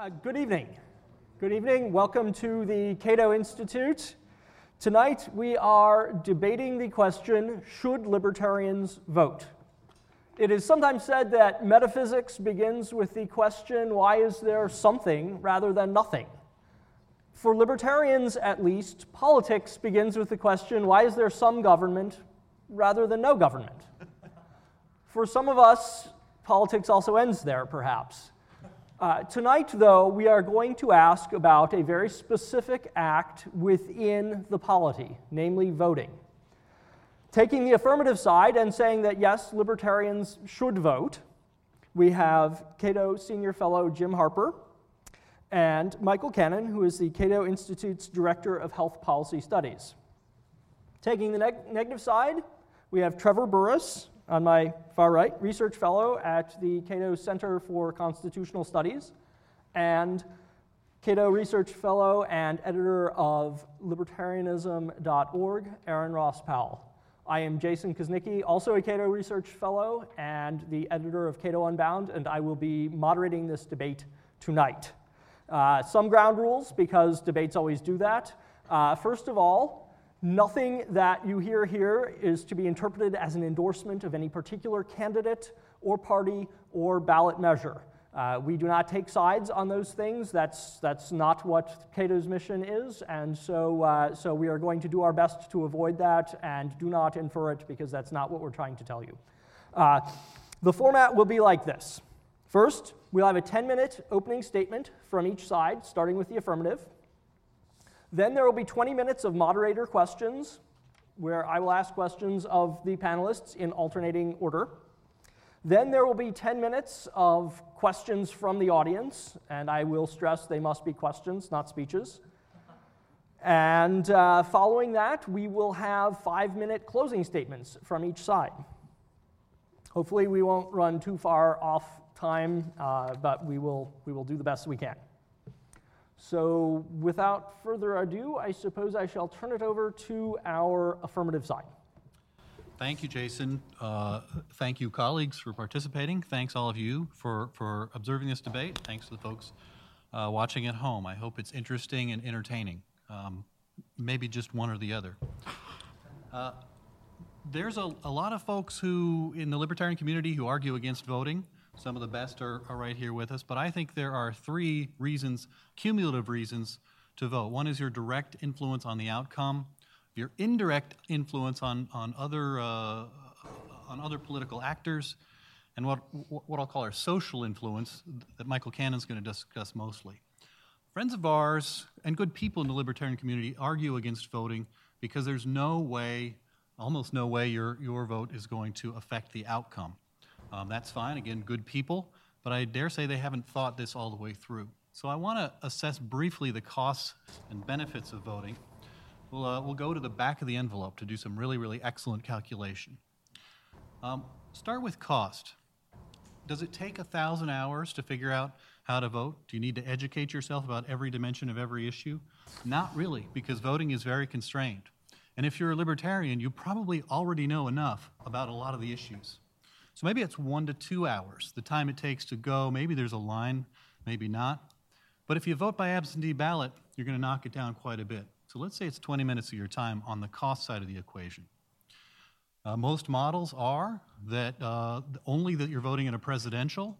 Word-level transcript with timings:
Uh, 0.00 0.08
good 0.08 0.34
evening. 0.38 0.66
Good 1.40 1.52
evening. 1.52 1.92
Welcome 1.92 2.32
to 2.32 2.64
the 2.64 2.94
Cato 3.00 3.34
Institute. 3.34 4.14
Tonight 4.78 5.28
we 5.34 5.58
are 5.58 6.14
debating 6.24 6.78
the 6.78 6.88
question 6.88 7.60
should 7.70 8.06
libertarians 8.06 9.00
vote? 9.08 9.46
It 10.38 10.50
is 10.50 10.64
sometimes 10.64 11.04
said 11.04 11.30
that 11.32 11.66
metaphysics 11.66 12.38
begins 12.38 12.94
with 12.94 13.12
the 13.12 13.26
question 13.26 13.94
why 13.94 14.22
is 14.22 14.40
there 14.40 14.70
something 14.70 15.38
rather 15.42 15.70
than 15.70 15.92
nothing? 15.92 16.28
For 17.34 17.54
libertarians, 17.54 18.38
at 18.38 18.64
least, 18.64 19.12
politics 19.12 19.76
begins 19.76 20.16
with 20.16 20.30
the 20.30 20.38
question 20.38 20.86
why 20.86 21.02
is 21.02 21.14
there 21.14 21.28
some 21.28 21.60
government 21.60 22.22
rather 22.70 23.06
than 23.06 23.20
no 23.20 23.34
government? 23.34 23.82
For 25.04 25.26
some 25.26 25.50
of 25.50 25.58
us, 25.58 26.08
politics 26.42 26.88
also 26.88 27.16
ends 27.16 27.42
there, 27.42 27.66
perhaps. 27.66 28.30
Uh, 29.00 29.22
tonight, 29.22 29.70
though, 29.72 30.08
we 30.08 30.26
are 30.26 30.42
going 30.42 30.74
to 30.74 30.92
ask 30.92 31.32
about 31.32 31.72
a 31.72 31.82
very 31.82 32.10
specific 32.10 32.92
act 32.94 33.46
within 33.54 34.44
the 34.50 34.58
polity, 34.58 35.16
namely 35.30 35.70
voting. 35.70 36.10
Taking 37.32 37.64
the 37.64 37.72
affirmative 37.72 38.18
side 38.18 38.58
and 38.58 38.74
saying 38.74 39.00
that 39.02 39.18
yes, 39.18 39.54
libertarians 39.54 40.38
should 40.44 40.76
vote, 40.76 41.20
we 41.94 42.10
have 42.10 42.62
Cato 42.76 43.16
Senior 43.16 43.54
Fellow 43.54 43.88
Jim 43.88 44.12
Harper 44.12 44.52
and 45.50 45.98
Michael 46.02 46.30
Cannon, 46.30 46.66
who 46.66 46.84
is 46.84 46.98
the 46.98 47.08
Cato 47.08 47.46
Institute's 47.46 48.06
Director 48.06 48.54
of 48.54 48.70
Health 48.70 49.00
Policy 49.00 49.40
Studies. 49.40 49.94
Taking 51.00 51.32
the 51.32 51.38
neg- 51.38 51.72
negative 51.72 52.02
side, 52.02 52.42
we 52.90 53.00
have 53.00 53.16
Trevor 53.16 53.46
Burrus, 53.46 54.10
on 54.30 54.44
my 54.44 54.72
far 54.94 55.10
right, 55.10 55.34
research 55.42 55.74
fellow 55.74 56.18
at 56.18 56.58
the 56.60 56.80
Cato 56.82 57.16
Center 57.16 57.58
for 57.58 57.92
Constitutional 57.92 58.62
Studies, 58.62 59.10
and 59.74 60.24
Cato 61.02 61.28
Research 61.28 61.70
Fellow 61.72 62.22
and 62.24 62.60
editor 62.64 63.10
of 63.10 63.66
libertarianism.org, 63.84 65.64
Aaron 65.88 66.12
Ross 66.12 66.42
Powell. 66.42 66.80
I 67.26 67.40
am 67.40 67.58
Jason 67.58 67.92
Kuznicki, 67.92 68.42
also 68.46 68.76
a 68.76 68.82
Cato 68.82 69.04
Research 69.04 69.48
Fellow 69.48 70.08
and 70.16 70.64
the 70.70 70.88
editor 70.92 71.26
of 71.26 71.42
Cato 71.42 71.66
Unbound, 71.66 72.10
and 72.10 72.28
I 72.28 72.38
will 72.38 72.56
be 72.56 72.88
moderating 72.88 73.48
this 73.48 73.66
debate 73.66 74.04
tonight. 74.38 74.92
Uh, 75.48 75.82
some 75.82 76.08
ground 76.08 76.38
rules, 76.38 76.70
because 76.70 77.20
debates 77.20 77.56
always 77.56 77.80
do 77.80 77.98
that. 77.98 78.32
Uh, 78.68 78.94
first 78.94 79.26
of 79.26 79.36
all, 79.36 79.89
Nothing 80.22 80.84
that 80.90 81.26
you 81.26 81.38
hear 81.38 81.64
here 81.64 82.14
is 82.20 82.44
to 82.44 82.54
be 82.54 82.66
interpreted 82.66 83.14
as 83.14 83.36
an 83.36 83.42
endorsement 83.42 84.04
of 84.04 84.14
any 84.14 84.28
particular 84.28 84.84
candidate 84.84 85.52
or 85.80 85.96
party 85.96 86.46
or 86.72 87.00
ballot 87.00 87.40
measure. 87.40 87.80
Uh, 88.12 88.38
we 88.42 88.56
do 88.56 88.66
not 88.66 88.86
take 88.86 89.08
sides 89.08 89.48
on 89.48 89.68
those 89.68 89.92
things. 89.92 90.30
That's, 90.30 90.78
that's 90.80 91.10
not 91.10 91.46
what 91.46 91.90
Cato's 91.94 92.26
mission 92.26 92.64
is. 92.64 93.02
And 93.08 93.38
so, 93.38 93.82
uh, 93.82 94.14
so 94.14 94.34
we 94.34 94.48
are 94.48 94.58
going 94.58 94.80
to 94.80 94.88
do 94.88 95.00
our 95.02 95.12
best 95.12 95.50
to 95.52 95.64
avoid 95.64 95.96
that 95.98 96.38
and 96.42 96.76
do 96.78 96.90
not 96.90 97.16
infer 97.16 97.52
it 97.52 97.64
because 97.66 97.90
that's 97.90 98.12
not 98.12 98.30
what 98.30 98.40
we're 98.40 98.50
trying 98.50 98.76
to 98.76 98.84
tell 98.84 99.02
you. 99.02 99.16
Uh, 99.72 100.00
the 100.62 100.72
format 100.72 101.14
will 101.14 101.24
be 101.24 101.40
like 101.40 101.64
this 101.64 102.02
First, 102.50 102.94
we'll 103.12 103.26
have 103.26 103.36
a 103.36 103.40
10 103.40 103.68
minute 103.68 104.04
opening 104.10 104.42
statement 104.42 104.90
from 105.08 105.26
each 105.26 105.46
side, 105.46 105.86
starting 105.86 106.16
with 106.16 106.28
the 106.28 106.36
affirmative. 106.36 106.80
Then 108.12 108.34
there 108.34 108.44
will 108.44 108.52
be 108.52 108.64
20 108.64 108.92
minutes 108.94 109.24
of 109.24 109.34
moderator 109.34 109.86
questions, 109.86 110.60
where 111.16 111.46
I 111.46 111.60
will 111.60 111.70
ask 111.70 111.94
questions 111.94 112.44
of 112.46 112.80
the 112.84 112.96
panelists 112.96 113.54
in 113.56 113.72
alternating 113.72 114.34
order. 114.40 114.68
Then 115.64 115.90
there 115.90 116.06
will 116.06 116.14
be 116.14 116.32
10 116.32 116.60
minutes 116.60 117.06
of 117.14 117.62
questions 117.74 118.30
from 118.30 118.58
the 118.58 118.70
audience, 118.70 119.36
and 119.48 119.70
I 119.70 119.84
will 119.84 120.06
stress 120.06 120.46
they 120.46 120.58
must 120.58 120.84
be 120.84 120.92
questions, 120.92 121.50
not 121.50 121.68
speeches. 121.68 122.20
And 123.42 124.10
uh, 124.10 124.42
following 124.42 124.92
that, 124.92 125.28
we 125.28 125.48
will 125.48 125.72
have 125.72 126.22
five 126.22 126.56
minute 126.56 126.86
closing 126.86 127.24
statements 127.24 127.78
from 127.84 128.04
each 128.04 128.18
side. 128.18 128.52
Hopefully, 129.90 130.26
we 130.26 130.42
won't 130.42 130.72
run 130.72 131.00
too 131.00 131.16
far 131.16 131.62
off 131.62 131.84
time, 132.14 132.72
uh, 132.78 133.14
but 133.14 133.44
we 133.44 133.58
will, 133.58 133.92
we 134.04 134.12
will 134.12 134.24
do 134.24 134.36
the 134.36 134.44
best 134.44 134.66
we 134.66 134.76
can. 134.76 134.96
So, 136.22 136.84
without 137.00 137.62
further 137.62 137.96
ado, 137.96 138.36
I 138.36 138.50
suppose 138.50 138.94
I 138.94 139.06
shall 139.06 139.26
turn 139.26 139.52
it 139.52 139.62
over 139.62 139.90
to 139.90 140.36
our 140.44 140.98
affirmative 141.02 141.46
side. 141.46 141.64
Thank 142.78 143.02
you, 143.02 143.08
Jason. 143.08 143.62
Uh, 143.80 144.20
thank 144.54 144.80
you, 144.80 144.90
colleagues, 144.90 145.38
for 145.38 145.54
participating. 145.54 146.20
Thanks, 146.20 146.54
all 146.54 146.68
of 146.68 146.76
you, 146.76 147.08
for, 147.14 147.48
for 147.54 147.88
observing 147.94 148.28
this 148.28 148.42
debate. 148.42 148.78
Thanks 148.84 149.06
to 149.06 149.12
the 149.12 149.18
folks 149.18 149.52
uh, 150.12 150.28
watching 150.30 150.66
at 150.66 150.74
home. 150.74 151.06
I 151.06 151.14
hope 151.14 151.38
it's 151.38 151.52
interesting 151.52 152.12
and 152.12 152.24
entertaining. 152.24 152.82
Um, 153.08 153.44
maybe 153.96 154.28
just 154.28 154.54
one 154.54 154.68
or 154.68 154.76
the 154.76 154.92
other. 154.92 155.16
Uh, 156.32 156.52
there's 157.50 157.78
a, 157.78 157.90
a 158.04 158.10
lot 158.10 158.34
of 158.34 158.42
folks 158.42 158.78
who, 158.78 159.34
in 159.36 159.48
the 159.48 159.56
libertarian 159.56 159.96
community, 159.96 160.34
who 160.34 160.46
argue 160.46 160.74
against 160.74 161.06
voting. 161.06 161.44
Some 161.80 161.96
of 161.96 162.02
the 162.02 162.08
best 162.08 162.42
are, 162.42 162.60
are 162.68 162.76
right 162.76 162.94
here 162.94 163.14
with 163.14 163.32
us. 163.32 163.42
But 163.42 163.56
I 163.56 163.70
think 163.70 163.94
there 163.94 164.12
are 164.12 164.34
three 164.34 164.90
reasons, 164.98 165.48
cumulative 165.76 166.28
reasons, 166.28 166.78
to 167.16 167.26
vote. 167.26 167.46
One 167.46 167.66
is 167.66 167.80
your 167.80 167.88
direct 167.88 168.36
influence 168.42 168.84
on 168.84 168.98
the 168.98 169.08
outcome, 169.08 169.64
your 170.14 170.30
indirect 170.36 170.96
influence 171.08 171.62
on, 171.62 171.88
on, 171.94 172.12
other, 172.18 172.60
uh, 172.60 173.04
on 173.88 173.98
other 173.98 174.18
political 174.18 174.60
actors, 174.60 175.16
and 175.74 175.86
what, 175.86 176.00
what 176.28 176.60
I'll 176.60 176.66
call 176.66 176.82
our 176.82 176.92
social 176.92 177.44
influence 177.44 178.02
that 178.36 178.46
Michael 178.46 178.72
Cannon's 178.72 179.06
going 179.06 179.22
to 179.22 179.26
discuss 179.26 179.74
mostly. 179.74 180.20
Friends 180.92 181.14
of 181.14 181.24
ours 181.24 181.86
and 182.04 182.14
good 182.14 182.34
people 182.34 182.60
in 182.60 182.68
the 182.68 182.74
libertarian 182.74 183.16
community 183.16 183.56
argue 183.58 183.96
against 183.96 184.30
voting 184.30 184.66
because 185.00 185.24
there's 185.24 185.46
no 185.46 185.78
way, 185.78 186.36
almost 186.78 187.14
no 187.14 187.26
way, 187.26 187.48
your, 187.48 187.78
your 187.80 188.04
vote 188.04 188.34
is 188.34 188.46
going 188.46 188.74
to 188.74 188.90
affect 188.98 189.32
the 189.32 189.46
outcome. 189.46 189.94
Um, 190.52 190.68
that's 190.68 190.90
fine, 190.90 191.16
again, 191.16 191.42
good 191.46 191.64
people, 191.64 192.12
but 192.42 192.52
I 192.52 192.64
dare 192.64 192.90
say 192.90 193.06
they 193.06 193.16
haven't 193.18 193.46
thought 193.48 193.76
this 193.76 193.94
all 193.94 194.10
the 194.10 194.16
way 194.16 194.32
through. 194.32 194.68
So 194.92 195.08
I 195.08 195.14
want 195.14 195.38
to 195.38 195.66
assess 195.66 195.98
briefly 195.98 196.50
the 196.50 196.60
costs 196.60 197.14
and 197.50 197.64
benefits 197.66 198.12
of 198.12 198.20
voting. 198.20 198.56
We'll, 199.30 199.44
uh, 199.44 199.60
we'll 199.60 199.74
go 199.74 199.94
to 199.94 200.00
the 200.00 200.10
back 200.10 200.42
of 200.42 200.48
the 200.48 200.56
envelope 200.56 200.96
to 200.96 201.04
do 201.04 201.16
some 201.16 201.38
really, 201.38 201.56
really 201.56 201.80
excellent 201.82 202.24
calculation. 202.24 202.98
Um, 204.02 204.24
start 204.52 204.82
with 204.82 204.98
cost. 204.98 205.54
Does 206.48 206.62
it 206.62 206.72
take 206.72 206.98
a 206.98 207.04
thousand 207.04 207.50
hours 207.50 207.92
to 207.92 208.02
figure 208.02 208.32
out 208.32 208.52
how 208.82 208.98
to 208.98 209.08
vote? 209.08 209.36
Do 209.46 209.56
you 209.56 209.60
need 209.60 209.76
to 209.76 209.86
educate 209.86 210.32
yourself 210.32 210.64
about 210.64 210.84
every 210.88 211.10
dimension 211.10 211.48
of 211.48 211.58
every 211.58 211.86
issue? 211.86 212.18
Not 212.64 212.94
really, 212.96 213.28
because 213.32 213.60
voting 213.60 213.92
is 213.92 214.02
very 214.02 214.26
constrained. 214.26 214.82
And 215.36 215.46
if 215.46 215.60
you're 215.60 215.70
a 215.70 215.76
libertarian, 215.76 216.40
you 216.40 216.50
probably 216.50 217.04
already 217.08 217.46
know 217.46 217.68
enough 217.68 218.10
about 218.26 218.48
a 218.48 218.52
lot 218.52 218.74
of 218.74 218.80
the 218.80 218.92
issues. 218.92 219.38
So 220.00 220.06
maybe 220.06 220.22
it's 220.22 220.38
one 220.38 220.64
to 220.64 220.72
two 220.72 221.06
hours, 221.06 221.52
the 221.54 221.60
time 221.60 221.90
it 221.90 221.98
takes 221.98 222.24
to 222.26 222.36
go. 222.36 222.70
Maybe 222.70 222.94
there's 222.94 223.12
a 223.12 223.18
line, 223.18 223.66
maybe 224.06 224.28
not. 224.28 224.72
But 225.26 225.36
if 225.36 225.46
you 225.46 225.54
vote 225.54 225.76
by 225.76 225.90
absentee 225.90 226.32
ballot, 226.32 226.72
you're 226.96 227.04
going 227.04 227.18
to 227.18 227.20
knock 227.20 227.44
it 227.44 227.52
down 227.52 227.74
quite 227.74 228.00
a 228.00 228.04
bit. 228.06 228.24
So 228.46 228.58
let's 228.58 228.78
say 228.78 228.86
it's 228.86 228.98
20 228.98 229.24
minutes 229.24 229.48
of 229.48 229.58
your 229.58 229.66
time 229.66 230.02
on 230.06 230.22
the 230.22 230.28
cost 230.28 230.64
side 230.64 230.80
of 230.80 230.88
the 230.88 230.96
equation. 230.96 231.44
Uh, 232.64 232.78
most 232.78 233.10
models 233.10 233.52
are 233.54 234.00
that 234.28 234.54
uh, 234.62 235.02
only 235.26 235.54
that 235.56 235.68
you're 235.68 235.82
voting 235.82 236.06
in 236.06 236.14
a 236.14 236.18
presidential, 236.18 236.96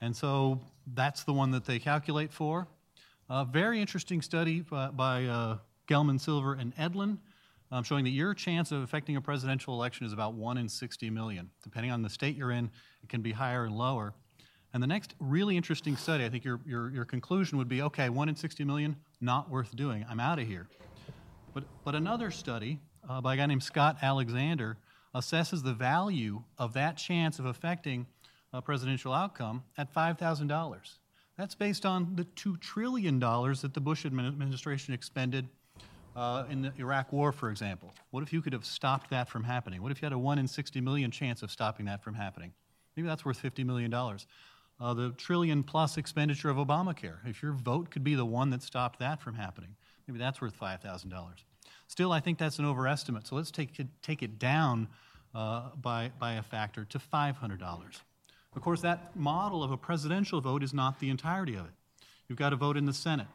and 0.00 0.16
so 0.16 0.60
that's 0.94 1.22
the 1.22 1.32
one 1.32 1.52
that 1.52 1.66
they 1.66 1.78
calculate 1.78 2.32
for. 2.32 2.66
A 3.28 3.44
very 3.44 3.80
interesting 3.80 4.20
study 4.22 4.62
by, 4.62 4.88
by 4.88 5.24
uh, 5.26 5.58
Gelman, 5.86 6.20
Silver, 6.20 6.54
and 6.54 6.74
Edlin 6.74 7.18
um, 7.72 7.84
showing 7.84 8.04
that 8.04 8.10
your 8.10 8.34
chance 8.34 8.72
of 8.72 8.82
affecting 8.82 9.16
a 9.16 9.20
presidential 9.20 9.74
election 9.74 10.06
is 10.06 10.12
about 10.12 10.34
1 10.34 10.58
in 10.58 10.68
60 10.68 11.10
million. 11.10 11.50
Depending 11.62 11.92
on 11.92 12.02
the 12.02 12.10
state 12.10 12.36
you're 12.36 12.50
in, 12.50 12.70
it 13.02 13.08
can 13.08 13.22
be 13.22 13.32
higher 13.32 13.64
and 13.64 13.76
lower. 13.76 14.12
And 14.72 14.82
the 14.82 14.86
next 14.86 15.14
really 15.18 15.56
interesting 15.56 15.96
study, 15.96 16.24
I 16.24 16.28
think 16.28 16.44
your, 16.44 16.60
your, 16.64 16.90
your 16.90 17.04
conclusion 17.04 17.58
would 17.58 17.68
be 17.68 17.82
okay, 17.82 18.08
1 18.08 18.28
in 18.28 18.36
60 18.36 18.64
million, 18.64 18.96
not 19.20 19.50
worth 19.50 19.74
doing. 19.74 20.04
I'm 20.08 20.20
out 20.20 20.38
of 20.38 20.46
here. 20.46 20.68
But, 21.52 21.64
but 21.84 21.94
another 21.94 22.30
study 22.30 22.78
uh, 23.08 23.20
by 23.20 23.34
a 23.34 23.36
guy 23.36 23.46
named 23.46 23.62
Scott 23.62 23.98
Alexander 24.02 24.76
assesses 25.14 25.64
the 25.64 25.72
value 25.72 26.42
of 26.58 26.72
that 26.74 26.96
chance 26.96 27.38
of 27.40 27.46
affecting 27.46 28.06
a 28.52 28.62
presidential 28.62 29.12
outcome 29.12 29.64
at 29.76 29.92
$5,000. 29.92 30.98
That's 31.36 31.54
based 31.54 31.86
on 31.86 32.14
the 32.14 32.24
$2 32.24 32.60
trillion 32.60 33.18
that 33.18 33.70
the 33.72 33.80
Bush 33.80 34.04
administration 34.04 34.94
expended 34.94 35.48
uh, 36.20 36.44
in 36.50 36.60
the 36.60 36.72
Iraq 36.78 37.14
War, 37.14 37.32
for 37.32 37.50
example? 37.50 37.94
What 38.10 38.22
if 38.22 38.30
you 38.30 38.42
could 38.42 38.52
have 38.52 38.66
stopped 38.66 39.08
that 39.08 39.26
from 39.26 39.42
happening? 39.42 39.80
What 39.82 39.90
if 39.90 40.02
you 40.02 40.06
had 40.06 40.12
a 40.12 40.18
1 40.18 40.38
in 40.38 40.46
60 40.46 40.78
million 40.82 41.10
chance 41.10 41.42
of 41.42 41.50
stopping 41.50 41.86
that 41.86 42.02
from 42.04 42.12
happening? 42.12 42.52
Maybe 42.94 43.08
that's 43.08 43.24
worth 43.24 43.42
$50 43.42 43.64
million. 43.64 43.92
Uh, 43.94 44.94
the 44.94 45.12
trillion 45.16 45.62
plus 45.62 45.96
expenditure 45.96 46.50
of 46.50 46.58
Obamacare, 46.58 47.16
if 47.24 47.42
your 47.42 47.52
vote 47.52 47.90
could 47.90 48.04
be 48.04 48.14
the 48.14 48.26
one 48.26 48.50
that 48.50 48.62
stopped 48.62 48.98
that 48.98 49.22
from 49.22 49.34
happening, 49.34 49.74
maybe 50.06 50.18
that's 50.18 50.42
worth 50.42 50.58
$5,000. 50.60 51.10
Still, 51.86 52.12
I 52.12 52.20
think 52.20 52.36
that's 52.36 52.58
an 52.58 52.66
overestimate, 52.66 53.26
so 53.26 53.36
let's 53.36 53.50
take 53.50 53.80
it, 53.80 53.86
take 54.02 54.22
it 54.22 54.38
down 54.38 54.88
uh, 55.34 55.70
by, 55.80 56.10
by 56.18 56.34
a 56.34 56.42
factor 56.42 56.84
to 56.84 56.98
$500. 56.98 57.62
Of 58.54 58.62
course, 58.62 58.82
that 58.82 59.16
model 59.16 59.62
of 59.62 59.70
a 59.70 59.76
presidential 59.78 60.42
vote 60.42 60.62
is 60.62 60.74
not 60.74 61.00
the 61.00 61.08
entirety 61.08 61.54
of 61.54 61.64
it. 61.64 61.72
You've 62.28 62.38
got 62.38 62.50
to 62.50 62.56
vote 62.56 62.76
in 62.76 62.84
the 62.84 62.92
Senate. 62.92 63.28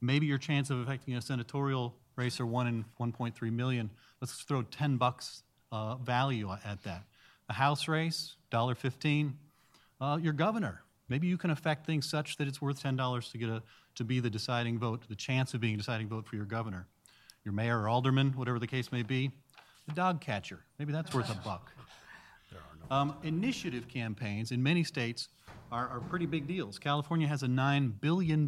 Maybe 0.00 0.24
your 0.24 0.38
chance 0.38 0.70
of 0.70 0.80
affecting 0.80 1.14
a 1.14 1.20
senatorial 1.20 1.94
race 2.16 2.40
are 2.40 2.46
1 2.46 2.66
in 2.66 2.84
1.3 3.00 3.52
million. 3.52 3.90
Let's 4.20 4.42
throw 4.42 4.62
10 4.62 4.96
bucks 4.96 5.42
uh, 5.70 5.96
value 5.96 6.50
at 6.64 6.82
that. 6.84 7.04
A 7.48 7.52
House 7.52 7.88
race, 7.88 8.36
$1.15. 8.50 9.32
Uh, 10.00 10.18
your 10.20 10.32
governor, 10.32 10.82
maybe 11.08 11.26
you 11.26 11.36
can 11.36 11.50
affect 11.50 11.86
things 11.86 12.08
such 12.08 12.36
that 12.36 12.48
it's 12.48 12.60
worth 12.60 12.82
$10 12.82 13.30
to 13.30 13.38
get 13.38 13.48
a, 13.48 13.62
to 13.94 14.04
be 14.04 14.20
the 14.20 14.30
deciding 14.30 14.78
vote, 14.78 15.02
the 15.08 15.16
chance 15.16 15.54
of 15.54 15.60
being 15.60 15.74
a 15.74 15.78
deciding 15.78 16.08
vote 16.08 16.26
for 16.26 16.36
your 16.36 16.44
governor. 16.44 16.86
Your 17.44 17.52
mayor 17.52 17.82
or 17.82 17.88
alderman, 17.88 18.32
whatever 18.32 18.58
the 18.58 18.66
case 18.66 18.92
may 18.92 19.02
be. 19.02 19.30
The 19.88 19.94
dog 19.94 20.20
catcher, 20.20 20.60
maybe 20.78 20.92
that's 20.92 21.12
worth 21.12 21.30
a 21.30 21.34
buck. 21.44 21.72
There 22.50 22.60
are 22.60 22.88
no 22.88 22.96
um, 22.96 23.16
initiative 23.24 23.88
campaigns 23.88 24.52
in 24.52 24.62
many 24.62 24.84
states 24.84 25.28
are, 25.72 25.88
are, 25.88 26.00
pretty 26.00 26.26
big 26.26 26.46
deals. 26.46 26.78
California 26.78 27.26
has 27.26 27.42
a 27.42 27.46
$9 27.46 28.00
billion 28.00 28.46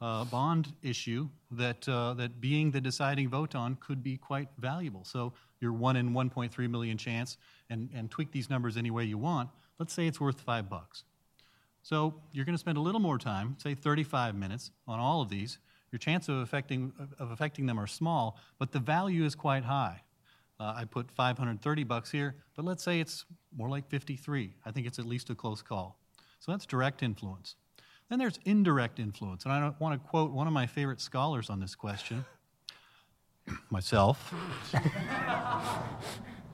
uh, 0.00 0.24
bond 0.24 0.72
issue 0.82 1.28
that, 1.50 1.88
uh, 1.88 2.14
that 2.14 2.40
being 2.40 2.70
the 2.70 2.80
deciding 2.80 3.28
vote 3.28 3.54
on 3.54 3.76
could 3.76 4.02
be 4.02 4.16
quite 4.16 4.48
valuable. 4.58 5.04
So 5.04 5.32
your 5.60 5.72
1 5.72 5.96
in 5.96 6.10
1.3 6.12 6.70
million 6.70 6.98
chance, 6.98 7.38
and, 7.70 7.88
and 7.94 8.10
tweak 8.10 8.30
these 8.30 8.50
numbers 8.50 8.76
any 8.76 8.90
way 8.90 9.04
you 9.04 9.18
want, 9.18 9.50
let's 9.78 9.92
say 9.92 10.06
it's 10.06 10.20
worth 10.20 10.40
5 10.40 10.68
bucks. 10.68 11.04
So 11.82 12.14
you're 12.32 12.44
going 12.44 12.54
to 12.54 12.60
spend 12.60 12.78
a 12.78 12.80
little 12.80 13.00
more 13.00 13.18
time, 13.18 13.56
say 13.62 13.74
35 13.74 14.34
minutes, 14.34 14.70
on 14.86 14.98
all 14.98 15.22
of 15.22 15.28
these. 15.28 15.58
Your 15.92 15.98
chance 15.98 16.28
of 16.28 16.38
affecting, 16.38 16.92
of 17.18 17.30
affecting 17.30 17.66
them 17.66 17.78
are 17.78 17.86
small, 17.86 18.38
but 18.58 18.72
the 18.72 18.80
value 18.80 19.24
is 19.24 19.34
quite 19.34 19.64
high. 19.64 20.02
Uh, 20.58 20.74
I 20.76 20.84
put 20.84 21.10
530 21.10 21.84
bucks 21.84 22.10
here, 22.10 22.34
but 22.56 22.64
let's 22.64 22.82
say 22.82 23.00
it's 23.00 23.24
more 23.56 23.68
like 23.68 23.88
53. 23.88 24.54
I 24.64 24.70
think 24.72 24.86
it's 24.86 24.98
at 24.98 25.06
least 25.06 25.30
a 25.30 25.34
close 25.34 25.62
call. 25.62 25.98
So 26.40 26.52
that's 26.52 26.66
direct 26.66 27.02
influence. 27.02 27.56
Then 28.08 28.18
there's 28.18 28.38
indirect 28.44 29.00
influence, 29.00 29.44
and 29.44 29.52
I 29.52 29.72
want 29.80 30.00
to 30.00 30.08
quote 30.08 30.30
one 30.30 30.46
of 30.46 30.52
my 30.52 30.66
favorite 30.66 31.00
scholars 31.00 31.50
on 31.50 31.58
this 31.58 31.74
question, 31.74 32.24
myself. 33.70 34.32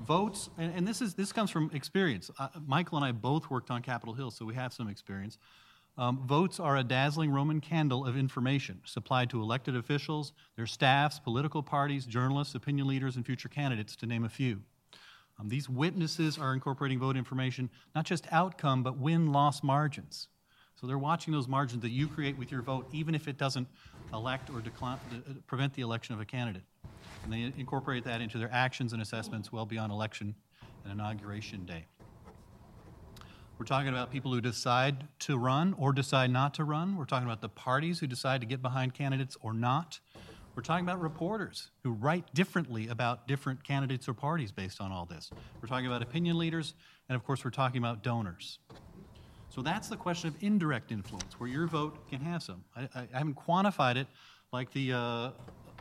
Votes, 0.06 0.50
and, 0.58 0.74
and, 0.74 0.88
this 0.88 1.00
is 1.00 1.14
this 1.14 1.32
comes 1.32 1.50
from 1.50 1.70
experience. 1.72 2.28
Uh, 2.36 2.48
Michael 2.66 2.98
and 2.98 3.04
I 3.04 3.12
both 3.12 3.50
worked 3.50 3.70
on 3.70 3.82
Capitol 3.82 4.14
Hill, 4.14 4.32
so 4.32 4.44
we 4.44 4.54
have 4.54 4.72
some 4.72 4.88
experience. 4.88 5.38
Um, 5.98 6.26
votes 6.26 6.58
are 6.58 6.78
a 6.78 6.82
dazzling 6.82 7.30
Roman 7.30 7.60
candle 7.60 8.06
of 8.06 8.16
information 8.16 8.80
supplied 8.84 9.28
to 9.30 9.42
elected 9.42 9.76
officials, 9.76 10.32
their 10.56 10.66
staffs, 10.66 11.18
political 11.18 11.62
parties, 11.62 12.06
journalists, 12.06 12.54
opinion 12.54 12.88
leaders, 12.88 13.16
and 13.16 13.26
future 13.26 13.48
candidates, 13.48 13.94
to 13.96 14.06
name 14.06 14.24
a 14.24 14.28
few. 14.28 14.62
Um, 15.38 15.48
these 15.48 15.68
witnesses 15.68 16.38
are 16.38 16.54
incorporating 16.54 16.98
vote 16.98 17.16
information, 17.16 17.68
not 17.94 18.06
just 18.06 18.26
outcome, 18.30 18.82
but 18.82 18.96
win 18.96 19.32
loss 19.32 19.62
margins. 19.62 20.28
So 20.82 20.88
they're 20.88 20.98
watching 20.98 21.32
those 21.32 21.46
margins 21.46 21.80
that 21.82 21.90
you 21.90 22.08
create 22.08 22.36
with 22.36 22.50
your 22.50 22.60
vote, 22.60 22.88
even 22.90 23.14
if 23.14 23.28
it 23.28 23.38
doesn't 23.38 23.68
elect 24.12 24.50
or 24.50 24.60
decline, 24.60 24.98
uh, 25.12 25.34
prevent 25.46 25.74
the 25.74 25.82
election 25.82 26.12
of 26.12 26.20
a 26.20 26.24
candidate. 26.24 26.64
And 27.22 27.32
they 27.32 27.52
incorporate 27.56 28.02
that 28.02 28.20
into 28.20 28.36
their 28.36 28.50
actions 28.52 28.92
and 28.92 29.00
assessments 29.00 29.52
well 29.52 29.64
beyond 29.64 29.92
election 29.92 30.34
and 30.82 30.92
inauguration 30.92 31.64
day. 31.64 31.86
We're 33.60 33.66
talking 33.66 33.90
about 33.90 34.10
people 34.10 34.32
who 34.32 34.40
decide 34.40 35.06
to 35.20 35.38
run 35.38 35.76
or 35.78 35.92
decide 35.92 36.32
not 36.32 36.52
to 36.54 36.64
run. 36.64 36.96
We're 36.96 37.04
talking 37.04 37.28
about 37.28 37.42
the 37.42 37.48
parties 37.48 38.00
who 38.00 38.08
decide 38.08 38.40
to 38.40 38.46
get 38.48 38.60
behind 38.60 38.92
candidates 38.92 39.36
or 39.40 39.52
not. 39.52 40.00
We're 40.56 40.64
talking 40.64 40.84
about 40.84 41.00
reporters 41.00 41.70
who 41.84 41.92
write 41.92 42.34
differently 42.34 42.88
about 42.88 43.28
different 43.28 43.62
candidates 43.62 44.08
or 44.08 44.14
parties 44.14 44.50
based 44.50 44.80
on 44.80 44.90
all 44.90 45.06
this. 45.06 45.30
We're 45.62 45.68
talking 45.68 45.86
about 45.86 46.02
opinion 46.02 46.38
leaders, 46.38 46.74
and 47.08 47.14
of 47.14 47.22
course, 47.22 47.44
we're 47.44 47.52
talking 47.52 47.78
about 47.78 48.02
donors. 48.02 48.58
So 49.54 49.60
that's 49.60 49.88
the 49.88 49.98
question 49.98 50.28
of 50.28 50.42
indirect 50.42 50.92
influence, 50.92 51.38
where 51.38 51.50
your 51.50 51.66
vote 51.66 52.08
can 52.08 52.20
have 52.20 52.42
some. 52.42 52.64
I, 52.74 52.88
I, 52.94 53.08
I 53.12 53.18
haven't 53.18 53.36
quantified 53.36 53.96
it 53.96 54.06
like 54.50 54.72
the 54.72 54.94
uh, 54.94 55.30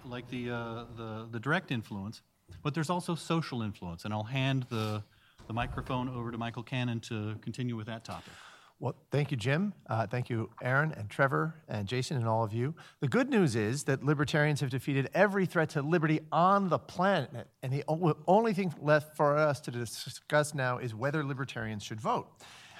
like 0.03 0.29
the, 0.29 0.49
uh, 0.49 0.85
the 0.97 1.27
the 1.31 1.39
direct 1.39 1.71
influence, 1.71 2.21
but 2.63 2.73
there's 2.73 2.89
also 2.89 3.15
social 3.15 3.61
influence, 3.61 4.03
and 4.03 4.13
I'll 4.13 4.23
hand 4.23 4.65
the 4.69 5.03
the 5.47 5.53
microphone 5.53 6.09
over 6.09 6.31
to 6.31 6.37
Michael 6.37 6.63
Cannon 6.63 6.99
to 7.01 7.35
continue 7.41 7.77
with 7.77 7.87
that 7.87 8.03
topic. 8.03 8.33
Well, 8.81 8.95
thank 9.09 9.31
you, 9.31 9.37
Jim. 9.37 9.73
Uh, 9.89 10.05
thank 10.05 10.29
you, 10.29 10.49
Aaron 10.61 10.91
and 10.97 11.09
Trevor 11.09 11.55
and 11.69 11.87
Jason 11.87 12.17
and 12.17 12.27
all 12.27 12.43
of 12.43 12.51
you. 12.51 12.73
The 12.99 13.07
good 13.07 13.29
news 13.29 13.55
is 13.55 13.83
that 13.85 14.03
libertarians 14.03 14.59
have 14.59 14.71
defeated 14.71 15.09
every 15.13 15.45
threat 15.45 15.69
to 15.69 15.81
liberty 15.81 16.19
on 16.31 16.67
the 16.67 16.79
planet. 16.79 17.47
And 17.61 17.71
the 17.71 17.83
only 17.87 18.53
thing 18.53 18.73
left 18.81 19.15
for 19.15 19.37
us 19.37 19.61
to 19.61 19.71
discuss 19.71 20.55
now 20.55 20.79
is 20.79 20.95
whether 20.95 21.23
libertarians 21.23 21.83
should 21.83 22.01
vote. 22.01 22.27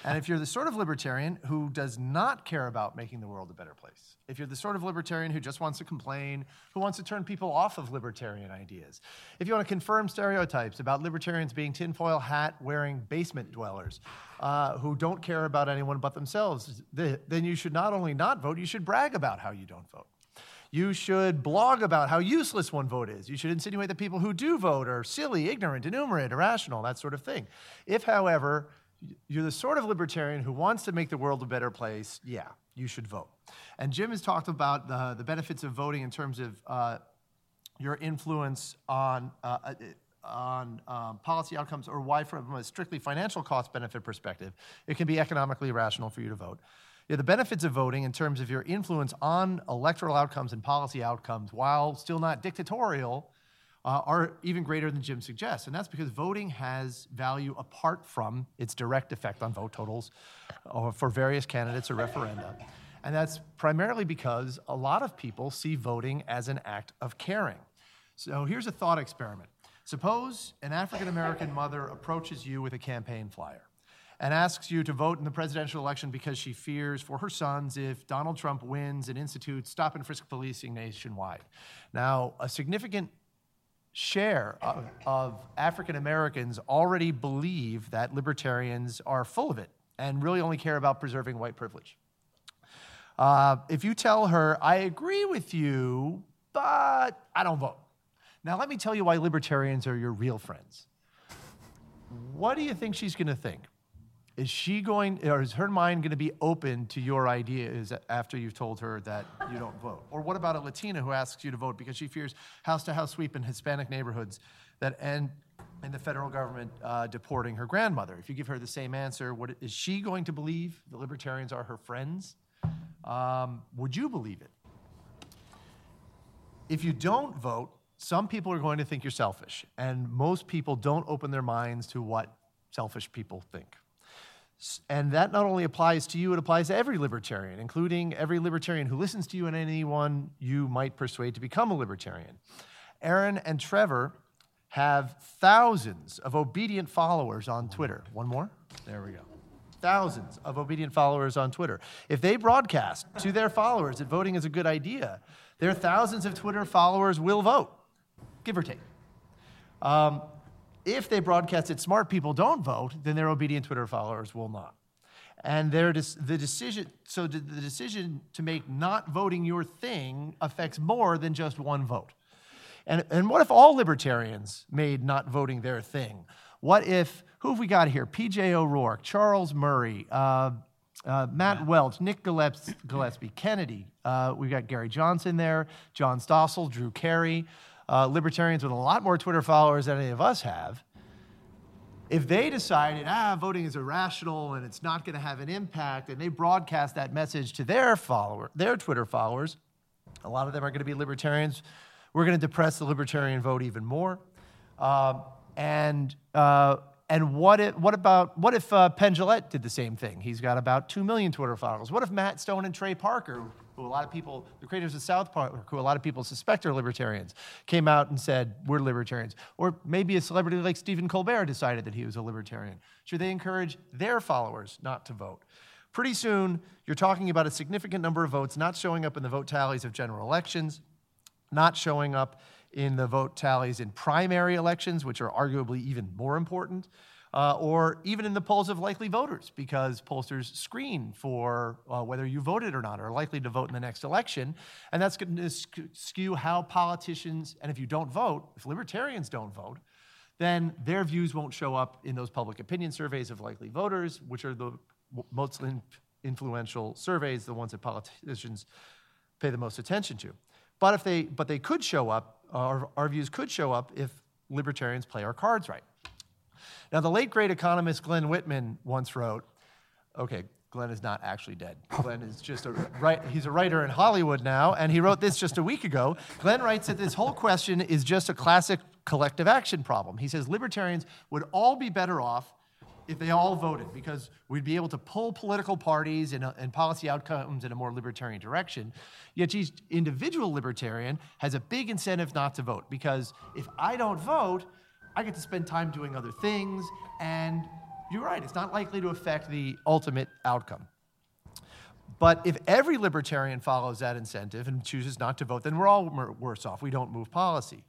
And 0.03 0.17
if 0.17 0.27
you're 0.27 0.39
the 0.39 0.45
sort 0.45 0.67
of 0.67 0.75
libertarian 0.75 1.37
who 1.45 1.69
does 1.69 1.99
not 1.99 2.43
care 2.43 2.67
about 2.67 2.95
making 2.95 3.19
the 3.19 3.27
world 3.27 3.51
a 3.51 3.53
better 3.53 3.75
place, 3.75 4.17
if 4.27 4.39
you're 4.39 4.47
the 4.47 4.55
sort 4.55 4.75
of 4.75 4.83
libertarian 4.83 5.31
who 5.31 5.39
just 5.39 5.59
wants 5.59 5.77
to 5.77 5.83
complain, 5.83 6.45
who 6.73 6.79
wants 6.79 6.97
to 6.97 7.03
turn 7.03 7.23
people 7.23 7.51
off 7.51 7.77
of 7.77 7.91
libertarian 7.91 8.49
ideas, 8.49 9.01
if 9.39 9.47
you 9.47 9.53
want 9.53 9.67
to 9.67 9.71
confirm 9.71 10.07
stereotypes 10.07 10.79
about 10.79 11.03
libertarians 11.03 11.53
being 11.53 11.71
tinfoil 11.71 12.17
hat 12.17 12.55
wearing 12.61 13.01
basement 13.09 13.51
dwellers 13.51 13.99
uh, 14.39 14.77
who 14.79 14.95
don't 14.95 15.21
care 15.21 15.45
about 15.45 15.69
anyone 15.69 15.99
but 15.99 16.13
themselves, 16.13 16.81
then 16.93 17.43
you 17.43 17.55
should 17.55 17.73
not 17.73 17.93
only 17.93 18.13
not 18.13 18.41
vote, 18.41 18.57
you 18.57 18.65
should 18.65 18.85
brag 18.85 19.13
about 19.13 19.39
how 19.39 19.51
you 19.51 19.65
don't 19.65 19.89
vote. 19.91 20.07
You 20.73 20.93
should 20.93 21.43
blog 21.43 21.83
about 21.83 22.09
how 22.09 22.19
useless 22.19 22.71
one 22.71 22.87
vote 22.87 23.09
is. 23.09 23.27
You 23.27 23.35
should 23.35 23.51
insinuate 23.51 23.89
that 23.89 23.97
people 23.97 24.19
who 24.19 24.31
do 24.31 24.57
vote 24.57 24.87
are 24.87 25.03
silly, 25.03 25.49
ignorant, 25.49 25.85
innumerate, 25.85 26.31
irrational, 26.31 26.81
that 26.83 26.97
sort 26.97 27.13
of 27.13 27.21
thing. 27.21 27.47
If, 27.85 28.03
however, 28.03 28.69
you're 29.27 29.43
the 29.43 29.51
sort 29.51 29.77
of 29.77 29.85
libertarian 29.85 30.43
who 30.43 30.51
wants 30.51 30.83
to 30.83 30.91
make 30.91 31.09
the 31.09 31.17
world 31.17 31.41
a 31.41 31.45
better 31.45 31.71
place, 31.71 32.19
yeah, 32.23 32.47
you 32.75 32.87
should 32.87 33.07
vote. 33.07 33.29
And 33.79 33.91
Jim 33.91 34.11
has 34.11 34.21
talked 34.21 34.47
about 34.47 34.87
the, 34.87 35.15
the 35.17 35.23
benefits 35.23 35.63
of 35.63 35.71
voting 35.71 36.01
in 36.01 36.11
terms 36.11 36.39
of 36.39 36.61
uh, 36.67 36.97
your 37.79 37.95
influence 37.95 38.75
on, 38.87 39.31
uh, 39.43 39.57
uh, 39.63 39.73
on 40.23 40.81
um, 40.87 41.19
policy 41.23 41.57
outcomes 41.57 41.87
or 41.87 41.99
why, 41.99 42.23
from 42.23 42.53
a 42.53 42.63
strictly 42.63 42.99
financial 42.99 43.41
cost 43.41 43.73
benefit 43.73 44.03
perspective, 44.03 44.53
it 44.87 44.97
can 44.97 45.07
be 45.07 45.19
economically 45.19 45.71
rational 45.71 46.09
for 46.09 46.21
you 46.21 46.29
to 46.29 46.35
vote. 46.35 46.59
Yeah, 47.09 47.15
the 47.15 47.23
benefits 47.23 47.63
of 47.63 47.71
voting 47.71 48.03
in 48.03 48.11
terms 48.11 48.39
of 48.39 48.49
your 48.49 48.61
influence 48.61 49.13
on 49.21 49.61
electoral 49.67 50.15
outcomes 50.15 50.53
and 50.53 50.63
policy 50.63 51.03
outcomes, 51.03 51.51
while 51.51 51.95
still 51.95 52.19
not 52.19 52.41
dictatorial, 52.41 53.31
uh, 53.83 54.01
are 54.05 54.33
even 54.43 54.63
greater 54.63 54.91
than 54.91 55.01
Jim 55.01 55.21
suggests. 55.21 55.67
And 55.67 55.75
that's 55.75 55.87
because 55.87 56.09
voting 56.09 56.49
has 56.49 57.07
value 57.13 57.55
apart 57.57 58.05
from 58.05 58.45
its 58.57 58.75
direct 58.75 59.11
effect 59.11 59.41
on 59.41 59.53
vote 59.53 59.73
totals 59.73 60.11
uh, 60.69 60.91
for 60.91 61.09
various 61.09 61.45
candidates 61.45 61.89
or 61.89 61.95
referenda. 61.95 62.55
And 63.03 63.15
that's 63.15 63.39
primarily 63.57 64.05
because 64.05 64.59
a 64.67 64.75
lot 64.75 65.01
of 65.01 65.17
people 65.17 65.49
see 65.49 65.75
voting 65.75 66.23
as 66.27 66.47
an 66.47 66.61
act 66.65 66.93
of 67.01 67.17
caring. 67.17 67.57
So 68.15 68.45
here's 68.45 68.67
a 68.67 68.71
thought 68.71 68.99
experiment. 68.99 69.49
Suppose 69.83 70.53
an 70.61 70.71
African 70.71 71.07
American 71.07 71.51
mother 71.51 71.85
approaches 71.85 72.45
you 72.45 72.61
with 72.61 72.73
a 72.73 72.77
campaign 72.77 73.29
flyer 73.29 73.63
and 74.19 74.31
asks 74.35 74.69
you 74.69 74.83
to 74.83 74.93
vote 74.93 75.17
in 75.17 75.25
the 75.25 75.31
presidential 75.31 75.81
election 75.81 76.11
because 76.11 76.37
she 76.37 76.53
fears 76.53 77.01
for 77.01 77.17
her 77.17 77.29
sons 77.29 77.75
if 77.75 78.05
Donald 78.05 78.37
Trump 78.37 78.61
wins 78.61 79.09
and 79.09 79.17
institutes 79.17 79.71
stop 79.71 79.95
and 79.95 80.05
frisk 80.05 80.29
policing 80.29 80.75
nationwide. 80.75 81.41
Now, 81.91 82.35
a 82.39 82.47
significant 82.47 83.09
share 83.93 84.57
of, 84.61 84.85
of 85.05 85.45
African 85.57 85.95
Americans 85.95 86.59
already 86.69 87.11
believe 87.11 87.91
that 87.91 88.13
libertarians 88.13 89.01
are 89.05 89.25
full 89.25 89.51
of 89.51 89.57
it 89.57 89.69
and 89.97 90.23
really 90.23 90.41
only 90.41 90.57
care 90.57 90.77
about 90.77 90.99
preserving 90.99 91.37
white 91.37 91.55
privilege. 91.55 91.97
Uh, 93.19 93.57
if 93.69 93.83
you 93.83 93.93
tell 93.93 94.27
her, 94.27 94.57
I 94.61 94.77
agree 94.77 95.25
with 95.25 95.53
you, 95.53 96.23
but 96.53 97.19
I 97.35 97.43
don't 97.43 97.59
vote. 97.59 97.77
Now, 98.43 98.57
let 98.57 98.69
me 98.69 98.77
tell 98.77 98.95
you 98.95 99.05
why 99.05 99.17
libertarians 99.17 99.85
are 99.85 99.95
your 99.95 100.11
real 100.11 100.39
friends. 100.39 100.87
What 102.33 102.55
do 102.55 102.63
you 102.63 102.73
think 102.73 102.95
she's 102.95 103.15
going 103.15 103.27
to 103.27 103.35
think? 103.35 103.59
Is 104.41 104.49
she 104.49 104.81
going, 104.81 105.19
or 105.29 105.39
is 105.43 105.51
her 105.51 105.67
mind 105.67 106.01
going 106.01 106.09
to 106.09 106.15
be 106.17 106.31
open 106.41 106.87
to 106.87 106.99
your 106.99 107.27
ideas 107.27 107.93
after 108.09 108.37
you've 108.37 108.55
told 108.55 108.79
her 108.79 108.99
that 109.01 109.27
you 109.53 109.59
don't 109.59 109.79
vote? 109.79 110.03
Or 110.09 110.19
what 110.19 110.35
about 110.35 110.55
a 110.55 110.59
Latina 110.59 110.99
who 110.99 111.11
asks 111.11 111.43
you 111.43 111.51
to 111.51 111.57
vote 111.57 111.77
because 111.77 111.95
she 111.95 112.07
fears 112.07 112.33
house 112.63 112.81
to 112.85 112.93
house 112.93 113.11
sweep 113.11 113.35
in 113.35 113.43
Hispanic 113.43 113.91
neighborhoods 113.91 114.39
that 114.79 114.97
end 114.99 115.29
in 115.83 115.91
the 115.91 115.99
federal 115.99 116.27
government 116.27 116.71
uh, 116.83 117.05
deporting 117.05 117.55
her 117.55 117.67
grandmother? 117.67 118.17
If 118.19 118.29
you 118.29 118.33
give 118.33 118.47
her 118.47 118.57
the 118.57 118.65
same 118.65 118.95
answer, 118.95 119.31
what, 119.35 119.51
is 119.61 119.71
she 119.71 120.01
going 120.01 120.23
to 120.23 120.33
believe 120.33 120.81
the 120.89 120.97
libertarians 120.97 121.53
are 121.53 121.61
her 121.61 121.77
friends? 121.77 122.35
Um, 123.03 123.61
would 123.77 123.95
you 123.95 124.09
believe 124.09 124.41
it? 124.41 124.49
If 126.67 126.83
you 126.83 126.93
don't 126.93 127.35
vote, 127.35 127.69
some 127.99 128.27
people 128.27 128.51
are 128.51 128.59
going 128.59 128.79
to 128.79 128.85
think 128.85 129.03
you're 129.03 129.11
selfish, 129.11 129.67
and 129.77 130.11
most 130.11 130.47
people 130.47 130.75
don't 130.75 131.05
open 131.07 131.29
their 131.29 131.43
minds 131.43 131.85
to 131.87 132.01
what 132.01 132.35
selfish 132.71 133.11
people 133.11 133.43
think. 133.51 133.75
And 134.89 135.11
that 135.11 135.31
not 135.31 135.45
only 135.45 135.63
applies 135.63 136.05
to 136.07 136.19
you, 136.19 136.33
it 136.33 136.39
applies 136.39 136.67
to 136.67 136.75
every 136.75 136.97
libertarian, 136.97 137.59
including 137.59 138.13
every 138.13 138.39
libertarian 138.39 138.87
who 138.87 138.95
listens 138.95 139.25
to 139.27 139.37
you 139.37 139.47
and 139.47 139.55
anyone 139.55 140.29
you 140.39 140.67
might 140.67 140.95
persuade 140.95 141.33
to 141.35 141.41
become 141.41 141.71
a 141.71 141.75
libertarian. 141.75 142.37
Aaron 143.01 143.39
and 143.39 143.59
Trevor 143.59 144.13
have 144.69 145.15
thousands 145.39 146.19
of 146.19 146.35
obedient 146.35 146.89
followers 146.89 147.47
on 147.47 147.69
Twitter. 147.69 148.03
One 148.13 148.27
more? 148.27 148.51
There 148.85 149.01
we 149.03 149.11
go. 149.13 149.25
thousands 149.81 150.39
of 150.45 150.57
obedient 150.57 150.93
followers 150.93 151.35
on 151.37 151.51
Twitter. 151.51 151.79
If 152.07 152.21
they 152.21 152.35
broadcast 152.35 153.07
to 153.19 153.31
their 153.31 153.49
followers 153.49 153.97
that 153.97 154.07
voting 154.07 154.35
is 154.35 154.45
a 154.45 154.49
good 154.49 154.67
idea, 154.67 155.19
their 155.57 155.73
thousands 155.73 156.25
of 156.25 156.35
Twitter 156.35 156.65
followers 156.65 157.19
will 157.19 157.41
vote, 157.41 157.71
give 158.43 158.57
or 158.57 158.61
take. 158.61 158.79
Um, 159.81 160.21
if 160.85 161.09
they 161.09 161.19
broadcast 161.19 161.67
that 161.67 161.79
smart 161.79 162.09
people 162.09 162.33
don't 162.33 162.63
vote, 162.63 162.93
then 163.03 163.15
their 163.15 163.29
obedient 163.29 163.65
Twitter 163.65 163.87
followers 163.87 164.33
will 164.33 164.49
not. 164.49 164.75
And 165.43 165.71
their 165.71 165.91
the 165.91 166.37
decision, 166.37 166.91
so 167.03 167.25
the 167.25 167.39
decision 167.39 168.21
to 168.33 168.43
make 168.43 168.69
not 168.69 169.09
voting 169.09 169.43
your 169.43 169.63
thing 169.63 170.35
affects 170.39 170.79
more 170.79 171.17
than 171.17 171.33
just 171.33 171.59
one 171.59 171.85
vote. 171.85 172.11
And, 172.85 173.03
and 173.09 173.29
what 173.29 173.41
if 173.41 173.51
all 173.51 173.75
libertarians 173.75 174.65
made 174.71 175.03
not 175.03 175.29
voting 175.29 175.61
their 175.61 175.81
thing? 175.81 176.25
What 176.59 176.85
if, 176.85 177.23
who 177.39 177.49
have 177.49 177.59
we 177.59 177.67
got 177.67 177.87
here? 177.87 178.05
PJ 178.05 178.51
O'Rourke, 178.51 179.01
Charles 179.01 179.53
Murray, 179.53 180.05
uh, 180.11 180.51
uh, 181.05 181.27
Matt 181.31 181.65
Welch, 181.65 181.99
Nick 181.99 182.21
Gillespie, 182.21 182.73
Gillespie 182.85 183.31
Kennedy. 183.35 183.87
Uh, 184.05 184.35
we've 184.37 184.51
got 184.51 184.67
Gary 184.67 184.89
Johnson 184.89 185.37
there, 185.37 185.67
John 185.93 186.19
Stossel, 186.19 186.69
Drew 186.69 186.91
Carey, 186.91 187.45
uh, 187.89 188.05
libertarians 188.05 188.63
with 188.63 188.71
a 188.71 188.75
lot 188.75 189.03
more 189.03 189.17
Twitter 189.17 189.41
followers 189.41 189.85
than 189.85 189.97
any 189.99 190.09
of 190.09 190.21
us 190.21 190.41
have. 190.41 190.83
If 192.09 192.27
they 192.27 192.49
decided, 192.49 193.05
ah, 193.07 193.37
voting 193.39 193.65
is 193.65 193.75
irrational 193.75 194.53
and 194.53 194.65
it's 194.65 194.83
not 194.83 195.05
going 195.05 195.13
to 195.13 195.21
have 195.21 195.39
an 195.39 195.47
impact, 195.47 196.09
and 196.09 196.19
they 196.19 196.27
broadcast 196.27 196.95
that 196.95 197.13
message 197.13 197.53
to 197.53 197.63
their 197.63 197.95
follower, 197.95 198.51
their 198.53 198.75
Twitter 198.75 199.05
followers, 199.05 199.57
a 200.23 200.29
lot 200.29 200.47
of 200.47 200.53
them 200.53 200.63
are 200.63 200.69
going 200.69 200.79
to 200.79 200.85
be 200.85 200.93
libertarians. 200.93 201.63
We're 202.13 202.25
going 202.25 202.37
to 202.37 202.45
depress 202.45 202.79
the 202.79 202.85
libertarian 202.85 203.41
vote 203.41 203.63
even 203.63 203.85
more. 203.85 204.19
Uh, 204.77 205.21
and 205.55 206.15
uh, 206.33 206.77
and 207.09 207.35
what 207.35 207.59
if, 207.59 207.77
what 207.77 207.93
about 207.93 208.37
what 208.37 208.53
if 208.53 208.71
uh, 208.71 208.89
Penn 208.89 209.13
Jillette 209.13 209.49
did 209.49 209.63
the 209.63 209.69
same 209.69 209.95
thing? 209.95 210.21
He's 210.21 210.39
got 210.39 210.57
about 210.57 210.87
two 210.89 211.03
million 211.03 211.31
Twitter 211.31 211.57
followers. 211.57 211.91
What 211.91 212.03
if 212.03 212.11
Matt 212.11 212.39
Stone 212.39 212.65
and 212.65 212.73
Trey 212.73 212.95
Parker, 212.95 213.43
who 213.75 213.85
a 213.85 213.87
lot 213.87 214.03
of 214.03 214.11
people, 214.11 214.45
the 214.59 214.67
creators 214.67 214.95
of 214.95 215.01
South 215.01 215.31
Park, 215.31 215.69
who 215.69 215.79
a 215.79 215.81
lot 215.81 215.97
of 215.97 216.03
people 216.03 216.23
suspect 216.23 216.65
are 216.65 216.73
libertarians, 216.73 217.33
came 217.65 217.87
out 217.87 218.09
and 218.09 218.19
said 218.19 218.55
we're 218.65 218.79
libertarians? 218.79 219.35
Or 219.57 219.75
maybe 219.85 220.15
a 220.17 220.21
celebrity 220.21 220.57
like 220.57 220.77
Stephen 220.77 221.07
Colbert 221.07 221.45
decided 221.45 221.85
that 221.85 221.95
he 221.95 222.05
was 222.05 222.15
a 222.15 222.21
libertarian. 222.21 222.79
Should 223.03 223.19
they 223.19 223.31
encourage 223.31 223.77
their 223.93 224.19
followers 224.19 224.77
not 224.81 225.05
to 225.07 225.13
vote? 225.13 225.43
Pretty 225.91 226.13
soon, 226.13 226.61
you're 226.85 226.95
talking 226.95 227.29
about 227.29 227.47
a 227.47 227.51
significant 227.51 228.01
number 228.01 228.23
of 228.23 228.31
votes 228.31 228.55
not 228.55 228.75
showing 228.77 229.05
up 229.05 229.17
in 229.17 229.23
the 229.23 229.29
vote 229.29 229.47
tallies 229.47 229.83
of 229.83 229.91
general 229.91 230.25
elections, 230.25 230.81
not 231.51 231.75
showing 231.75 232.15
up 232.15 232.41
in 232.71 232.95
the 232.95 233.07
vote 233.07 233.35
tallies 233.35 233.79
in 233.79 233.91
primary 233.91 234.55
elections, 234.55 235.03
which 235.03 235.19
are 235.19 235.29
arguably 235.29 235.83
even 235.83 236.09
more 236.15 236.37
important, 236.37 236.87
uh, 237.33 237.55
or 237.59 237.99
even 238.03 238.25
in 238.25 238.33
the 238.33 238.41
polls 238.41 238.69
of 238.69 238.79
likely 238.79 239.07
voters, 239.07 239.51
because 239.55 240.01
pollsters 240.01 240.53
screen 240.55 241.13
for 241.15 241.79
uh, 241.89 242.03
whether 242.03 242.25
you 242.25 242.41
voted 242.41 242.75
or 242.75 242.81
not, 242.81 242.99
or 242.99 243.07
are 243.07 243.11
likely 243.11 243.39
to 243.39 243.49
vote 243.49 243.69
in 243.69 243.73
the 243.73 243.79
next 243.79 244.03
election. 244.03 244.53
And 244.91 245.01
that's 245.01 245.17
going 245.17 245.37
to 245.37 245.49
skew 245.93 246.35
how 246.35 246.63
politicians, 246.63 247.55
and 247.61 247.71
if 247.71 247.79
you 247.79 247.87
don't 247.87 248.11
vote, 248.11 248.49
if 248.57 248.65
libertarians 248.65 249.29
don't 249.29 249.53
vote, 249.53 249.77
then 250.39 250.73
their 250.83 251.03
views 251.03 251.33
won't 251.33 251.53
show 251.53 251.75
up 251.75 252.01
in 252.03 252.15
those 252.15 252.29
public 252.29 252.59
opinion 252.59 252.91
surveys 252.91 253.31
of 253.31 253.39
likely 253.39 253.69
voters, 253.69 254.21
which 254.27 254.43
are 254.43 254.53
the 254.53 254.71
most 255.31 255.61
influential 256.23 256.95
surveys, 256.95 257.45
the 257.45 257.53
ones 257.53 257.71
that 257.71 257.79
politicians 257.79 258.65
pay 259.39 259.49
the 259.49 259.57
most 259.57 259.79
attention 259.79 260.17
to. 260.17 260.33
But 260.79 260.95
if 260.95 261.03
they, 261.03 261.23
but 261.23 261.47
they 261.47 261.59
could 261.59 261.83
show 261.83 262.09
up 262.09 262.39
our, 262.51 262.89
our 262.97 263.07
views 263.07 263.29
could 263.29 263.49
show 263.49 263.71
up 263.71 263.91
if 263.95 264.11
libertarians 264.49 265.05
play 265.05 265.23
our 265.23 265.33
cards 265.33 265.69
right. 265.69 265.83
Now, 266.91 266.99
the 266.99 267.11
late 267.11 267.29
great 267.29 267.51
economist 267.51 268.03
Glen 268.03 268.29
Whitman 268.29 268.77
once 268.83 269.15
wrote, 269.15 269.43
okay, 270.17 270.43
Glen 270.71 270.89
is 270.89 271.03
not 271.03 271.19
actually 271.23 271.55
dead. 271.55 271.77
Glen 272.01 272.23
is 272.23 272.41
just 272.41 272.65
a 272.65 272.71
right, 272.99 273.21
he's 273.29 273.45
a 273.45 273.51
writer 273.51 273.83
in 273.83 273.89
Hollywood 273.89 274.43
now, 274.43 274.73
and 274.73 274.91
he 274.91 275.01
wrote 275.01 275.19
this 275.19 275.37
just 275.37 275.57
a 275.57 275.63
week 275.63 275.83
ago. 275.83 276.15
Glen 276.39 276.61
writes 276.61 276.87
that 276.87 276.97
this 276.97 277.13
whole 277.13 277.33
question 277.33 277.81
is 277.81 278.03
just 278.03 278.29
a 278.29 278.33
classic 278.33 278.79
collective 279.05 279.47
action 279.47 279.83
problem. 279.83 280.17
He 280.17 280.27
says 280.27 280.47
libertarians 280.47 281.05
would 281.29 281.43
all 281.51 281.75
be 281.75 281.89
better 281.89 282.21
off 282.21 282.53
if 283.07 283.19
they 283.19 283.31
all 283.31 283.55
voted, 283.55 283.93
because 283.93 284.29
we'd 284.47 284.63
be 284.63 284.75
able 284.75 284.87
to 284.87 284.97
pull 284.97 285.33
political 285.33 285.75
parties 285.75 286.33
and, 286.33 286.43
uh, 286.43 286.53
and 286.57 286.71
policy 286.71 287.09
outcomes 287.09 287.65
in 287.65 287.71
a 287.71 287.75
more 287.75 287.91
libertarian 287.91 288.39
direction. 288.39 288.93
Yet 289.35 289.53
each 289.53 289.71
individual 289.89 290.53
libertarian 290.53 291.19
has 291.39 291.53
a 291.53 291.59
big 291.59 291.89
incentive 291.89 292.33
not 292.33 292.55
to 292.55 292.61
vote, 292.61 292.85
because 292.89 293.33
if 293.55 293.67
I 293.77 293.97
don't 293.97 294.19
vote, 294.19 294.65
I 295.15 295.23
get 295.23 295.35
to 295.35 295.41
spend 295.41 295.67
time 295.67 295.91
doing 295.91 296.15
other 296.15 296.31
things, 296.31 296.85
and 297.19 297.63
you're 298.11 298.23
right, 298.23 298.43
it's 298.43 298.55
not 298.55 298.73
likely 298.73 299.01
to 299.01 299.09
affect 299.09 299.49
the 299.49 299.75
ultimate 299.85 300.29
outcome. 300.45 300.87
But 302.19 302.45
if 302.45 302.57
every 302.67 302.97
libertarian 302.97 303.59
follows 303.59 303.99
that 303.99 304.15
incentive 304.15 304.67
and 304.67 304.83
chooses 304.83 305.19
not 305.19 305.37
to 305.39 305.45
vote, 305.45 305.63
then 305.63 305.77
we're 305.77 305.87
all 305.87 306.05
worse 306.39 306.65
off. 306.65 306.81
We 306.81 306.91
don't 306.91 307.11
move 307.11 307.31
policy. 307.31 307.83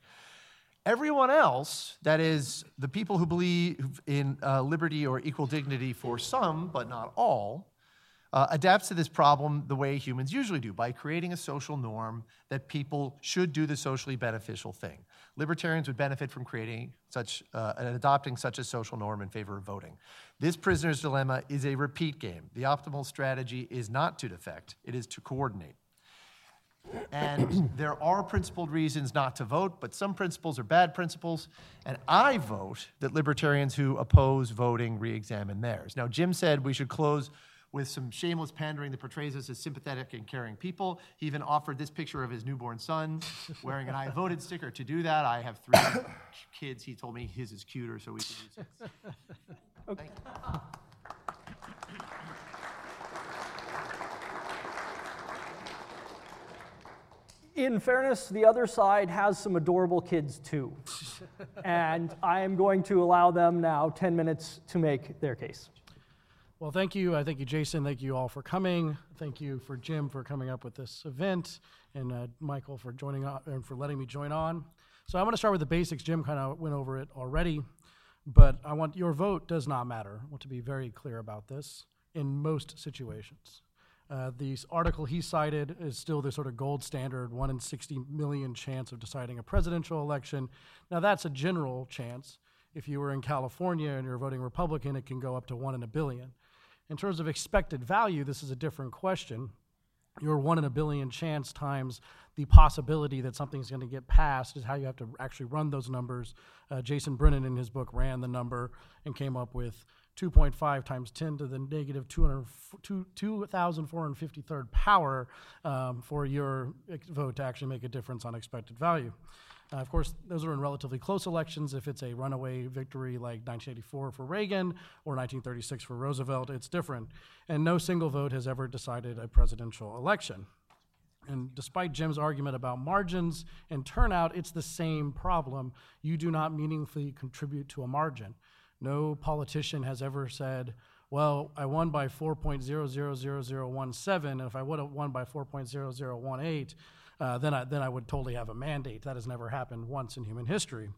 Everyone 0.84 1.30
else, 1.30 1.96
that 2.02 2.18
is, 2.18 2.64
the 2.78 2.88
people 2.88 3.18
who 3.18 3.26
believe 3.26 4.00
in 4.06 4.38
uh, 4.42 4.62
liberty 4.62 5.06
or 5.06 5.20
equal 5.20 5.46
dignity 5.46 5.92
for 5.92 6.18
some, 6.18 6.68
but 6.72 6.88
not 6.88 7.12
all, 7.14 7.71
uh, 8.32 8.46
adapts 8.50 8.88
to 8.88 8.94
this 8.94 9.08
problem 9.08 9.64
the 9.66 9.76
way 9.76 9.98
humans 9.98 10.32
usually 10.32 10.60
do 10.60 10.72
by 10.72 10.90
creating 10.90 11.32
a 11.32 11.36
social 11.36 11.76
norm 11.76 12.24
that 12.48 12.66
people 12.66 13.18
should 13.20 13.52
do 13.52 13.66
the 13.66 13.76
socially 13.76 14.16
beneficial 14.16 14.72
thing. 14.72 14.98
Libertarians 15.36 15.86
would 15.86 15.96
benefit 15.96 16.30
from 16.30 16.44
creating 16.44 16.92
such 17.10 17.42
uh, 17.52 17.74
and 17.76 17.88
adopting 17.88 18.36
such 18.36 18.58
a 18.58 18.64
social 18.64 18.96
norm 18.96 19.20
in 19.20 19.28
favor 19.28 19.56
of 19.56 19.64
voting. 19.64 19.96
This 20.40 20.56
prisoner's 20.56 21.00
dilemma 21.00 21.42
is 21.48 21.66
a 21.66 21.74
repeat 21.74 22.18
game. 22.18 22.50
The 22.54 22.62
optimal 22.62 23.04
strategy 23.04 23.68
is 23.70 23.90
not 23.90 24.18
to 24.20 24.28
defect, 24.28 24.76
it 24.84 24.94
is 24.94 25.06
to 25.08 25.20
coordinate. 25.20 25.74
And 27.12 27.70
there 27.76 28.02
are 28.02 28.22
principled 28.22 28.70
reasons 28.70 29.14
not 29.14 29.36
to 29.36 29.44
vote, 29.44 29.80
but 29.80 29.94
some 29.94 30.14
principles 30.14 30.58
are 30.58 30.64
bad 30.64 30.94
principles. 30.94 31.48
And 31.86 31.98
I 32.08 32.38
vote 32.38 32.88
that 33.00 33.12
libertarians 33.12 33.74
who 33.74 33.96
oppose 33.98 34.50
voting 34.50 34.98
re 34.98 35.14
examine 35.14 35.60
theirs. 35.60 35.96
Now, 35.96 36.08
Jim 36.08 36.32
said 36.32 36.64
we 36.64 36.72
should 36.72 36.88
close 36.88 37.30
with 37.72 37.88
some 37.88 38.10
shameless 38.10 38.50
pandering 38.50 38.90
that 38.90 39.00
portrays 39.00 39.34
us 39.34 39.48
as 39.48 39.58
sympathetic 39.58 40.12
and 40.12 40.26
caring 40.26 40.56
people. 40.56 41.00
He 41.16 41.26
even 41.26 41.42
offered 41.42 41.78
this 41.78 41.90
picture 41.90 42.22
of 42.22 42.30
his 42.30 42.44
newborn 42.44 42.78
son 42.78 43.20
wearing 43.62 43.88
an 43.88 43.94
I 43.94 44.10
voted 44.10 44.42
sticker. 44.42 44.70
To 44.70 44.84
do 44.84 45.02
that, 45.02 45.24
I 45.24 45.40
have 45.40 45.58
three 45.58 46.02
kids. 46.58 46.84
He 46.84 46.94
told 46.94 47.14
me 47.14 47.26
his 47.26 47.52
is 47.52 47.64
cuter, 47.64 47.98
so 47.98 48.12
we 48.12 48.20
can 48.20 48.36
use 48.44 48.58
it. 48.58 48.92
Okay. 49.88 50.08
in 57.54 57.78
fairness, 57.78 58.28
the 58.28 58.44
other 58.44 58.66
side 58.66 59.10
has 59.10 59.38
some 59.38 59.56
adorable 59.56 60.00
kids 60.00 60.38
too. 60.38 60.72
and 61.64 62.14
I 62.22 62.40
am 62.40 62.56
going 62.56 62.82
to 62.84 63.02
allow 63.02 63.30
them 63.30 63.60
now 63.60 63.90
10 63.90 64.16
minutes 64.16 64.60
to 64.68 64.78
make 64.78 65.20
their 65.20 65.34
case. 65.34 65.68
Well, 66.62 66.70
thank 66.70 66.94
you. 66.94 67.16
I 67.16 67.24
thank 67.24 67.40
you, 67.40 67.44
Jason. 67.44 67.82
Thank 67.82 68.02
you 68.02 68.16
all 68.16 68.28
for 68.28 68.40
coming. 68.40 68.96
Thank 69.16 69.40
you 69.40 69.58
for 69.58 69.76
Jim 69.76 70.08
for 70.08 70.22
coming 70.22 70.48
up 70.48 70.62
with 70.62 70.76
this 70.76 71.02
event, 71.04 71.58
and 71.92 72.12
uh, 72.12 72.28
Michael 72.38 72.78
for 72.78 72.92
joining 72.92 73.24
on 73.24 73.40
and 73.46 73.66
for 73.66 73.74
letting 73.74 73.98
me 73.98 74.06
join 74.06 74.30
on. 74.30 74.64
So 75.08 75.18
I'm 75.18 75.24
going 75.24 75.32
to 75.32 75.36
start 75.36 75.50
with 75.50 75.58
the 75.58 75.66
basics. 75.66 76.04
Jim 76.04 76.22
kind 76.22 76.38
of 76.38 76.60
went 76.60 76.72
over 76.72 77.00
it 77.00 77.08
already, 77.16 77.62
but 78.24 78.60
I 78.64 78.74
want 78.74 78.96
your 78.96 79.12
vote 79.12 79.48
does 79.48 79.66
not 79.66 79.88
matter. 79.88 80.20
I 80.22 80.30
want 80.30 80.40
to 80.42 80.48
be 80.48 80.60
very 80.60 80.90
clear 80.90 81.18
about 81.18 81.48
this 81.48 81.84
in 82.14 82.28
most 82.28 82.78
situations. 82.78 83.62
Uh, 84.08 84.30
the 84.38 84.56
article 84.70 85.04
he 85.04 85.20
cited 85.20 85.74
is 85.80 85.98
still 85.98 86.22
the 86.22 86.30
sort 86.30 86.46
of 86.46 86.56
gold 86.56 86.84
standard, 86.84 87.32
one 87.32 87.50
in 87.50 87.58
60 87.58 88.02
million 88.08 88.54
chance 88.54 88.92
of 88.92 89.00
deciding 89.00 89.40
a 89.40 89.42
presidential 89.42 90.00
election. 90.00 90.48
Now, 90.92 91.00
that's 91.00 91.24
a 91.24 91.30
general 91.30 91.86
chance. 91.86 92.38
If 92.72 92.86
you 92.86 93.00
were 93.00 93.12
in 93.12 93.20
California 93.20 93.90
and 93.90 94.06
you're 94.06 94.16
voting 94.16 94.40
Republican, 94.40 94.94
it 94.94 95.06
can 95.06 95.18
go 95.18 95.34
up 95.34 95.46
to 95.46 95.56
one 95.56 95.74
in 95.74 95.82
a 95.82 95.88
billion. 95.88 96.30
In 96.90 96.96
terms 96.96 97.20
of 97.20 97.28
expected 97.28 97.84
value, 97.84 98.24
this 98.24 98.42
is 98.42 98.50
a 98.50 98.56
different 98.56 98.92
question. 98.92 99.50
Your 100.20 100.38
one 100.38 100.58
in 100.58 100.64
a 100.64 100.70
billion 100.70 101.10
chance 101.10 101.52
times 101.52 102.00
the 102.36 102.44
possibility 102.46 103.20
that 103.20 103.36
something's 103.36 103.70
going 103.70 103.80
to 103.80 103.86
get 103.86 104.06
passed 104.06 104.56
is 104.56 104.62
how 104.64 104.74
you 104.74 104.86
have 104.86 104.96
to 104.96 105.14
actually 105.20 105.46
run 105.46 105.70
those 105.70 105.88
numbers. 105.90 106.34
Uh, 106.70 106.82
Jason 106.82 107.16
Brennan, 107.16 107.44
in 107.44 107.56
his 107.56 107.70
book, 107.70 107.90
ran 107.92 108.20
the 108.20 108.28
number 108.28 108.70
and 109.04 109.16
came 109.16 109.36
up 109.36 109.54
with 109.54 109.84
2.5 110.16 110.84
times 110.84 111.10
10 111.10 111.38
to 111.38 111.46
the 111.46 111.58
negative 111.58 112.06
2,453rd 112.08 114.70
power 114.70 115.28
um, 115.64 116.02
for 116.02 116.26
your 116.26 116.74
vote 117.10 117.36
to 117.36 117.42
actually 117.42 117.68
make 117.68 117.84
a 117.84 117.88
difference 117.88 118.24
on 118.24 118.34
expected 118.34 118.78
value. 118.78 119.12
Uh, 119.72 119.76
of 119.76 119.88
course, 119.90 120.14
those 120.28 120.44
are 120.44 120.52
in 120.52 120.60
relatively 120.60 120.98
close 120.98 121.24
elections. 121.26 121.72
If 121.72 121.88
it's 121.88 122.02
a 122.02 122.12
runaway 122.14 122.66
victory 122.66 123.14
like 123.14 123.40
1984 123.46 124.10
for 124.10 124.26
Reagan 124.26 124.74
or 125.04 125.16
1936 125.16 125.84
for 125.84 125.96
Roosevelt, 125.96 126.50
it's 126.50 126.68
different. 126.68 127.08
And 127.48 127.64
no 127.64 127.78
single 127.78 128.10
vote 128.10 128.32
has 128.32 128.46
ever 128.46 128.68
decided 128.68 129.18
a 129.18 129.28
presidential 129.28 129.96
election. 129.96 130.46
And 131.28 131.54
despite 131.54 131.92
Jim's 131.92 132.18
argument 132.18 132.56
about 132.56 132.80
margins 132.80 133.44
and 133.70 133.86
turnout, 133.86 134.36
it's 134.36 134.50
the 134.50 134.60
same 134.60 135.12
problem. 135.12 135.72
You 136.02 136.16
do 136.16 136.28
not 136.30 136.52
meaningfully 136.52 137.12
contribute 137.12 137.68
to 137.70 137.82
a 137.82 137.88
margin. 137.88 138.34
No 138.80 139.14
politician 139.14 139.84
has 139.84 140.02
ever 140.02 140.28
said, 140.28 140.74
well, 141.10 141.52
I 141.56 141.66
won 141.66 141.90
by 141.90 142.08
4.000017, 142.08 144.24
and 144.24 144.40
if 144.40 144.56
I 144.56 144.62
would 144.62 144.80
have 144.80 144.92
won 144.92 145.12
by 145.12 145.24
4.0018, 145.24 146.74
uh, 147.20 147.38
then, 147.38 147.54
I, 147.54 147.64
then 147.64 147.82
I 147.82 147.88
would 147.88 148.08
totally 148.08 148.34
have 148.34 148.48
a 148.48 148.54
mandate. 148.54 149.02
That 149.02 149.16
has 149.16 149.26
never 149.26 149.48
happened 149.48 149.88
once 149.88 150.16
in 150.16 150.24
human 150.24 150.46
history. 150.46 150.90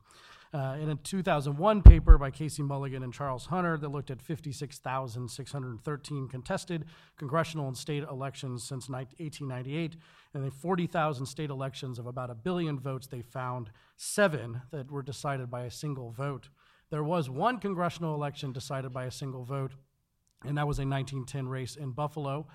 Uh, 0.54 0.76
in 0.80 0.88
a 0.88 0.94
2001 0.94 1.82
paper 1.82 2.16
by 2.16 2.30
Casey 2.30 2.62
Mulligan 2.62 3.02
and 3.02 3.12
Charles 3.12 3.46
Hunter 3.46 3.76
that 3.76 3.88
looked 3.88 4.12
at 4.12 4.22
56,613 4.22 6.28
contested 6.28 6.84
congressional 7.16 7.66
and 7.66 7.76
state 7.76 8.04
elections 8.04 8.62
since 8.62 8.88
1898, 8.88 9.96
and 10.32 10.46
the 10.46 10.52
40,000 10.52 11.26
state 11.26 11.50
elections 11.50 11.98
of 11.98 12.06
about 12.06 12.30
a 12.30 12.36
billion 12.36 12.78
votes, 12.78 13.08
they 13.08 13.20
found 13.20 13.72
seven 13.96 14.62
that 14.70 14.92
were 14.92 15.02
decided 15.02 15.50
by 15.50 15.64
a 15.64 15.70
single 15.72 16.12
vote. 16.12 16.50
There 16.88 17.02
was 17.02 17.28
one 17.28 17.58
congressional 17.58 18.14
election 18.14 18.52
decided 18.52 18.92
by 18.92 19.06
a 19.06 19.10
single 19.10 19.42
vote, 19.42 19.72
and 20.44 20.56
that 20.56 20.68
was 20.68 20.78
a 20.78 20.86
1910 20.86 21.48
race 21.48 21.74
in 21.74 21.90
Buffalo. 21.90 22.46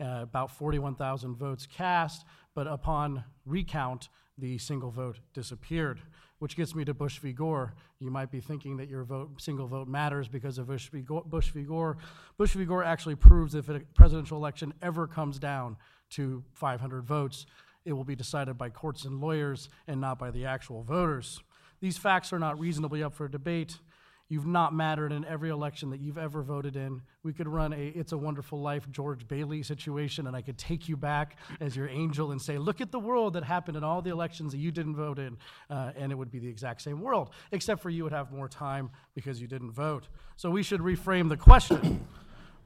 Uh, 0.00 0.20
about 0.22 0.52
41,000 0.52 1.34
votes 1.34 1.66
cast, 1.66 2.24
but 2.58 2.66
upon 2.66 3.22
recount, 3.46 4.08
the 4.36 4.58
single 4.58 4.90
vote 4.90 5.20
disappeared. 5.32 6.00
Which 6.40 6.56
gets 6.56 6.74
me 6.74 6.84
to 6.86 6.92
Bush 6.92 7.20
v. 7.20 7.32
Gore. 7.32 7.72
You 8.00 8.10
might 8.10 8.32
be 8.32 8.40
thinking 8.40 8.78
that 8.78 8.88
your 8.88 9.04
vote, 9.04 9.40
single 9.40 9.68
vote 9.68 9.86
matters 9.86 10.26
because 10.26 10.58
of 10.58 10.66
Bush 10.66 10.88
v. 10.88 11.02
Gore. 11.02 11.22
Bush 11.24 11.50
v. 11.50 11.62
Gore, 11.62 11.98
Bush 12.36 12.54
v. 12.54 12.64
Gore 12.64 12.82
actually 12.82 13.14
proves 13.14 13.52
that 13.52 13.60
if 13.60 13.68
a 13.68 13.78
presidential 13.94 14.36
election 14.38 14.74
ever 14.82 15.06
comes 15.06 15.38
down 15.38 15.76
to 16.10 16.42
500 16.54 17.04
votes, 17.04 17.46
it 17.84 17.92
will 17.92 18.02
be 18.02 18.16
decided 18.16 18.58
by 18.58 18.70
courts 18.70 19.04
and 19.04 19.20
lawyers 19.20 19.68
and 19.86 20.00
not 20.00 20.18
by 20.18 20.32
the 20.32 20.44
actual 20.44 20.82
voters. 20.82 21.40
These 21.80 21.96
facts 21.96 22.32
are 22.32 22.40
not 22.40 22.58
reasonably 22.58 23.04
up 23.04 23.14
for 23.14 23.28
debate. 23.28 23.78
You've 24.30 24.46
not 24.46 24.74
mattered 24.74 25.10
in 25.10 25.24
every 25.24 25.48
election 25.48 25.88
that 25.90 26.00
you've 26.00 26.18
ever 26.18 26.42
voted 26.42 26.76
in. 26.76 27.00
We 27.22 27.32
could 27.32 27.48
run 27.48 27.72
a 27.72 27.86
It's 27.94 28.12
a 28.12 28.18
Wonderful 28.18 28.60
Life 28.60 28.86
George 28.90 29.26
Bailey 29.26 29.62
situation, 29.62 30.26
and 30.26 30.36
I 30.36 30.42
could 30.42 30.58
take 30.58 30.86
you 30.86 30.98
back 30.98 31.38
as 31.60 31.74
your 31.74 31.88
angel 31.88 32.30
and 32.32 32.40
say, 32.40 32.58
Look 32.58 32.82
at 32.82 32.92
the 32.92 32.98
world 32.98 33.32
that 33.34 33.44
happened 33.44 33.78
in 33.78 33.84
all 33.84 34.02
the 34.02 34.10
elections 34.10 34.52
that 34.52 34.58
you 34.58 34.70
didn't 34.70 34.96
vote 34.96 35.18
in. 35.18 35.38
Uh, 35.70 35.92
and 35.96 36.12
it 36.12 36.14
would 36.14 36.30
be 36.30 36.38
the 36.38 36.48
exact 36.48 36.82
same 36.82 37.00
world, 37.00 37.30
except 37.52 37.80
for 37.80 37.88
you 37.88 38.04
would 38.04 38.12
have 38.12 38.30
more 38.30 38.48
time 38.48 38.90
because 39.14 39.40
you 39.40 39.46
didn't 39.46 39.72
vote. 39.72 40.08
So 40.36 40.50
we 40.50 40.62
should 40.62 40.80
reframe 40.80 41.30
the 41.30 41.36
question. 41.38 42.06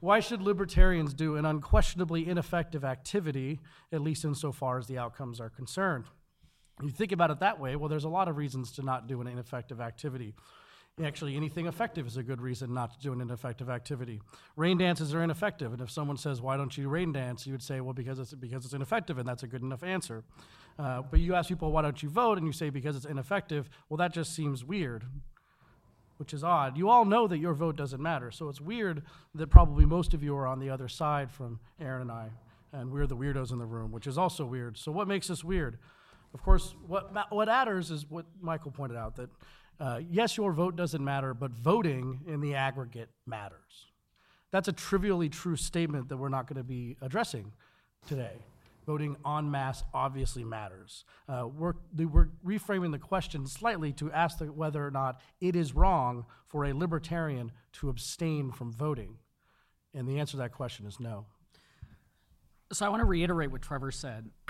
Why 0.01 0.19
should 0.19 0.41
libertarians 0.41 1.13
do 1.13 1.37
an 1.37 1.45
unquestionably 1.45 2.27
ineffective 2.27 2.83
activity, 2.83 3.61
at 3.93 4.01
least 4.01 4.25
insofar 4.25 4.77
as 4.79 4.87
the 4.87 4.97
outcomes 4.97 5.39
are 5.39 5.49
concerned? 5.49 6.07
You 6.81 6.89
think 6.89 7.13
about 7.13 7.31
it 7.31 7.39
that 7.39 7.57
way, 7.57 7.77
well, 7.77 7.87
there's 7.87 8.03
a 8.03 8.09
lot 8.09 8.27
of 8.27 8.35
reasons 8.35 8.73
to 8.73 8.81
not 8.81 9.07
do 9.07 9.21
an 9.21 9.27
ineffective 9.27 9.79
activity. 9.79 10.33
Actually, 11.01 11.35
anything 11.35 11.65
effective 11.65 12.05
is 12.05 12.17
a 12.17 12.23
good 12.23 12.39
reason 12.39 12.71
not 12.71 12.93
to 12.93 12.99
do 12.99 13.11
an 13.11 13.19
ineffective 13.19 13.67
activity. 13.67 14.21
Rain 14.55 14.77
dances 14.77 15.11
are 15.15 15.23
ineffective, 15.23 15.73
and 15.73 15.81
if 15.81 15.89
someone 15.89 16.17
says, 16.17 16.39
"Why 16.39 16.55
don't 16.55 16.77
you 16.77 16.87
rain 16.87 17.11
dance?" 17.11 17.47
you 17.47 17.53
would 17.53 17.63
say, 17.63 17.81
"Well, 17.81 17.93
because 17.93 18.19
it's 18.19 18.35
because 18.35 18.63
it's 18.63 18.75
ineffective," 18.75 19.17
and 19.17 19.27
that's 19.27 19.41
a 19.41 19.47
good 19.47 19.63
enough 19.63 19.81
answer. 19.81 20.23
Uh, 20.77 21.01
but 21.01 21.19
you 21.19 21.33
ask 21.33 21.49
people, 21.49 21.71
"Why 21.71 21.81
don't 21.81 22.03
you 22.03 22.09
vote?" 22.09 22.37
and 22.37 22.45
you 22.45 22.53
say, 22.53 22.69
"Because 22.69 22.95
it's 22.95 23.07
ineffective." 23.07 23.71
Well, 23.89 23.97
that 23.97 24.13
just 24.13 24.33
seems 24.35 24.63
weird, 24.63 25.05
which 26.17 26.31
is 26.31 26.43
odd. 26.43 26.77
You 26.77 26.89
all 26.89 27.05
know 27.05 27.25
that 27.27 27.39
your 27.39 27.55
vote 27.55 27.75
doesn't 27.75 28.01
matter, 28.01 28.29
so 28.29 28.47
it's 28.47 28.61
weird 28.61 29.03
that 29.33 29.47
probably 29.47 29.87
most 29.87 30.13
of 30.13 30.21
you 30.21 30.35
are 30.35 30.45
on 30.45 30.59
the 30.59 30.69
other 30.69 30.87
side 30.87 31.31
from 31.31 31.59
Aaron 31.79 32.03
and 32.03 32.11
I, 32.11 32.29
and 32.71 32.91
we're 32.91 33.07
the 33.07 33.17
weirdos 33.17 33.51
in 33.51 33.57
the 33.57 33.65
room, 33.65 33.91
which 33.91 34.05
is 34.05 34.19
also 34.19 34.45
weird. 34.45 34.77
So 34.77 34.91
what 34.91 35.07
makes 35.07 35.31
us 35.31 35.43
weird? 35.43 35.79
Of 36.35 36.43
course, 36.43 36.75
what 36.85 37.31
what 37.31 37.47
matters 37.47 37.89
is 37.89 38.07
what 38.07 38.27
Michael 38.39 38.69
pointed 38.69 38.95
out 38.95 39.15
that 39.15 39.31
uh, 39.79 39.99
yes, 40.09 40.37
your 40.37 40.53
vote 40.53 40.75
doesn't 40.75 41.03
matter, 41.03 41.33
but 41.33 41.51
voting 41.51 42.21
in 42.27 42.41
the 42.41 42.55
aggregate 42.55 43.09
matters. 43.25 43.87
That's 44.51 44.67
a 44.67 44.73
trivially 44.73 45.29
true 45.29 45.55
statement 45.55 46.09
that 46.09 46.17
we're 46.17 46.29
not 46.29 46.47
going 46.47 46.57
to 46.57 46.63
be 46.63 46.95
addressing 47.01 47.51
today. 48.07 48.45
Voting 48.85 49.15
en 49.25 49.49
masse 49.49 49.83
obviously 49.93 50.43
matters. 50.43 51.05
Uh, 51.27 51.47
we're, 51.47 51.73
we're 51.97 52.29
reframing 52.45 52.91
the 52.91 52.99
question 52.99 53.47
slightly 53.47 53.93
to 53.93 54.11
ask 54.11 54.37
the, 54.39 54.45
whether 54.45 54.85
or 54.85 54.91
not 54.91 55.21
it 55.39 55.55
is 55.55 55.73
wrong 55.73 56.25
for 56.47 56.65
a 56.65 56.73
libertarian 56.73 57.51
to 57.71 57.89
abstain 57.89 58.51
from 58.51 58.71
voting. 58.73 59.17
And 59.93 60.07
the 60.07 60.19
answer 60.19 60.31
to 60.31 60.37
that 60.37 60.51
question 60.51 60.85
is 60.85 60.99
no. 60.99 61.25
So 62.71 62.85
I 62.85 62.89
want 62.89 63.01
to 63.01 63.05
reiterate 63.05 63.51
what 63.51 63.61
Trevor 63.61 63.91
said. 63.91 64.29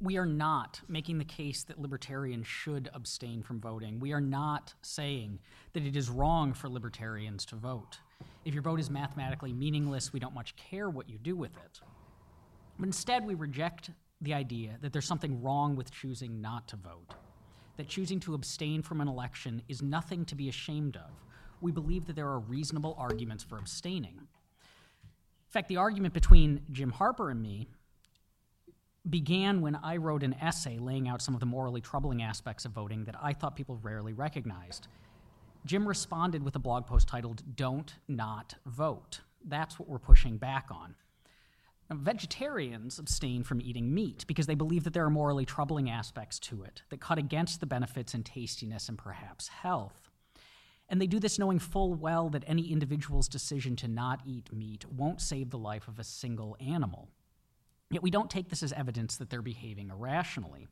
we 0.00 0.16
are 0.16 0.26
not 0.26 0.80
making 0.88 1.18
the 1.18 1.24
case 1.24 1.62
that 1.64 1.80
libertarians 1.80 2.46
should 2.46 2.90
abstain 2.92 3.42
from 3.42 3.60
voting. 3.60 4.00
We 4.00 4.12
are 4.12 4.20
not 4.20 4.74
saying 4.82 5.38
that 5.72 5.84
it 5.84 5.96
is 5.96 6.10
wrong 6.10 6.52
for 6.52 6.68
libertarians 6.68 7.46
to 7.46 7.56
vote. 7.56 7.98
If 8.44 8.54
your 8.54 8.62
vote 8.62 8.80
is 8.80 8.90
mathematically 8.90 9.52
meaningless, 9.52 10.12
we 10.12 10.20
don't 10.20 10.34
much 10.34 10.56
care 10.56 10.90
what 10.90 11.08
you 11.08 11.18
do 11.18 11.36
with 11.36 11.56
it. 11.56 11.80
But 12.78 12.86
instead, 12.86 13.24
we 13.24 13.34
reject 13.34 13.90
the 14.20 14.34
idea 14.34 14.76
that 14.80 14.92
there's 14.92 15.06
something 15.06 15.42
wrong 15.42 15.76
with 15.76 15.92
choosing 15.92 16.40
not 16.40 16.66
to 16.68 16.76
vote, 16.76 17.14
that 17.76 17.88
choosing 17.88 18.20
to 18.20 18.34
abstain 18.34 18.82
from 18.82 19.00
an 19.00 19.08
election 19.08 19.62
is 19.68 19.80
nothing 19.80 20.24
to 20.26 20.34
be 20.34 20.48
ashamed 20.48 20.96
of. 20.96 21.10
We 21.60 21.72
believe 21.72 22.06
that 22.06 22.16
there 22.16 22.28
are 22.28 22.40
reasonable 22.40 22.96
arguments 22.98 23.44
for 23.44 23.58
abstaining. 23.58 24.16
In 24.16 25.50
fact, 25.50 25.68
the 25.68 25.76
argument 25.76 26.14
between 26.14 26.62
Jim 26.72 26.90
Harper 26.90 27.30
and 27.30 27.40
me 27.40 27.68
began 29.08 29.60
when 29.60 29.76
I 29.76 29.96
wrote 29.96 30.22
an 30.22 30.34
essay 30.40 30.78
laying 30.78 31.08
out 31.08 31.20
some 31.20 31.34
of 31.34 31.40
the 31.40 31.46
morally 31.46 31.80
troubling 31.80 32.22
aspects 32.22 32.64
of 32.64 32.72
voting 32.72 33.04
that 33.04 33.16
I 33.20 33.32
thought 33.32 33.56
people 33.56 33.78
rarely 33.82 34.12
recognized. 34.12 34.88
Jim 35.66 35.86
responded 35.86 36.42
with 36.42 36.56
a 36.56 36.60
blog 36.60 36.86
post 36.86 37.08
titled, 37.08 37.42
Don't 37.56 37.94
Not 38.08 38.54
Vote. 38.66 39.20
That's 39.44 39.78
what 39.78 39.88
we're 39.88 39.98
pushing 39.98 40.36
back 40.36 40.68
on. 40.70 40.94
Now, 41.90 41.96
vegetarians 41.96 42.98
abstain 42.98 43.42
from 43.44 43.60
eating 43.60 43.92
meat 43.92 44.24
because 44.26 44.46
they 44.46 44.54
believe 44.54 44.84
that 44.84 44.94
there 44.94 45.04
are 45.04 45.10
morally 45.10 45.44
troubling 45.44 45.90
aspects 45.90 46.38
to 46.40 46.62
it 46.62 46.82
that 46.88 47.00
cut 47.00 47.18
against 47.18 47.60
the 47.60 47.66
benefits 47.66 48.14
and 48.14 48.24
tastiness 48.24 48.88
and 48.88 48.96
perhaps 48.96 49.48
health. 49.48 50.10
And 50.88 51.00
they 51.00 51.06
do 51.06 51.18
this 51.18 51.38
knowing 51.38 51.58
full 51.58 51.94
well 51.94 52.28
that 52.30 52.44
any 52.46 52.70
individual's 52.70 53.28
decision 53.28 53.76
to 53.76 53.88
not 53.88 54.20
eat 54.26 54.52
meat 54.52 54.86
won't 54.90 55.20
save 55.20 55.50
the 55.50 55.58
life 55.58 55.88
of 55.88 55.98
a 55.98 56.04
single 56.04 56.56
animal. 56.60 57.08
Yet 57.94 58.02
we 58.02 58.10
don't 58.10 58.28
take 58.28 58.48
this 58.48 58.64
as 58.64 58.72
evidence 58.72 59.18
that 59.18 59.30
they're 59.30 59.40
behaving 59.40 59.88
irrationally. 59.88 60.66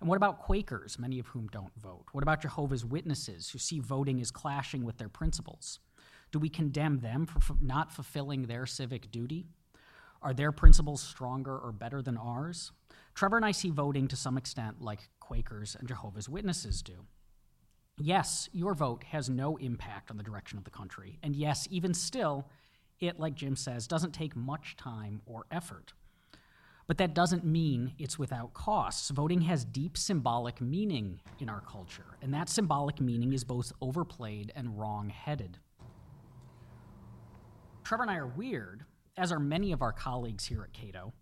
And 0.00 0.08
what 0.08 0.16
about 0.16 0.40
Quakers, 0.40 0.98
many 0.98 1.20
of 1.20 1.28
whom 1.28 1.46
don't 1.46 1.72
vote? 1.80 2.06
What 2.10 2.24
about 2.24 2.42
Jehovah's 2.42 2.84
Witnesses, 2.84 3.50
who 3.50 3.58
see 3.60 3.78
voting 3.78 4.20
as 4.20 4.32
clashing 4.32 4.84
with 4.84 4.98
their 4.98 5.08
principles? 5.08 5.78
Do 6.32 6.40
we 6.40 6.48
condemn 6.48 6.98
them 6.98 7.24
for 7.24 7.38
f- 7.38 7.52
not 7.60 7.92
fulfilling 7.92 8.42
their 8.42 8.66
civic 8.66 9.12
duty? 9.12 9.46
Are 10.22 10.34
their 10.34 10.50
principles 10.50 11.00
stronger 11.00 11.56
or 11.56 11.70
better 11.70 12.02
than 12.02 12.16
ours? 12.16 12.72
Trevor 13.14 13.36
and 13.36 13.46
I 13.46 13.52
see 13.52 13.70
voting 13.70 14.08
to 14.08 14.16
some 14.16 14.36
extent 14.36 14.82
like 14.82 15.08
Quakers 15.20 15.76
and 15.78 15.86
Jehovah's 15.86 16.28
Witnesses 16.28 16.82
do. 16.82 17.04
Yes, 17.96 18.48
your 18.52 18.74
vote 18.74 19.04
has 19.04 19.30
no 19.30 19.56
impact 19.58 20.10
on 20.10 20.16
the 20.16 20.24
direction 20.24 20.58
of 20.58 20.64
the 20.64 20.70
country. 20.70 21.20
And 21.22 21.36
yes, 21.36 21.68
even 21.70 21.94
still, 21.94 22.48
it, 22.98 23.20
like 23.20 23.36
Jim 23.36 23.54
says, 23.54 23.86
doesn't 23.86 24.14
take 24.14 24.34
much 24.34 24.74
time 24.76 25.22
or 25.26 25.44
effort. 25.52 25.92
But 26.90 26.98
that 26.98 27.14
doesn't 27.14 27.44
mean 27.44 27.92
it's 28.00 28.18
without 28.18 28.52
costs. 28.52 29.10
Voting 29.10 29.42
has 29.42 29.64
deep 29.64 29.96
symbolic 29.96 30.60
meaning 30.60 31.20
in 31.38 31.48
our 31.48 31.60
culture, 31.60 32.16
and 32.20 32.34
that 32.34 32.48
symbolic 32.48 33.00
meaning 33.00 33.32
is 33.32 33.44
both 33.44 33.72
overplayed 33.80 34.52
and 34.56 34.76
wrong 34.76 35.08
headed. 35.08 35.58
Trevor 37.84 38.02
and 38.02 38.10
I 38.10 38.16
are 38.16 38.26
weird, 38.26 38.86
as 39.16 39.30
are 39.30 39.38
many 39.38 39.70
of 39.70 39.82
our 39.82 39.92
colleagues 39.92 40.46
here 40.46 40.64
at 40.64 40.72
Cato, 40.72 41.12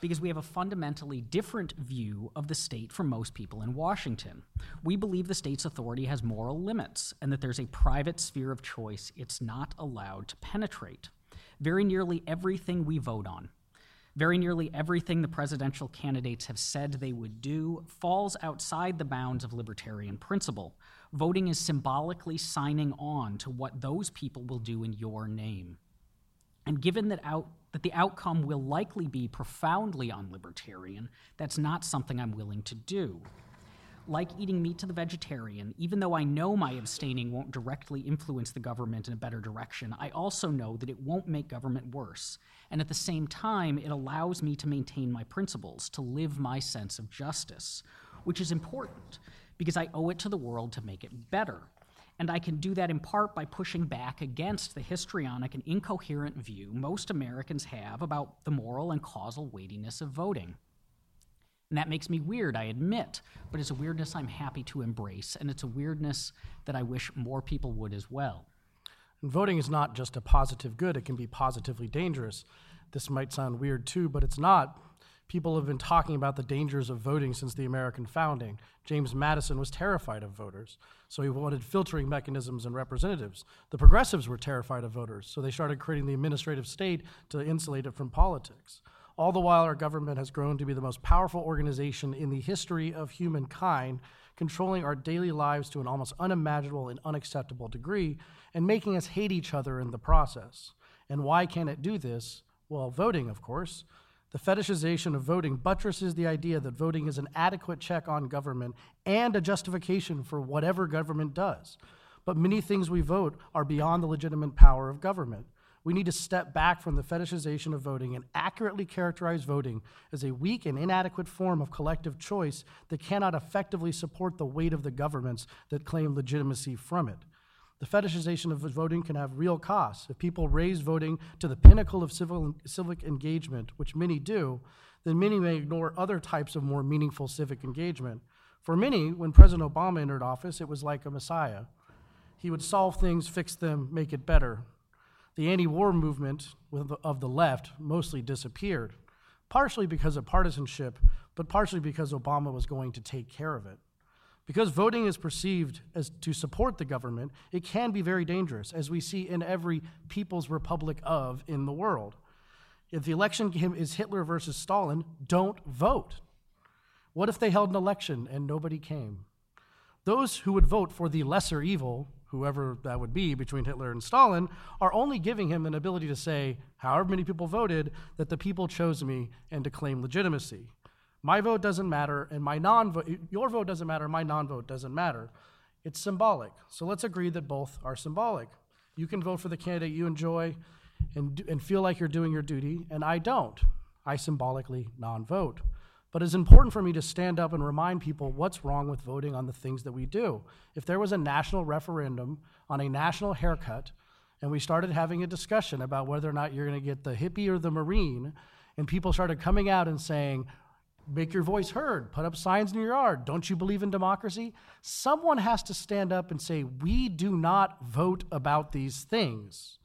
because 0.00 0.22
we 0.22 0.28
have 0.28 0.38
a 0.38 0.42
fundamentally 0.42 1.20
different 1.20 1.74
view 1.76 2.32
of 2.34 2.48
the 2.48 2.54
state 2.54 2.90
from 2.90 3.10
most 3.10 3.34
people 3.34 3.60
in 3.60 3.74
Washington. 3.74 4.42
We 4.82 4.96
believe 4.96 5.28
the 5.28 5.34
state's 5.34 5.66
authority 5.66 6.06
has 6.06 6.22
moral 6.22 6.62
limits 6.62 7.12
and 7.20 7.30
that 7.30 7.42
there's 7.42 7.60
a 7.60 7.66
private 7.66 8.20
sphere 8.20 8.50
of 8.50 8.62
choice 8.62 9.12
it's 9.16 9.42
not 9.42 9.74
allowed 9.78 10.28
to 10.28 10.36
penetrate. 10.36 11.10
Very 11.60 11.84
nearly 11.84 12.22
everything 12.26 12.86
we 12.86 12.96
vote 12.96 13.26
on, 13.26 13.50
very 14.16 14.38
nearly 14.38 14.70
everything 14.74 15.22
the 15.22 15.28
presidential 15.28 15.88
candidates 15.88 16.46
have 16.46 16.58
said 16.58 16.92
they 16.92 17.12
would 17.12 17.40
do 17.40 17.84
falls 17.86 18.36
outside 18.42 18.98
the 18.98 19.04
bounds 19.04 19.44
of 19.44 19.52
libertarian 19.52 20.16
principle. 20.16 20.74
Voting 21.12 21.48
is 21.48 21.58
symbolically 21.58 22.36
signing 22.36 22.92
on 22.98 23.38
to 23.38 23.50
what 23.50 23.80
those 23.80 24.10
people 24.10 24.44
will 24.44 24.58
do 24.58 24.84
in 24.84 24.92
your 24.92 25.28
name. 25.28 25.78
And 26.66 26.80
given 26.80 27.08
that, 27.08 27.20
out, 27.24 27.48
that 27.72 27.82
the 27.82 27.92
outcome 27.92 28.42
will 28.42 28.62
likely 28.62 29.06
be 29.06 29.28
profoundly 29.28 30.10
unlibertarian, 30.10 31.08
that's 31.36 31.58
not 31.58 31.84
something 31.84 32.20
I'm 32.20 32.32
willing 32.32 32.62
to 32.62 32.74
do 32.74 33.22
like 34.10 34.30
eating 34.38 34.60
meat 34.60 34.76
to 34.78 34.86
the 34.86 34.92
vegetarian, 34.92 35.72
even 35.78 36.00
though 36.00 36.14
I 36.14 36.24
know 36.24 36.56
my 36.56 36.72
abstaining 36.72 37.30
won't 37.30 37.52
directly 37.52 38.00
influence 38.00 38.50
the 38.50 38.58
government 38.58 39.06
in 39.06 39.14
a 39.14 39.16
better 39.16 39.40
direction, 39.40 39.94
I 40.00 40.10
also 40.10 40.50
know 40.50 40.76
that 40.78 40.90
it 40.90 41.00
won't 41.00 41.28
make 41.28 41.46
government 41.46 41.94
worse. 41.94 42.38
And 42.72 42.80
at 42.80 42.88
the 42.88 42.94
same 42.94 43.28
time, 43.28 43.78
it 43.78 43.90
allows 43.90 44.42
me 44.42 44.56
to 44.56 44.68
maintain 44.68 45.12
my 45.12 45.22
principles, 45.24 45.88
to 45.90 46.00
live 46.00 46.40
my 46.40 46.58
sense 46.58 46.98
of 46.98 47.08
justice, 47.08 47.84
which 48.24 48.40
is 48.40 48.50
important 48.50 49.20
because 49.58 49.76
I 49.76 49.88
owe 49.94 50.10
it 50.10 50.18
to 50.20 50.28
the 50.28 50.36
world 50.36 50.72
to 50.72 50.84
make 50.84 51.04
it 51.04 51.30
better. 51.30 51.62
And 52.18 52.30
I 52.30 52.40
can 52.40 52.56
do 52.56 52.74
that 52.74 52.90
in 52.90 52.98
part 52.98 53.34
by 53.34 53.44
pushing 53.44 53.84
back 53.84 54.20
against 54.22 54.74
the 54.74 54.82
histrionic 54.82 55.54
and 55.54 55.62
incoherent 55.66 56.36
view 56.36 56.70
most 56.72 57.10
Americans 57.10 57.64
have 57.64 58.02
about 58.02 58.44
the 58.44 58.50
moral 58.50 58.90
and 58.90 59.00
causal 59.00 59.46
weightiness 59.46 60.00
of 60.00 60.08
voting. 60.08 60.56
And 61.70 61.78
that 61.78 61.88
makes 61.88 62.10
me 62.10 62.18
weird, 62.18 62.56
I 62.56 62.64
admit, 62.64 63.20
but 63.50 63.60
it's 63.60 63.70
a 63.70 63.74
weirdness 63.74 64.16
I'm 64.16 64.26
happy 64.26 64.64
to 64.64 64.82
embrace, 64.82 65.36
and 65.38 65.48
it's 65.48 65.62
a 65.62 65.68
weirdness 65.68 66.32
that 66.64 66.74
I 66.74 66.82
wish 66.82 67.12
more 67.14 67.40
people 67.40 67.72
would 67.72 67.94
as 67.94 68.10
well. 68.10 68.44
And 69.22 69.30
voting 69.30 69.56
is 69.56 69.70
not 69.70 69.94
just 69.94 70.16
a 70.16 70.20
positive 70.20 70.76
good, 70.76 70.96
it 70.96 71.04
can 71.04 71.14
be 71.14 71.28
positively 71.28 71.86
dangerous. 71.86 72.44
This 72.90 73.08
might 73.08 73.32
sound 73.32 73.60
weird 73.60 73.86
too, 73.86 74.08
but 74.08 74.24
it's 74.24 74.38
not. 74.38 74.82
People 75.28 75.54
have 75.54 75.66
been 75.66 75.78
talking 75.78 76.16
about 76.16 76.34
the 76.34 76.42
dangers 76.42 76.90
of 76.90 76.98
voting 76.98 77.34
since 77.34 77.54
the 77.54 77.64
American 77.64 78.04
founding. 78.04 78.58
James 78.84 79.14
Madison 79.14 79.60
was 79.60 79.70
terrified 79.70 80.24
of 80.24 80.32
voters, 80.32 80.76
so 81.08 81.22
he 81.22 81.28
wanted 81.28 81.62
filtering 81.62 82.08
mechanisms 82.08 82.66
and 82.66 82.74
representatives. 82.74 83.44
The 83.70 83.78
progressives 83.78 84.28
were 84.28 84.36
terrified 84.36 84.82
of 84.82 84.90
voters, 84.90 85.28
so 85.28 85.40
they 85.40 85.52
started 85.52 85.78
creating 85.78 86.06
the 86.06 86.14
administrative 86.14 86.66
state 86.66 87.02
to 87.28 87.40
insulate 87.40 87.86
it 87.86 87.94
from 87.94 88.10
politics. 88.10 88.80
All 89.20 89.32
the 89.32 89.38
while, 89.38 89.64
our 89.64 89.74
government 89.74 90.16
has 90.16 90.30
grown 90.30 90.56
to 90.56 90.64
be 90.64 90.72
the 90.72 90.80
most 90.80 91.02
powerful 91.02 91.42
organization 91.42 92.14
in 92.14 92.30
the 92.30 92.40
history 92.40 92.94
of 92.94 93.10
humankind, 93.10 94.00
controlling 94.34 94.82
our 94.82 94.94
daily 94.94 95.30
lives 95.30 95.68
to 95.70 95.80
an 95.82 95.86
almost 95.86 96.14
unimaginable 96.18 96.88
and 96.88 96.98
unacceptable 97.04 97.68
degree, 97.68 98.16
and 98.54 98.66
making 98.66 98.96
us 98.96 99.08
hate 99.08 99.30
each 99.30 99.52
other 99.52 99.78
in 99.78 99.90
the 99.90 99.98
process. 99.98 100.72
And 101.10 101.22
why 101.22 101.44
can 101.44 101.68
it 101.68 101.82
do 101.82 101.98
this? 101.98 102.40
Well, 102.70 102.88
voting, 102.88 103.28
of 103.28 103.42
course. 103.42 103.84
The 104.32 104.38
fetishization 104.38 105.14
of 105.14 105.20
voting 105.20 105.56
buttresses 105.56 106.14
the 106.14 106.26
idea 106.26 106.58
that 106.58 106.72
voting 106.72 107.06
is 107.06 107.18
an 107.18 107.28
adequate 107.34 107.78
check 107.78 108.08
on 108.08 108.26
government 108.26 108.74
and 109.04 109.36
a 109.36 109.42
justification 109.42 110.22
for 110.22 110.40
whatever 110.40 110.86
government 110.86 111.34
does. 111.34 111.76
But 112.24 112.38
many 112.38 112.62
things 112.62 112.88
we 112.88 113.02
vote 113.02 113.36
are 113.54 113.66
beyond 113.66 114.02
the 114.02 114.06
legitimate 114.06 114.56
power 114.56 114.88
of 114.88 115.02
government. 115.02 115.44
We 115.82 115.94
need 115.94 116.06
to 116.06 116.12
step 116.12 116.52
back 116.52 116.82
from 116.82 116.96
the 116.96 117.02
fetishization 117.02 117.74
of 117.74 117.80
voting 117.80 118.14
and 118.14 118.26
accurately 118.34 118.84
characterize 118.84 119.44
voting 119.44 119.80
as 120.12 120.22
a 120.22 120.34
weak 120.34 120.66
and 120.66 120.78
inadequate 120.78 121.28
form 121.28 121.62
of 121.62 121.70
collective 121.70 122.18
choice 122.18 122.64
that 122.88 123.00
cannot 123.00 123.34
effectively 123.34 123.90
support 123.90 124.36
the 124.36 124.44
weight 124.44 124.74
of 124.74 124.82
the 124.82 124.90
governments 124.90 125.46
that 125.70 125.86
claim 125.86 126.14
legitimacy 126.14 126.76
from 126.76 127.08
it. 127.08 127.18
The 127.78 127.86
fetishization 127.86 128.52
of 128.52 128.58
voting 128.58 129.02
can 129.02 129.16
have 129.16 129.38
real 129.38 129.58
costs. 129.58 130.10
If 130.10 130.18
people 130.18 130.48
raise 130.48 130.80
voting 130.80 131.18
to 131.38 131.48
the 131.48 131.56
pinnacle 131.56 132.02
of 132.02 132.12
civil, 132.12 132.54
civic 132.66 133.02
engagement, 133.02 133.70
which 133.78 133.96
many 133.96 134.18
do, 134.18 134.60
then 135.04 135.18
many 135.18 135.40
may 135.40 135.56
ignore 135.56 135.94
other 135.96 136.20
types 136.20 136.54
of 136.56 136.62
more 136.62 136.82
meaningful 136.82 137.26
civic 137.26 137.64
engagement. 137.64 138.20
For 138.60 138.76
many, 138.76 139.12
when 139.12 139.32
President 139.32 139.72
Obama 139.72 140.02
entered 140.02 140.22
office, 140.22 140.60
it 140.60 140.68
was 140.68 140.82
like 140.82 141.06
a 141.06 141.10
messiah. 141.10 141.62
He 142.36 142.50
would 142.50 142.62
solve 142.62 142.96
things, 142.96 143.28
fix 143.28 143.54
them, 143.54 143.88
make 143.90 144.12
it 144.12 144.26
better. 144.26 144.64
The 145.40 145.48
anti 145.48 145.66
war 145.66 145.94
movement 145.94 146.48
of 147.02 147.20
the 147.20 147.28
left 147.28 147.70
mostly 147.78 148.20
disappeared, 148.20 148.92
partially 149.48 149.86
because 149.86 150.18
of 150.18 150.26
partisanship, 150.26 150.98
but 151.34 151.48
partially 151.48 151.80
because 151.80 152.12
Obama 152.12 152.52
was 152.52 152.66
going 152.66 152.92
to 152.92 153.00
take 153.00 153.30
care 153.30 153.54
of 153.54 153.64
it. 153.64 153.78
Because 154.44 154.68
voting 154.68 155.06
is 155.06 155.16
perceived 155.16 155.80
as 155.94 156.10
to 156.20 156.34
support 156.34 156.76
the 156.76 156.84
government, 156.84 157.32
it 157.52 157.64
can 157.64 157.90
be 157.90 158.02
very 158.02 158.26
dangerous, 158.26 158.70
as 158.70 158.90
we 158.90 159.00
see 159.00 159.26
in 159.26 159.42
every 159.42 159.80
people's 160.08 160.50
republic 160.50 160.98
of 161.04 161.42
in 161.46 161.64
the 161.64 161.72
world. 161.72 162.16
If 162.92 163.04
the 163.04 163.12
election 163.12 163.50
is 163.78 163.94
Hitler 163.94 164.24
versus 164.24 164.56
Stalin, 164.56 165.06
don't 165.26 165.64
vote. 165.64 166.16
What 167.14 167.30
if 167.30 167.38
they 167.38 167.48
held 167.48 167.70
an 167.70 167.76
election 167.76 168.28
and 168.30 168.46
nobody 168.46 168.78
came? 168.78 169.24
Those 170.04 170.36
who 170.40 170.52
would 170.52 170.66
vote 170.66 170.92
for 170.92 171.08
the 171.08 171.22
lesser 171.22 171.62
evil, 171.62 172.08
whoever 172.30 172.78
that 172.84 173.00
would 173.00 173.12
be 173.12 173.34
between 173.34 173.64
Hitler 173.64 173.90
and 173.90 174.02
Stalin, 174.02 174.48
are 174.80 174.92
only 174.92 175.18
giving 175.18 175.48
him 175.48 175.66
an 175.66 175.74
ability 175.74 176.06
to 176.08 176.16
say, 176.16 176.58
however 176.78 177.08
many 177.08 177.24
people 177.24 177.46
voted, 177.46 177.90
that 178.16 178.28
the 178.28 178.36
people 178.36 178.68
chose 178.68 179.02
me 179.02 179.30
and 179.50 179.64
to 179.64 179.70
claim 179.70 180.00
legitimacy. 180.00 180.68
My 181.22 181.40
vote 181.40 181.60
doesn't 181.60 181.88
matter, 181.88 182.28
and 182.30 182.42
my 182.42 182.58
non 182.58 182.92
vote, 182.92 183.08
your 183.30 183.48
vote 183.48 183.66
doesn't 183.66 183.86
matter, 183.86 184.08
my 184.08 184.22
non 184.22 184.48
vote 184.48 184.66
doesn't 184.66 184.94
matter. 184.94 185.30
It's 185.84 186.00
symbolic. 186.00 186.52
So 186.68 186.86
let's 186.86 187.04
agree 187.04 187.30
that 187.30 187.48
both 187.48 187.78
are 187.84 187.96
symbolic. 187.96 188.48
You 188.96 189.06
can 189.06 189.22
vote 189.22 189.40
for 189.40 189.48
the 189.48 189.56
candidate 189.56 189.92
you 189.92 190.06
enjoy 190.06 190.56
and, 191.14 191.42
and 191.48 191.62
feel 191.62 191.82
like 191.82 191.98
you're 191.98 192.08
doing 192.08 192.32
your 192.32 192.42
duty, 192.42 192.86
and 192.90 193.04
I 193.04 193.18
don't. 193.18 193.58
I 194.06 194.16
symbolically 194.16 194.88
non 194.98 195.26
vote. 195.26 195.60
But 196.12 196.22
it's 196.22 196.34
important 196.34 196.72
for 196.72 196.82
me 196.82 196.92
to 196.92 197.02
stand 197.02 197.38
up 197.38 197.52
and 197.52 197.64
remind 197.64 198.00
people 198.00 198.32
what's 198.32 198.64
wrong 198.64 198.88
with 198.88 199.00
voting 199.00 199.34
on 199.34 199.46
the 199.46 199.52
things 199.52 199.84
that 199.84 199.92
we 199.92 200.06
do. 200.06 200.42
If 200.74 200.84
there 200.84 200.98
was 200.98 201.12
a 201.12 201.18
national 201.18 201.64
referendum 201.64 202.38
on 202.68 202.80
a 202.80 202.88
national 202.88 203.34
haircut, 203.34 203.92
and 204.42 204.50
we 204.50 204.58
started 204.58 204.90
having 204.90 205.22
a 205.22 205.26
discussion 205.26 205.82
about 205.82 206.06
whether 206.06 206.28
or 206.28 206.32
not 206.32 206.52
you're 206.52 206.66
going 206.66 206.80
to 206.80 206.84
get 206.84 207.04
the 207.04 207.14
hippie 207.14 207.48
or 207.48 207.58
the 207.58 207.70
marine, 207.70 208.32
and 208.76 208.88
people 208.88 209.12
started 209.12 209.40
coming 209.40 209.68
out 209.68 209.86
and 209.86 210.00
saying, 210.00 210.46
make 211.06 211.34
your 211.34 211.42
voice 211.42 211.70
heard, 211.70 212.12
put 212.12 212.24
up 212.24 212.36
signs 212.36 212.72
in 212.72 212.78
your 212.78 212.88
yard. 212.88 213.24
Don't 213.24 213.48
you 213.48 213.56
believe 213.56 213.82
in 213.82 213.90
democracy? 213.90 214.54
Someone 214.80 215.38
has 215.38 215.62
to 215.64 215.74
stand 215.74 216.12
up 216.12 216.30
and 216.30 216.40
say, 216.40 216.64
We 216.64 217.08
do 217.08 217.36
not 217.36 217.78
vote 217.84 218.24
about 218.30 218.72
these 218.72 219.02
things 219.02 219.78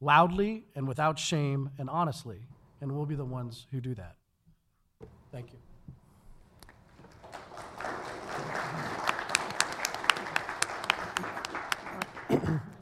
loudly 0.00 0.64
and 0.74 0.86
without 0.86 1.18
shame 1.18 1.70
and 1.78 1.88
honestly. 1.88 2.46
And 2.80 2.92
we'll 2.92 3.06
be 3.06 3.14
the 3.14 3.24
ones 3.24 3.66
who 3.70 3.80
do 3.80 3.94
that. 3.94 4.16
Thank 5.34 5.48
you. 5.50 5.58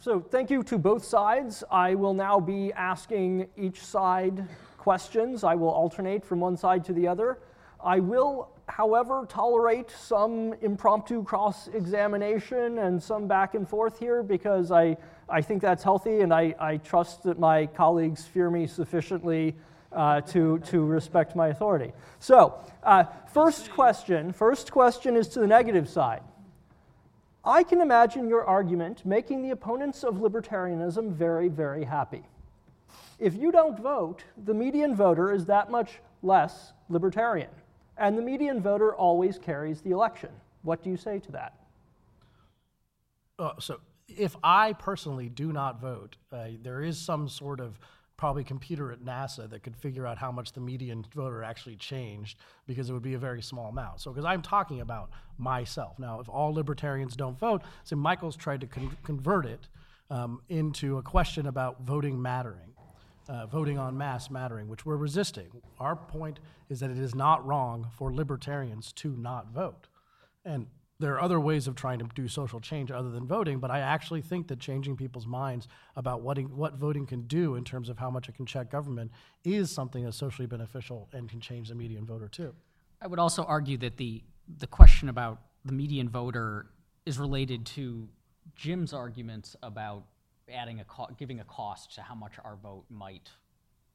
So, 0.00 0.20
thank 0.20 0.50
you 0.50 0.62
to 0.64 0.76
both 0.76 1.02
sides. 1.02 1.64
I 1.70 1.94
will 1.94 2.12
now 2.12 2.38
be 2.38 2.70
asking 2.74 3.48
each 3.56 3.82
side 3.82 4.46
questions. 4.76 5.44
I 5.44 5.54
will 5.54 5.70
alternate 5.70 6.26
from 6.26 6.40
one 6.40 6.58
side 6.58 6.84
to 6.84 6.92
the 6.92 7.08
other. 7.08 7.38
I 7.82 8.00
will, 8.00 8.50
however, 8.68 9.24
tolerate 9.30 9.90
some 9.90 10.52
impromptu 10.60 11.24
cross 11.24 11.68
examination 11.68 12.80
and 12.80 13.02
some 13.02 13.26
back 13.26 13.54
and 13.54 13.66
forth 13.66 13.98
here 13.98 14.22
because 14.22 14.70
I, 14.70 14.98
I 15.26 15.40
think 15.40 15.62
that's 15.62 15.82
healthy 15.82 16.20
and 16.20 16.34
I, 16.34 16.54
I 16.60 16.76
trust 16.76 17.22
that 17.22 17.38
my 17.38 17.64
colleagues 17.64 18.26
fear 18.26 18.50
me 18.50 18.66
sufficiently 18.66 19.56
uh, 19.94 20.20
to, 20.22 20.58
to 20.60 20.84
respect 20.84 21.36
my 21.36 21.48
authority. 21.48 21.92
So, 22.18 22.58
uh, 22.82 23.04
first 23.32 23.70
question 23.70 24.32
first 24.32 24.72
question 24.72 25.16
is 25.16 25.28
to 25.28 25.40
the 25.40 25.46
negative 25.46 25.88
side. 25.88 26.22
I 27.44 27.64
can 27.64 27.80
imagine 27.80 28.28
your 28.28 28.44
argument 28.44 29.04
making 29.04 29.42
the 29.42 29.50
opponents 29.50 30.04
of 30.04 30.16
libertarianism 30.16 31.12
very, 31.12 31.48
very 31.48 31.84
happy. 31.84 32.22
If 33.18 33.34
you 33.34 33.50
don't 33.52 33.78
vote, 33.78 34.24
the 34.44 34.54
median 34.54 34.94
voter 34.94 35.32
is 35.32 35.46
that 35.46 35.70
much 35.70 35.98
less 36.22 36.72
libertarian 36.88 37.50
and 37.96 38.16
the 38.16 38.22
median 38.22 38.60
voter 38.60 38.94
always 38.94 39.38
carries 39.38 39.80
the 39.80 39.90
election. 39.90 40.30
What 40.62 40.82
do 40.82 40.90
you 40.90 40.96
say 40.96 41.18
to 41.20 41.32
that? 41.32 41.54
Uh, 43.38 43.52
so, 43.58 43.80
if 44.08 44.36
I 44.42 44.74
personally 44.74 45.28
do 45.28 45.52
not 45.52 45.80
vote, 45.80 46.16
uh, 46.32 46.48
there 46.62 46.82
is 46.82 46.98
some 46.98 47.28
sort 47.28 47.60
of 47.60 47.78
probably 48.22 48.44
computer 48.44 48.92
at 48.92 49.00
NASA 49.00 49.50
that 49.50 49.64
could 49.64 49.74
figure 49.74 50.06
out 50.06 50.16
how 50.16 50.30
much 50.30 50.52
the 50.52 50.60
median 50.60 51.04
voter 51.12 51.42
actually 51.42 51.74
changed 51.74 52.38
because 52.68 52.88
it 52.88 52.92
would 52.92 53.02
be 53.02 53.14
a 53.14 53.18
very 53.18 53.42
small 53.42 53.70
amount. 53.70 54.00
So, 54.00 54.12
because 54.12 54.24
I'm 54.24 54.42
talking 54.42 54.80
about 54.80 55.10
myself. 55.38 55.98
Now, 55.98 56.20
if 56.20 56.28
all 56.28 56.54
libertarians 56.54 57.16
don't 57.16 57.36
vote, 57.36 57.62
so 57.82 57.96
Michael's 57.96 58.36
tried 58.36 58.60
to 58.60 58.68
con- 58.68 58.96
convert 59.02 59.44
it 59.44 59.66
um, 60.08 60.40
into 60.48 60.98
a 60.98 61.02
question 61.02 61.48
about 61.48 61.80
voting 61.82 62.22
mattering 62.22 62.74
uh, 63.28 63.46
voting 63.46 63.76
on 63.76 63.98
mass 63.98 64.30
mattering, 64.30 64.68
which 64.68 64.86
we're 64.86 64.96
resisting. 64.96 65.48
Our 65.80 65.96
point 65.96 66.38
is 66.68 66.78
that 66.78 66.90
it 66.90 66.98
is 66.98 67.16
not 67.16 67.44
wrong 67.44 67.88
for 67.96 68.12
libertarians 68.12 68.92
to 68.92 69.16
not 69.16 69.52
vote. 69.52 69.88
And 70.44 70.68
there 71.02 71.14
are 71.14 71.20
other 71.20 71.40
ways 71.40 71.66
of 71.66 71.74
trying 71.74 71.98
to 71.98 72.08
do 72.14 72.28
social 72.28 72.60
change 72.60 72.90
other 72.90 73.10
than 73.10 73.26
voting, 73.26 73.58
but 73.58 73.70
I 73.70 73.80
actually 73.80 74.22
think 74.22 74.46
that 74.48 74.60
changing 74.60 74.96
people's 74.96 75.26
minds 75.26 75.66
about 75.96 76.22
what, 76.22 76.38
what 76.48 76.74
voting 76.74 77.06
can 77.06 77.22
do 77.22 77.56
in 77.56 77.64
terms 77.64 77.88
of 77.88 77.98
how 77.98 78.08
much 78.08 78.28
it 78.28 78.36
can 78.36 78.46
check 78.46 78.70
government 78.70 79.10
is 79.44 79.70
something 79.70 80.04
that's 80.04 80.16
socially 80.16 80.46
beneficial 80.46 81.08
and 81.12 81.28
can 81.28 81.40
change 81.40 81.68
the 81.68 81.74
median 81.74 82.06
voter 82.06 82.28
too. 82.28 82.54
I 83.00 83.08
would 83.08 83.18
also 83.18 83.42
argue 83.42 83.76
that 83.78 83.96
the, 83.96 84.22
the 84.58 84.66
question 84.68 85.08
about 85.08 85.40
the 85.64 85.72
median 85.72 86.08
voter 86.08 86.66
is 87.04 87.18
related 87.18 87.66
to 87.66 88.08
Jim's 88.54 88.92
arguments 88.92 89.56
about 89.62 90.04
adding 90.52 90.80
a 90.80 90.84
co- 90.84 91.08
giving 91.18 91.40
a 91.40 91.44
cost 91.44 91.94
to 91.96 92.02
how 92.02 92.14
much 92.14 92.34
our 92.44 92.56
vote 92.56 92.84
might 92.88 93.28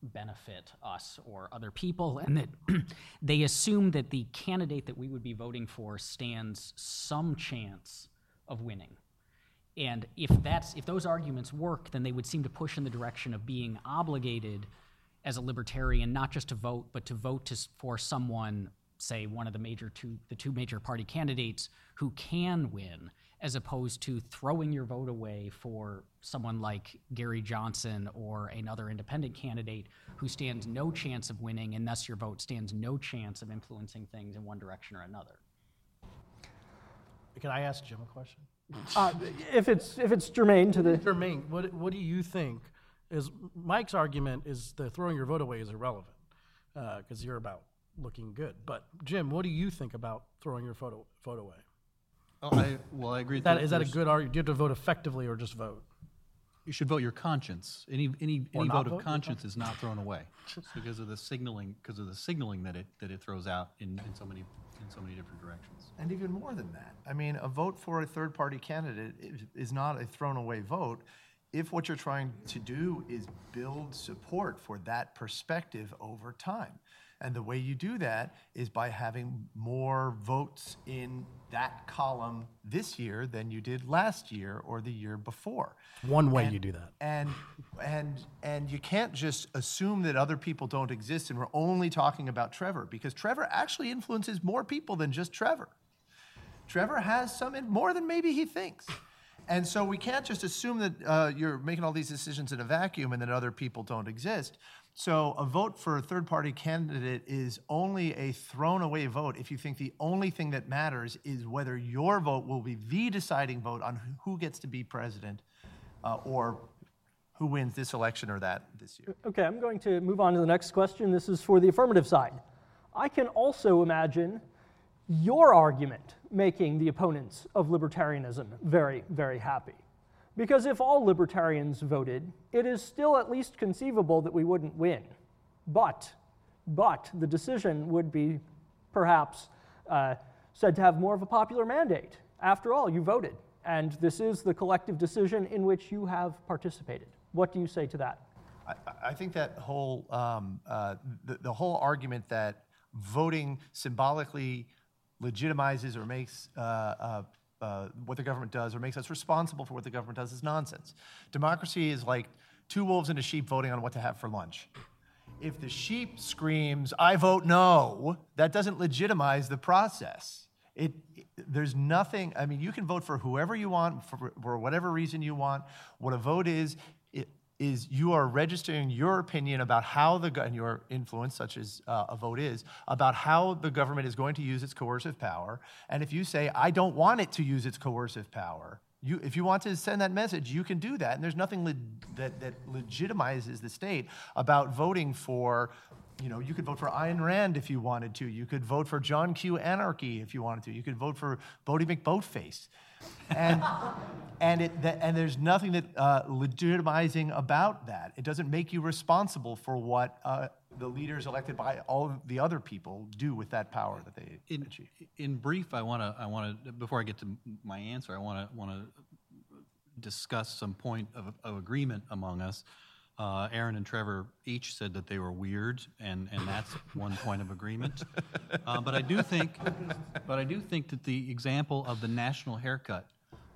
benefit 0.01 0.71
us 0.83 1.19
or 1.25 1.49
other 1.51 1.71
people, 1.71 2.19
and 2.19 2.38
that 2.38 2.49
they 3.21 3.43
assume 3.43 3.91
that 3.91 4.10
the 4.10 4.25
candidate 4.33 4.86
that 4.86 4.97
we 4.97 5.07
would 5.07 5.23
be 5.23 5.33
voting 5.33 5.67
for 5.67 5.97
stands 5.97 6.73
some 6.75 7.36
chance 7.36 8.10
of 8.47 8.62
winning. 8.62 8.95
And 9.75 10.05
if 10.15 10.31
that's 10.41 10.73
if 10.75 10.86
those 10.86 11.05
arguments 11.05 11.53
work, 11.53 11.91
then 11.91 12.03
they 12.03 12.12
would 12.12 12.25
seem 12.25 12.43
to 12.43 12.49
push 12.49 12.77
in 12.77 12.83
the 12.83 12.89
direction 12.89 13.33
of 13.33 13.45
being 13.45 13.77
obligated 13.86 14.65
as 15.23 15.38
a 15.38 15.41
libertarian 15.41 16.13
not 16.13 16.31
just 16.31 16.49
to 16.49 16.55
vote, 16.55 16.86
but 16.93 17.05
to 17.05 17.13
vote 17.13 17.45
to, 17.45 17.57
for 17.77 17.97
someone, 17.97 18.69
say 18.97 19.27
one 19.27 19.45
of 19.45 19.53
the 19.53 19.60
major 19.60 19.89
two 19.89 20.17
the 20.29 20.36
two 20.36 20.51
major 20.51 20.79
party 20.79 21.03
candidates 21.03 21.69
who 21.95 22.12
can 22.12 22.71
win 22.71 23.12
as 23.41 23.56
opposed 23.56 24.02
to 24.02 24.19
throwing 24.19 24.71
your 24.71 24.86
vote 24.86 25.10
away 25.10 25.52
for 25.52 26.04
someone 26.21 26.60
like 26.60 27.00
Gary 27.13 27.41
Johnson 27.41 28.10
or 28.13 28.47
another 28.47 28.89
independent 28.89 29.36
candidate 29.36 29.88
who 30.15 30.28
stands 30.28 30.65
no 30.65 30.89
chance 30.91 31.30
of 31.30 31.41
winning, 31.41 31.76
and 31.76 31.88
thus 31.88 32.08
your 32.08 32.17
vote 32.17 32.41
stands 32.41 32.73
no 32.73 32.97
chance 32.97 33.41
of 33.41 33.52
influencing 33.52 34.08
things 34.12 34.36
in 34.36 34.43
one 34.43 34.58
direction 34.58 34.97
or 34.97 35.02
another. 35.02 35.39
Can 37.39 37.52
I 37.52 37.62
ask 37.62 37.86
Jim 37.86 38.00
a 38.02 38.06
question? 38.06 38.41
Uh, 38.95 39.13
if 39.54 39.69
it's 39.69 39.97
if 39.97 40.12
it's 40.12 40.30
germane 40.30 40.71
to 40.73 40.82
the 40.82 40.97
Jermaine, 40.97 41.47
what, 41.47 41.71
what 41.73 41.93
do 41.93 42.00
you 42.00 42.21
think 42.23 42.62
is 43.10 43.30
Mike's 43.56 43.93
argument 43.93 44.43
is 44.45 44.73
that 44.78 44.93
throwing 44.93 45.15
your 45.15 45.26
vote 45.26 45.41
away 45.41 45.62
is 45.62 45.69
irrelevant 45.69 46.13
because 46.73 47.23
you're 47.23 47.38
about 47.38 47.62
looking 47.97 48.34
good. 48.34 48.56
But 48.65 48.86
Jim, 49.04 49.30
what 49.30 49.43
do 49.43 49.50
you 49.50 49.69
think 49.69 49.93
about 49.93 50.23
throwing 50.41 50.65
your 50.65 50.73
photo 50.73 51.06
vote 51.23 51.39
away? 51.39 51.56
Oh, 52.41 52.50
I, 52.52 52.78
well, 52.91 53.13
I 53.13 53.21
agree. 53.21 53.38
Is 53.39 53.43
that, 53.43 53.63
is 53.63 53.69
that 53.71 53.82
a 53.82 53.86
good 53.86 54.08
argument? 54.08 54.34
Do 54.34 54.38
you 54.38 54.41
have 54.41 54.45
to 54.47 54.54
vote 54.54 54.71
effectively 54.71 55.28
or 55.28 55.36
just 55.36 55.54
vote? 55.54 55.84
You 56.65 56.73
should 56.73 56.88
vote 56.88 57.02
your 57.02 57.12
conscience. 57.12 57.86
Any, 57.89 58.10
any, 58.19 58.45
Or 58.54 58.62
any 58.62 58.67
not 58.67 58.73
vote 58.73 58.73
vote 58.73 58.88
of 58.88 58.91
your 58.93 59.02
conscience 59.02 59.45
is 59.45 59.56
not 59.56 59.78
thrown 59.78 59.97
away 59.97 60.21
because 60.76 61.00
of 61.00 61.08
the 61.08 61.17
signaling, 61.17 61.76
because 61.82 61.97
of 61.97 62.08
the 62.08 62.15
signaling 62.15 62.63
that 62.63 62.76
it, 62.76 62.86
that 63.00 63.10
it 63.10 63.21
throws 63.21 63.47
out 63.47 63.69
in, 63.80 64.02
in 64.06 64.13
so 64.13 64.26
many, 64.26 64.41
in 64.41 64.93
so 64.93 65.02
many 65.02 65.15
different 65.15 65.41
directions. 65.41 65.86
And 65.97 66.12
even 66.12 66.32
more 66.32 66.54
than 66.54 66.71
that, 66.73 66.93
I 67.10 67.13
mean, 67.13 67.39
a 67.41 67.47
vote 67.47 67.80
for 67.80 68.02
a 68.02 68.06
third 68.06 68.34
party 68.34 68.60
candidate 68.60 69.13
is, 69.19 69.41
is 69.56 69.71
not 69.71 70.00
a 70.00 70.06
thrown 70.06 70.36
away 70.36 70.60
vote 70.60 71.00
if 71.54 71.71
what 71.71 71.88
you're 71.88 71.97
trying 71.97 72.34
to 72.47 72.60
do 72.60 73.04
is 73.10 73.26
build 73.52 73.95
support 73.95 74.60
for 74.60 74.78
that 74.80 75.15
perspective 75.15 75.93
over 76.00 76.34
time. 76.34 76.73
And 77.19 77.36
the 77.36 77.41
way 77.41 77.58
you 77.58 77.73
do 77.73 77.97
that 77.97 78.36
is 78.53 78.69
by 78.69 78.89
having 78.89 79.47
more 79.56 80.15
votes 80.21 80.77
in 80.86 81.25
that 81.51 81.88
column 81.88 82.47
this 82.63 82.99
year 82.99 83.25
than 83.25 83.49
you 83.49 83.60
did 83.62 83.88
last 83.88 84.32
year 84.32 84.62
or 84.63 84.82
the 84.82 84.91
year 84.91 85.17
before. 85.17 85.75
One 86.06 86.30
way 86.30 86.49
you 86.49 86.60
do 86.60 86.71
that. 86.73 86.91
And 87.01 87.30
and 87.84 88.19
and 88.43 88.69
you 88.69 88.80
can't 88.80 89.13
just 89.13 89.47
assume 89.56 90.03
that 90.03 90.15
other 90.15 90.38
people 90.38 90.67
don't 90.67 90.91
exist 90.91 91.30
and 91.30 91.39
we're 91.39 91.47
only 91.53 91.89
talking 91.89 92.30
about 92.30 92.51
Trevor 92.51 92.86
because 92.86 93.13
Trevor 93.13 93.47
actually 93.49 93.89
influences 93.89 94.43
more 94.43 94.63
people 94.63 94.95
than 94.95 95.12
just 95.12 95.34
Trevor. 95.34 95.69
Trevor 96.67 96.99
has 96.99 97.36
some 97.36 97.56
in 97.56 97.67
more 97.67 97.93
than 97.93 98.06
maybe 98.06 98.34
he 98.34 98.45
thinks. 98.45 98.86
And 99.49 99.65
so 99.65 99.86
we 99.86 99.97
can't 99.97 100.25
just 100.25 100.43
assume 100.43 100.80
that 100.80 100.93
uh, 101.06 101.32
you're 101.36 101.58
making 101.60 101.84
all 101.84 101.93
these 101.93 102.10
decisions 102.10 102.51
in 102.51 102.60
a 102.60 102.65
vacuum 102.65 103.13
and 103.13 103.21
that 103.21 103.30
other 103.30 103.51
people 103.51 103.82
don't 103.82 104.08
exist. 104.08 104.58
So 104.99 105.36
a 105.38 105.45
vote 105.45 105.77
for 105.77 105.99
a 105.99 106.01
third 106.01 106.25
party 106.25 106.51
candidate 106.51 107.21
is 107.27 107.60
only 107.69 108.15
a 108.15 108.31
thrown 108.31 108.81
away 108.81 109.05
vote 109.05 109.38
if 109.38 109.51
you 109.51 109.57
think 109.57 109.77
the 109.77 109.93
only 109.99 110.31
thing 110.31 110.49
that 110.49 110.67
matters 110.67 111.19
is 111.23 111.45
whether 111.45 111.77
your 111.77 112.19
vote 112.19 112.47
will 112.47 112.62
be 112.62 112.79
the 112.88 113.12
deciding 113.12 113.62
vote 113.62 113.83
on 113.83 113.99
who 114.23 114.39
gets 114.39 114.57
to 114.57 114.65
be 114.65 114.83
president 114.83 115.43
uh, 116.03 116.15
or 116.25 116.57
who 117.33 117.45
wins 117.45 117.75
this 117.75 117.93
election 117.93 118.31
or 118.31 118.39
that 118.39 118.69
this 118.81 118.99
year. 118.99 119.15
Okay, 119.23 119.43
I'm 119.43 119.60
going 119.60 119.77
to 119.81 120.01
move 120.01 120.19
on 120.19 120.33
to 120.33 120.39
the 120.39 120.47
next 120.47 120.71
question. 120.71 121.12
This 121.12 121.29
is 121.29 121.43
for 121.43 121.60
the 121.60 121.67
affirmative 121.67 122.07
side. 122.07 122.33
I 122.95 123.07
can 123.07 123.27
also 123.27 123.83
imagine 123.83 124.41
your 125.07 125.53
argument 125.53 126.15
making 126.31 126.79
the 126.79 126.88
opponents 126.88 127.45
of 127.53 127.67
libertarianism 127.67 128.47
very, 128.63 129.03
very 129.12 129.38
happy. 129.38 129.75
Because 130.38 130.67
if 130.67 130.80
all 130.80 131.04
libertarians 131.04 131.82
voted, 131.82 132.32
it 132.52 132.65
is 132.67 132.82
still 132.82 133.17
at 133.17 133.30
least 133.30 133.58
conceivable 133.58 134.21
that 134.21 134.32
we 134.32 134.43
wouldn't 134.43 134.76
win. 134.76 135.04
But, 135.65 136.10
but 136.67 137.10
the 137.19 137.26
decision 137.28 137.89
would 137.89 138.12
be 138.12 138.39
perhaps 138.93 139.50
uh, 139.89 140.15
said 140.54 140.76
to 140.76 140.82
have 140.82 141.00
more 141.00 141.15
of 141.15 141.23
a 141.23 141.26
popular 141.26 141.65
mandate. 141.65 142.19
After 142.41 142.71
all, 142.71 142.88
you 142.88 143.02
voted, 143.02 143.36
and 143.65 143.93
this 143.93 144.19
is 144.19 144.43
the 144.43 144.54
collective 144.54 145.00
decision 145.00 145.47
in 145.47 145.65
which 145.65 145.91
you 145.91 146.06
have 146.06 146.34
participated. 146.47 147.08
What 147.32 147.52
do 147.52 147.60
you 147.60 147.67
say 147.67 147.88
to 147.88 147.97
that? 147.97 148.21
I, 148.67 148.73
I 149.10 149.13
think 149.13 149.34
that 149.34 149.58
whole 149.58 150.06
um, 150.12 150.60
uh, 150.69 150.95
the, 151.26 151.39
the 151.41 151.54
whole 151.54 151.78
argument 151.78 152.30
that 152.30 152.65
voting 152.93 153.60
symbolically 153.73 154.67
legitimizes 155.21 155.95
or 155.95 156.06
makes 156.06 156.50
uh, 156.58 156.62
uh, 156.62 157.23
uh, 157.61 157.87
what 158.05 158.17
the 158.17 158.23
government 158.23 158.51
does 158.51 158.75
or 158.75 158.79
makes 158.79 158.97
us 158.97 159.09
responsible 159.09 159.65
for 159.65 159.73
what 159.73 159.83
the 159.83 159.89
government 159.89 160.17
does 160.17 160.31
is 160.31 160.43
nonsense. 160.43 160.93
Democracy 161.31 161.89
is 161.89 162.03
like 162.03 162.27
two 162.69 162.85
wolves 162.85 163.09
and 163.09 163.17
a 163.17 163.21
sheep 163.21 163.47
voting 163.47 163.71
on 163.71 163.81
what 163.81 163.93
to 163.93 163.99
have 163.99 164.17
for 164.19 164.29
lunch. 164.29 164.69
If 165.39 165.59
the 165.59 165.69
sheep 165.69 166.19
screams, 166.19 166.93
I 166.97 167.15
vote 167.15 167.45
no, 167.45 168.17
that 168.35 168.51
doesn't 168.51 168.79
legitimize 168.79 169.49
the 169.49 169.57
process. 169.57 170.47
It, 170.75 170.93
there's 171.37 171.75
nothing, 171.75 172.33
I 172.35 172.45
mean, 172.45 172.59
you 172.59 172.71
can 172.71 172.85
vote 172.85 173.03
for 173.03 173.17
whoever 173.17 173.55
you 173.55 173.69
want, 173.69 174.05
for, 174.05 174.33
for 174.41 174.57
whatever 174.57 174.91
reason 174.91 175.21
you 175.21 175.35
want. 175.35 175.63
What 175.99 176.13
a 176.13 176.17
vote 176.17 176.47
is, 176.47 176.73
it, 176.73 176.79
is 177.59 177.87
you 177.89 178.13
are 178.13 178.27
registering 178.27 178.89
your 178.89 179.19
opinion 179.19 179.61
about 179.61 179.83
how 179.83 180.17
the, 180.17 180.41
and 180.41 180.55
your 180.55 180.83
influence, 180.89 181.35
such 181.35 181.57
as 181.57 181.81
uh, 181.87 182.05
a 182.09 182.15
vote 182.15 182.39
is, 182.39 182.63
about 182.87 183.15
how 183.15 183.55
the 183.55 183.71
government 183.71 184.07
is 184.07 184.15
going 184.15 184.35
to 184.35 184.41
use 184.41 184.61
its 184.63 184.73
coercive 184.73 185.17
power. 185.17 185.59
And 185.89 186.03
if 186.03 186.13
you 186.13 186.23
say, 186.23 186.51
I 186.53 186.71
don't 186.71 186.95
want 186.95 187.21
it 187.21 187.31
to 187.33 187.43
use 187.43 187.65
its 187.65 187.77
coercive 187.77 188.29
power, 188.29 188.79
you, 189.03 189.19
if 189.23 189.35
you 189.35 189.43
want 189.43 189.63
to 189.63 189.75
send 189.75 190.01
that 190.01 190.11
message, 190.11 190.51
you 190.51 190.63
can 190.63 190.79
do 190.79 190.97
that. 190.97 191.15
And 191.15 191.23
there's 191.23 191.35
nothing 191.35 191.63
le- 191.63 191.75
that, 192.15 192.39
that 192.39 192.53
legitimizes 192.67 193.61
the 193.61 193.69
state 193.69 194.07
about 194.35 194.75
voting 194.75 195.13
for, 195.13 195.69
you 196.21 196.29
know, 196.29 196.39
you 196.39 196.53
could 196.53 196.65
vote 196.65 196.79
for 196.79 196.89
Ayn 196.89 197.21
Rand 197.21 197.57
if 197.57 197.69
you 197.69 197.79
wanted 197.79 198.15
to. 198.15 198.27
You 198.27 198.45
could 198.45 198.65
vote 198.65 198.87
for 198.87 198.99
John 198.99 199.33
Q. 199.33 199.57
Anarchy 199.57 200.21
if 200.21 200.33
you 200.33 200.41
wanted 200.41 200.63
to. 200.65 200.71
You 200.71 200.83
could 200.83 200.97
vote 200.97 201.17
for 201.17 201.37
Boaty 201.65 201.85
McBoatface. 201.85 202.67
And, 203.36 203.62
and, 204.39 204.62
it, 204.62 204.81
that, 204.81 204.99
and 205.01 205.15
there's 205.15 205.38
nothing 205.38 205.73
that 205.73 205.86
uh, 205.95 206.23
legitimizing 206.23 207.36
about 207.38 207.88
that. 207.88 208.13
It 208.17 208.23
doesn't 208.23 208.49
make 208.49 208.71
you 208.71 208.81
responsible 208.81 209.55
for 209.55 209.77
what 209.77 210.17
uh, 210.23 210.47
the 210.79 210.88
leaders 210.88 211.25
elected 211.25 211.57
by 211.57 211.79
all 211.88 212.13
the 212.27 212.39
other 212.39 212.60
people 212.60 213.07
do 213.17 213.33
with 213.33 213.49
that 213.49 213.71
power 213.71 214.01
that 214.05 214.15
they 214.15 214.38
In, 214.47 214.62
achieve. 214.62 214.89
in 215.17 215.36
brief, 215.36 215.73
I 215.73 215.81
want 215.81 216.01
to, 216.01 216.15
I 216.19 216.27
want 216.27 216.63
to, 216.65 216.71
before 216.71 216.99
I 216.99 217.03
get 217.03 217.17
to 217.19 217.27
my 217.63 217.79
answer, 217.79 218.13
I 218.15 218.19
want 218.19 218.49
to, 218.49 218.55
want 218.55 218.71
to 218.71 218.88
discuss 219.99 220.53
some 220.53 220.73
point 220.73 221.07
of, 221.15 221.33
of 221.43 221.57
agreement 221.57 222.03
among 222.12 222.41
us. 222.41 222.63
Uh, 223.19 223.47
Aaron 223.51 223.75
and 223.75 223.86
Trevor 223.86 224.27
each 224.45 224.75
said 224.75 224.93
that 224.93 225.08
they 225.08 225.17
were 225.17 225.32
weird, 225.32 225.82
and, 225.99 226.30
and 226.32 226.47
that's 226.47 226.71
one 226.93 227.17
point 227.17 227.41
of 227.41 227.49
agreement. 227.49 228.03
Uh, 228.67 228.80
but 228.80 228.93
I 228.93 229.01
do 229.01 229.23
think, 229.23 229.58
but 230.27 230.38
I 230.38 230.43
do 230.43 230.60
think 230.60 230.89
that 230.89 231.03
the 231.03 231.32
example 231.32 231.84
of 231.88 231.99
the 231.99 232.08
national 232.08 232.58
haircut 232.58 233.08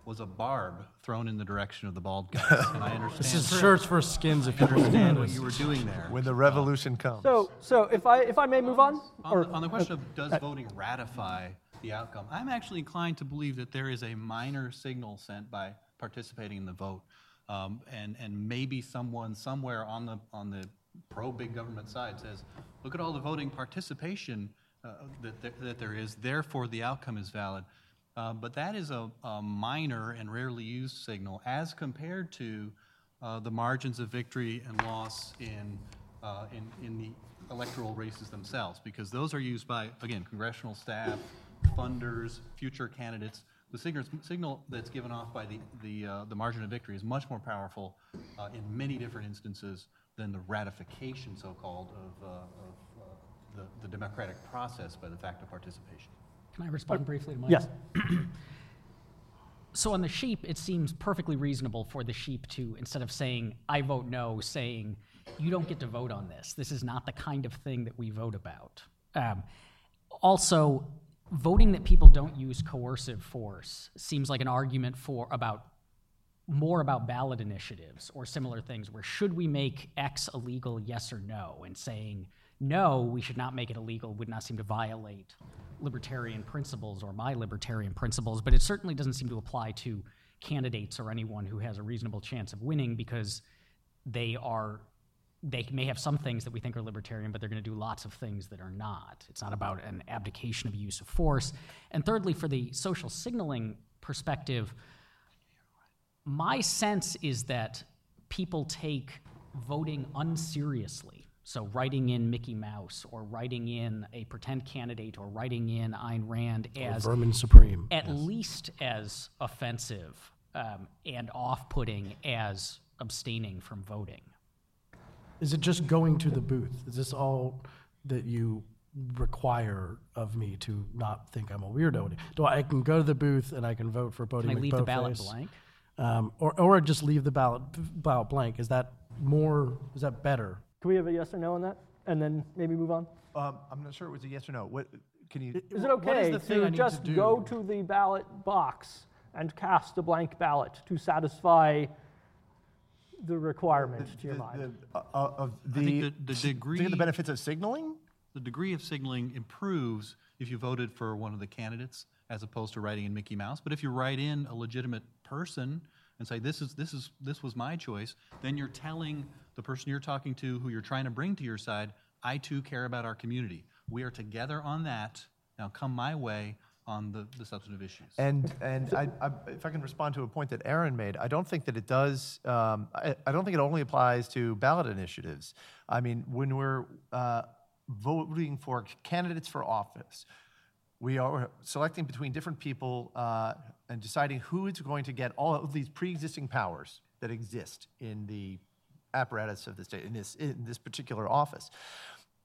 was 0.03 0.19
a 0.19 0.25
barb 0.25 0.73
thrown 1.03 1.27
in 1.27 1.37
the 1.37 1.45
direction 1.45 1.87
of 1.87 1.93
the 1.93 2.01
bald 2.01 2.31
guys, 2.31 2.65
and 2.73 2.83
I 2.83 2.89
understand. 2.95 3.23
This 3.23 3.33
is 3.35 3.59
shirts 3.59 3.85
for 3.85 4.01
skins 4.01 4.47
if 4.47 4.59
you 4.59 4.65
understand 4.65 5.17
what 5.19 5.29
understand. 5.29 5.33
you 5.35 5.41
were 5.43 5.51
doing 5.75 5.85
there. 5.85 6.07
When 6.09 6.23
the 6.23 6.33
revolution 6.33 6.97
comes. 6.97 7.21
So, 7.21 7.51
so 7.59 7.83
if 7.83 8.07
I 8.07 8.21
if 8.23 8.39
I 8.39 8.47
may 8.47 8.61
move 8.61 8.79
on, 8.79 8.99
On, 9.23 9.41
the, 9.41 9.47
on 9.49 9.61
the 9.61 9.69
question 9.69 9.93
of 9.93 10.15
does 10.15 10.33
voting 10.41 10.67
ratify 10.75 11.49
the 11.83 11.93
outcome, 11.93 12.25
I'm 12.31 12.49
actually 12.49 12.79
inclined 12.79 13.17
to 13.17 13.25
believe 13.25 13.57
that 13.57 13.71
there 13.71 13.89
is 13.91 14.01
a 14.01 14.15
minor 14.15 14.71
signal 14.71 15.17
sent 15.17 15.51
by 15.51 15.73
participating 15.99 16.57
in 16.57 16.65
the 16.65 16.73
vote, 16.73 17.01
um, 17.51 17.81
and 17.91 18.15
and 18.23 18.31
maybe 18.47 18.81
someone 18.81 19.35
somewhere 19.35 19.83
on 19.83 20.05
the 20.05 20.17
on 20.31 20.49
the 20.49 20.63
pro 21.09 21.31
big 21.31 21.53
government 21.53 21.89
side 21.89 22.19
says, 22.19 22.43
look 22.83 22.95
at 22.95 23.01
all 23.01 23.13
the 23.13 23.19
voting 23.19 23.49
participation 23.49 24.49
uh, 24.83 24.89
that 25.21 25.41
there, 25.41 25.53
that 25.61 25.79
there 25.79 25.93
is, 25.93 26.15
therefore 26.15 26.67
the 26.67 26.83
outcome 26.83 27.17
is 27.17 27.29
valid. 27.29 27.63
Uh, 28.17 28.33
but 28.33 28.53
that 28.53 28.75
is 28.75 28.91
a, 28.91 29.09
a 29.23 29.41
minor 29.41 30.11
and 30.11 30.33
rarely 30.33 30.63
used 30.63 30.97
signal 30.97 31.41
as 31.45 31.73
compared 31.73 32.31
to 32.31 32.71
uh, 33.21 33.39
the 33.39 33.51
margins 33.51 33.99
of 33.99 34.09
victory 34.09 34.61
and 34.67 34.81
loss 34.83 35.33
in, 35.39 35.79
uh, 36.23 36.45
in, 36.51 36.85
in 36.85 36.97
the 36.97 37.09
electoral 37.53 37.93
races 37.93 38.29
themselves, 38.29 38.81
because 38.83 39.09
those 39.11 39.33
are 39.33 39.39
used 39.39 39.67
by, 39.67 39.89
again, 40.01 40.25
congressional 40.29 40.75
staff, 40.75 41.17
funders, 41.77 42.39
future 42.55 42.87
candidates. 42.87 43.43
The 43.71 43.77
signal, 43.77 44.03
signal 44.21 44.63
that's 44.69 44.89
given 44.89 45.11
off 45.11 45.33
by 45.33 45.45
the, 45.45 45.59
the, 45.81 46.05
uh, 46.05 46.25
the 46.25 46.35
margin 46.35 46.63
of 46.63 46.69
victory 46.69 46.95
is 46.95 47.03
much 47.03 47.29
more 47.29 47.39
powerful 47.39 47.95
uh, 48.37 48.49
in 48.53 48.61
many 48.75 48.97
different 48.97 49.27
instances 49.27 49.87
than 50.17 50.33
the 50.33 50.41
ratification, 50.47 51.37
so-called, 51.37 51.89
of, 51.91 52.27
uh, 52.27 52.31
of 52.33 52.41
uh, 52.99 53.03
the, 53.55 53.63
the 53.81 53.87
democratic 53.87 54.35
process 54.51 54.97
by 54.97 55.07
the 55.07 55.15
fact 55.15 55.41
of 55.41 55.49
participation. 55.49 56.09
Can 56.53 56.65
I 56.65 56.69
respond 56.69 57.05
briefly 57.05 57.35
to 57.35 57.39
Mike? 57.39 57.51
yes. 57.51 57.67
So 59.73 59.93
on 59.93 60.01
the 60.01 60.09
sheep, 60.09 60.39
it 60.43 60.57
seems 60.57 60.91
perfectly 60.91 61.37
reasonable 61.37 61.85
for 61.85 62.03
the 62.03 62.11
sheep 62.11 62.45
to, 62.47 62.75
instead 62.77 63.01
of 63.01 63.09
saying, 63.09 63.55
I 63.69 63.81
vote 63.81 64.05
no, 64.05 64.41
saying, 64.41 64.97
you 65.37 65.49
don't 65.49 65.67
get 65.67 65.79
to 65.79 65.87
vote 65.87 66.11
on 66.11 66.27
this. 66.27 66.53
This 66.53 66.71
is 66.71 66.83
not 66.83 67.05
the 67.05 67.13
kind 67.13 67.45
of 67.45 67.53
thing 67.53 67.85
that 67.85 67.97
we 67.97 68.09
vote 68.09 68.35
about. 68.35 68.83
Um, 69.15 69.43
also, 70.21 70.85
voting 71.31 71.71
that 71.71 71.83
people 71.83 72.07
don't 72.07 72.35
use 72.35 72.61
coercive 72.61 73.23
force 73.23 73.89
seems 73.95 74.29
like 74.29 74.41
an 74.41 74.47
argument 74.47 74.97
for 74.97 75.27
about 75.31 75.65
more 76.47 76.81
about 76.81 77.07
ballot 77.07 77.39
initiatives 77.39 78.11
or 78.13 78.25
similar 78.25 78.59
things 78.59 78.91
where 78.91 79.03
should 79.03 79.33
we 79.33 79.47
make 79.47 79.89
X 79.95 80.29
illegal, 80.33 80.79
yes 80.79 81.13
or 81.13 81.19
no, 81.19 81.63
and 81.65 81.77
saying 81.77 82.27
no, 82.59 83.01
we 83.01 83.21
should 83.21 83.37
not 83.37 83.55
make 83.55 83.71
it 83.71 83.77
illegal 83.77 84.13
would 84.15 84.29
not 84.29 84.43
seem 84.43 84.57
to 84.57 84.63
violate 84.63 85.35
libertarian 85.79 86.43
principles 86.43 87.01
or 87.01 87.13
my 87.13 87.33
libertarian 87.33 87.93
principles, 87.93 88.41
but 88.41 88.53
it 88.53 88.61
certainly 88.61 88.93
doesn't 88.93 89.13
seem 89.13 89.29
to 89.29 89.37
apply 89.37 89.71
to 89.71 90.03
candidates 90.41 90.99
or 90.99 91.09
anyone 91.09 91.45
who 91.45 91.59
has 91.59 91.77
a 91.77 91.81
reasonable 91.81 92.21
chance 92.21 92.53
of 92.53 92.61
winning 92.61 92.95
because 92.95 93.41
they 94.05 94.37
are 94.41 94.81
they 95.43 95.65
may 95.71 95.85
have 95.85 95.97
some 95.97 96.17
things 96.17 96.43
that 96.43 96.53
we 96.53 96.59
think 96.59 96.77
are 96.77 96.81
libertarian, 96.81 97.31
but 97.31 97.41
they're 97.41 97.49
going 97.49 97.63
to 97.63 97.69
do 97.69 97.75
lots 97.75 98.05
of 98.05 98.13
things 98.13 98.47
that 98.47 98.59
are 98.61 98.69
not. 98.69 99.25
It's 99.29 99.41
not 99.41 99.53
about 99.53 99.83
an 99.83 100.03
abdication 100.07 100.67
of 100.67 100.75
use 100.75 101.01
of 101.01 101.07
force. 101.07 101.51
And 101.91 102.05
thirdly, 102.05 102.33
for 102.33 102.47
the 102.47 102.71
social 102.71 103.09
signaling 103.09 103.77
perspective, 104.01 104.73
my 106.25 106.61
sense 106.61 107.17
is 107.21 107.45
that 107.45 107.83
people 108.29 108.65
take 108.65 109.21
voting 109.67 110.05
unseriously. 110.15 111.27
So, 111.43 111.65
writing 111.73 112.09
in 112.09 112.29
Mickey 112.29 112.53
Mouse 112.53 113.03
or 113.09 113.23
writing 113.23 113.67
in 113.67 114.05
a 114.13 114.25
pretend 114.25 114.63
candidate 114.65 115.17
or 115.17 115.27
writing 115.27 115.69
in 115.69 115.93
Ayn 115.93 116.21
Rand 116.27 116.67
as 116.79 117.03
Vermin 117.03 117.33
supreme. 117.33 117.87
at 117.89 118.07
least 118.07 118.69
as 118.79 119.31
offensive 119.39 120.31
um, 120.53 120.87
and 121.03 121.31
off 121.33 121.67
putting 121.67 122.15
as 122.23 122.79
abstaining 122.99 123.59
from 123.59 123.81
voting. 123.81 124.21
Is 125.41 125.53
it 125.53 125.59
just 125.59 125.87
going 125.87 126.17
to 126.19 126.29
the 126.29 126.39
booth? 126.39 126.83
Is 126.87 126.95
this 126.95 127.11
all 127.13 127.63
that 128.05 128.25
you 128.25 128.63
require 129.17 129.97
of 130.15 130.35
me 130.35 130.55
to 130.61 130.85
not 130.93 131.29
think 131.31 131.51
I'm 131.51 131.63
a 131.63 131.67
weirdo? 131.67 132.15
Do 132.35 132.45
I, 132.45 132.57
I 132.57 132.63
can 132.63 132.83
go 132.83 132.97
to 132.97 133.03
the 133.03 133.15
booth 133.15 133.51
and 133.51 133.65
I 133.65 133.73
can 133.73 133.89
vote 133.89 134.13
for 134.13 134.25
Boaty 134.27 134.41
Can 134.41 134.51
I 134.51 134.53
leave 134.53 134.71
the 134.71 134.83
ballot 134.83 135.13
McBoatface? 135.13 135.31
blank? 135.31 135.49
Um, 135.97 136.31
or, 136.39 136.59
or 136.59 136.79
just 136.79 137.03
leave 137.03 137.23
the 137.23 137.31
ballot 137.31 137.61
ballot 138.03 138.29
blank? 138.29 138.59
Is 138.59 138.67
that 138.69 138.93
more? 139.19 139.77
Is 139.95 140.01
that 140.03 140.23
better? 140.23 140.59
Can 140.81 140.89
we 140.89 140.95
have 140.95 141.07
a 141.07 141.11
yes 141.13 141.33
or 141.33 141.37
no 141.37 141.53
on 141.55 141.61
that? 141.63 141.77
And 142.07 142.21
then 142.21 142.43
maybe 142.55 142.75
move 142.75 142.91
on? 142.91 143.07
Um, 143.35 143.57
I'm 143.71 143.83
not 143.83 143.93
sure 143.93 144.07
it 144.07 144.11
was 144.11 144.23
a 144.23 144.27
yes 144.27 144.47
or 144.47 144.51
no. 144.51 144.65
What 144.65 144.87
can 145.29 145.41
you? 145.41 145.61
Is 145.71 145.83
it 145.83 145.89
What 145.89 146.17
is 146.17 146.27
okay 146.27 146.31
the 146.31 146.39
thing 146.39 146.57
I 146.61 146.65
to 146.65 146.71
need 146.71 146.77
to 146.77 146.77
just 146.77 147.03
do? 147.03 147.15
go 147.15 147.39
to 147.41 147.63
the 147.63 147.81
ballot 147.81 148.25
box 148.45 149.05
and 149.33 149.55
cast 149.55 149.97
a 149.97 150.01
blank 150.01 150.37
ballot 150.37 150.81
to 150.87 150.97
satisfy 150.97 151.85
the 153.25 153.37
requirement 153.37 154.07
to 154.19 154.25
your 154.27 154.33
the- 154.33 154.39
mind? 154.39 154.77
the- 154.93 154.97
uh, 154.99 155.03
uh, 155.13 155.33
of 155.37 155.51
I 155.69 155.73
think 155.73 155.85
the, 155.85 156.01
the- 156.01 156.15
the 156.25 156.33
to 156.33 156.41
get 156.47 156.53
degree- 156.53 156.87
the 156.87 156.95
benefits 156.97 157.29
of 157.29 157.39
signaling. 157.39 157.95
The 158.33 158.39
degree 158.39 158.73
of 158.73 158.81
signaling 158.81 159.33
improves 159.35 160.15
if 160.39 160.49
you 160.49 160.57
voted 160.57 160.93
for 160.93 161.15
one 161.17 161.33
of 161.33 161.39
the 161.39 161.47
candidates 161.47 162.05
as 162.29 162.43
opposed 162.43 162.73
to 162.73 162.81
writing 162.81 163.03
in 163.05 163.13
Mickey 163.13 163.35
Mouse. 163.35 163.59
But 163.59 163.73
if 163.73 163.83
you 163.83 163.89
write 163.89 164.19
in 164.19 164.45
a 164.49 164.55
legitimate 164.55 165.03
person 165.23 165.81
and 166.17 166.27
say, 166.27 166.39
this 166.39 166.61
is, 166.61 166.73
this 166.75 166.93
is, 166.93 167.11
this 167.19 167.43
was 167.43 167.55
my 167.57 167.75
choice, 167.75 168.15
then 168.41 168.57
you're 168.57 168.69
telling 168.69 169.25
the 169.55 169.61
person 169.61 169.89
you're 169.89 169.99
talking 169.99 170.33
to, 170.35 170.59
who 170.59 170.69
you're 170.69 170.79
trying 170.81 171.03
to 171.03 171.11
bring 171.11 171.35
to 171.35 171.43
your 171.43 171.57
side, 171.57 171.91
I 172.23 172.37
too 172.37 172.61
care 172.61 172.85
about 172.85 173.03
our 173.03 173.15
community. 173.15 173.65
We 173.89 174.03
are 174.03 174.11
together 174.11 174.61
on 174.61 174.85
that. 174.85 175.25
Now 175.59 175.67
come 175.67 175.91
my 175.91 176.15
way 176.15 176.55
on 176.91 177.11
the, 177.11 177.23
the 177.39 177.45
substantive 177.45 177.81
issues. 177.81 178.11
And, 178.17 178.53
and 178.61 178.93
I, 178.93 179.09
I, 179.21 179.29
if 179.47 179.65
I 179.65 179.69
can 179.69 179.81
respond 179.81 180.13
to 180.15 180.23
a 180.23 180.27
point 180.27 180.49
that 180.49 180.61
Aaron 180.65 180.95
made, 180.95 181.15
I 181.25 181.27
don't 181.27 181.47
think 181.47 181.65
that 181.65 181.77
it 181.77 181.87
does, 181.87 182.39
um, 182.45 182.87
I, 182.93 183.15
I 183.25 183.31
don't 183.31 183.45
think 183.45 183.55
it 183.55 183.61
only 183.61 183.81
applies 183.81 184.27
to 184.29 184.55
ballot 184.55 184.87
initiatives. 184.87 185.53
I 185.87 186.01
mean, 186.01 186.25
when 186.27 186.55
we're 186.55 186.85
uh, 187.11 187.43
voting 187.87 188.57
for 188.57 188.85
candidates 189.03 189.47
for 189.47 189.63
office, 189.63 190.25
we 190.99 191.17
are 191.17 191.49
selecting 191.63 192.05
between 192.05 192.31
different 192.31 192.59
people 192.59 193.11
uh, 193.15 193.53
and 193.89 194.01
deciding 194.01 194.39
who 194.39 194.67
is 194.67 194.79
going 194.81 195.05
to 195.05 195.13
get 195.13 195.31
all 195.37 195.55
of 195.55 195.73
these 195.73 195.89
pre-existing 195.89 196.47
powers 196.47 197.01
that 197.21 197.31
exist 197.31 197.87
in 197.99 198.27
the 198.27 198.59
apparatus 199.13 199.67
of 199.67 199.75
the 199.77 199.83
state, 199.83 200.03
in 200.03 200.13
this, 200.13 200.35
in 200.35 200.63
this 200.65 200.77
particular 200.77 201.27
office. 201.27 201.69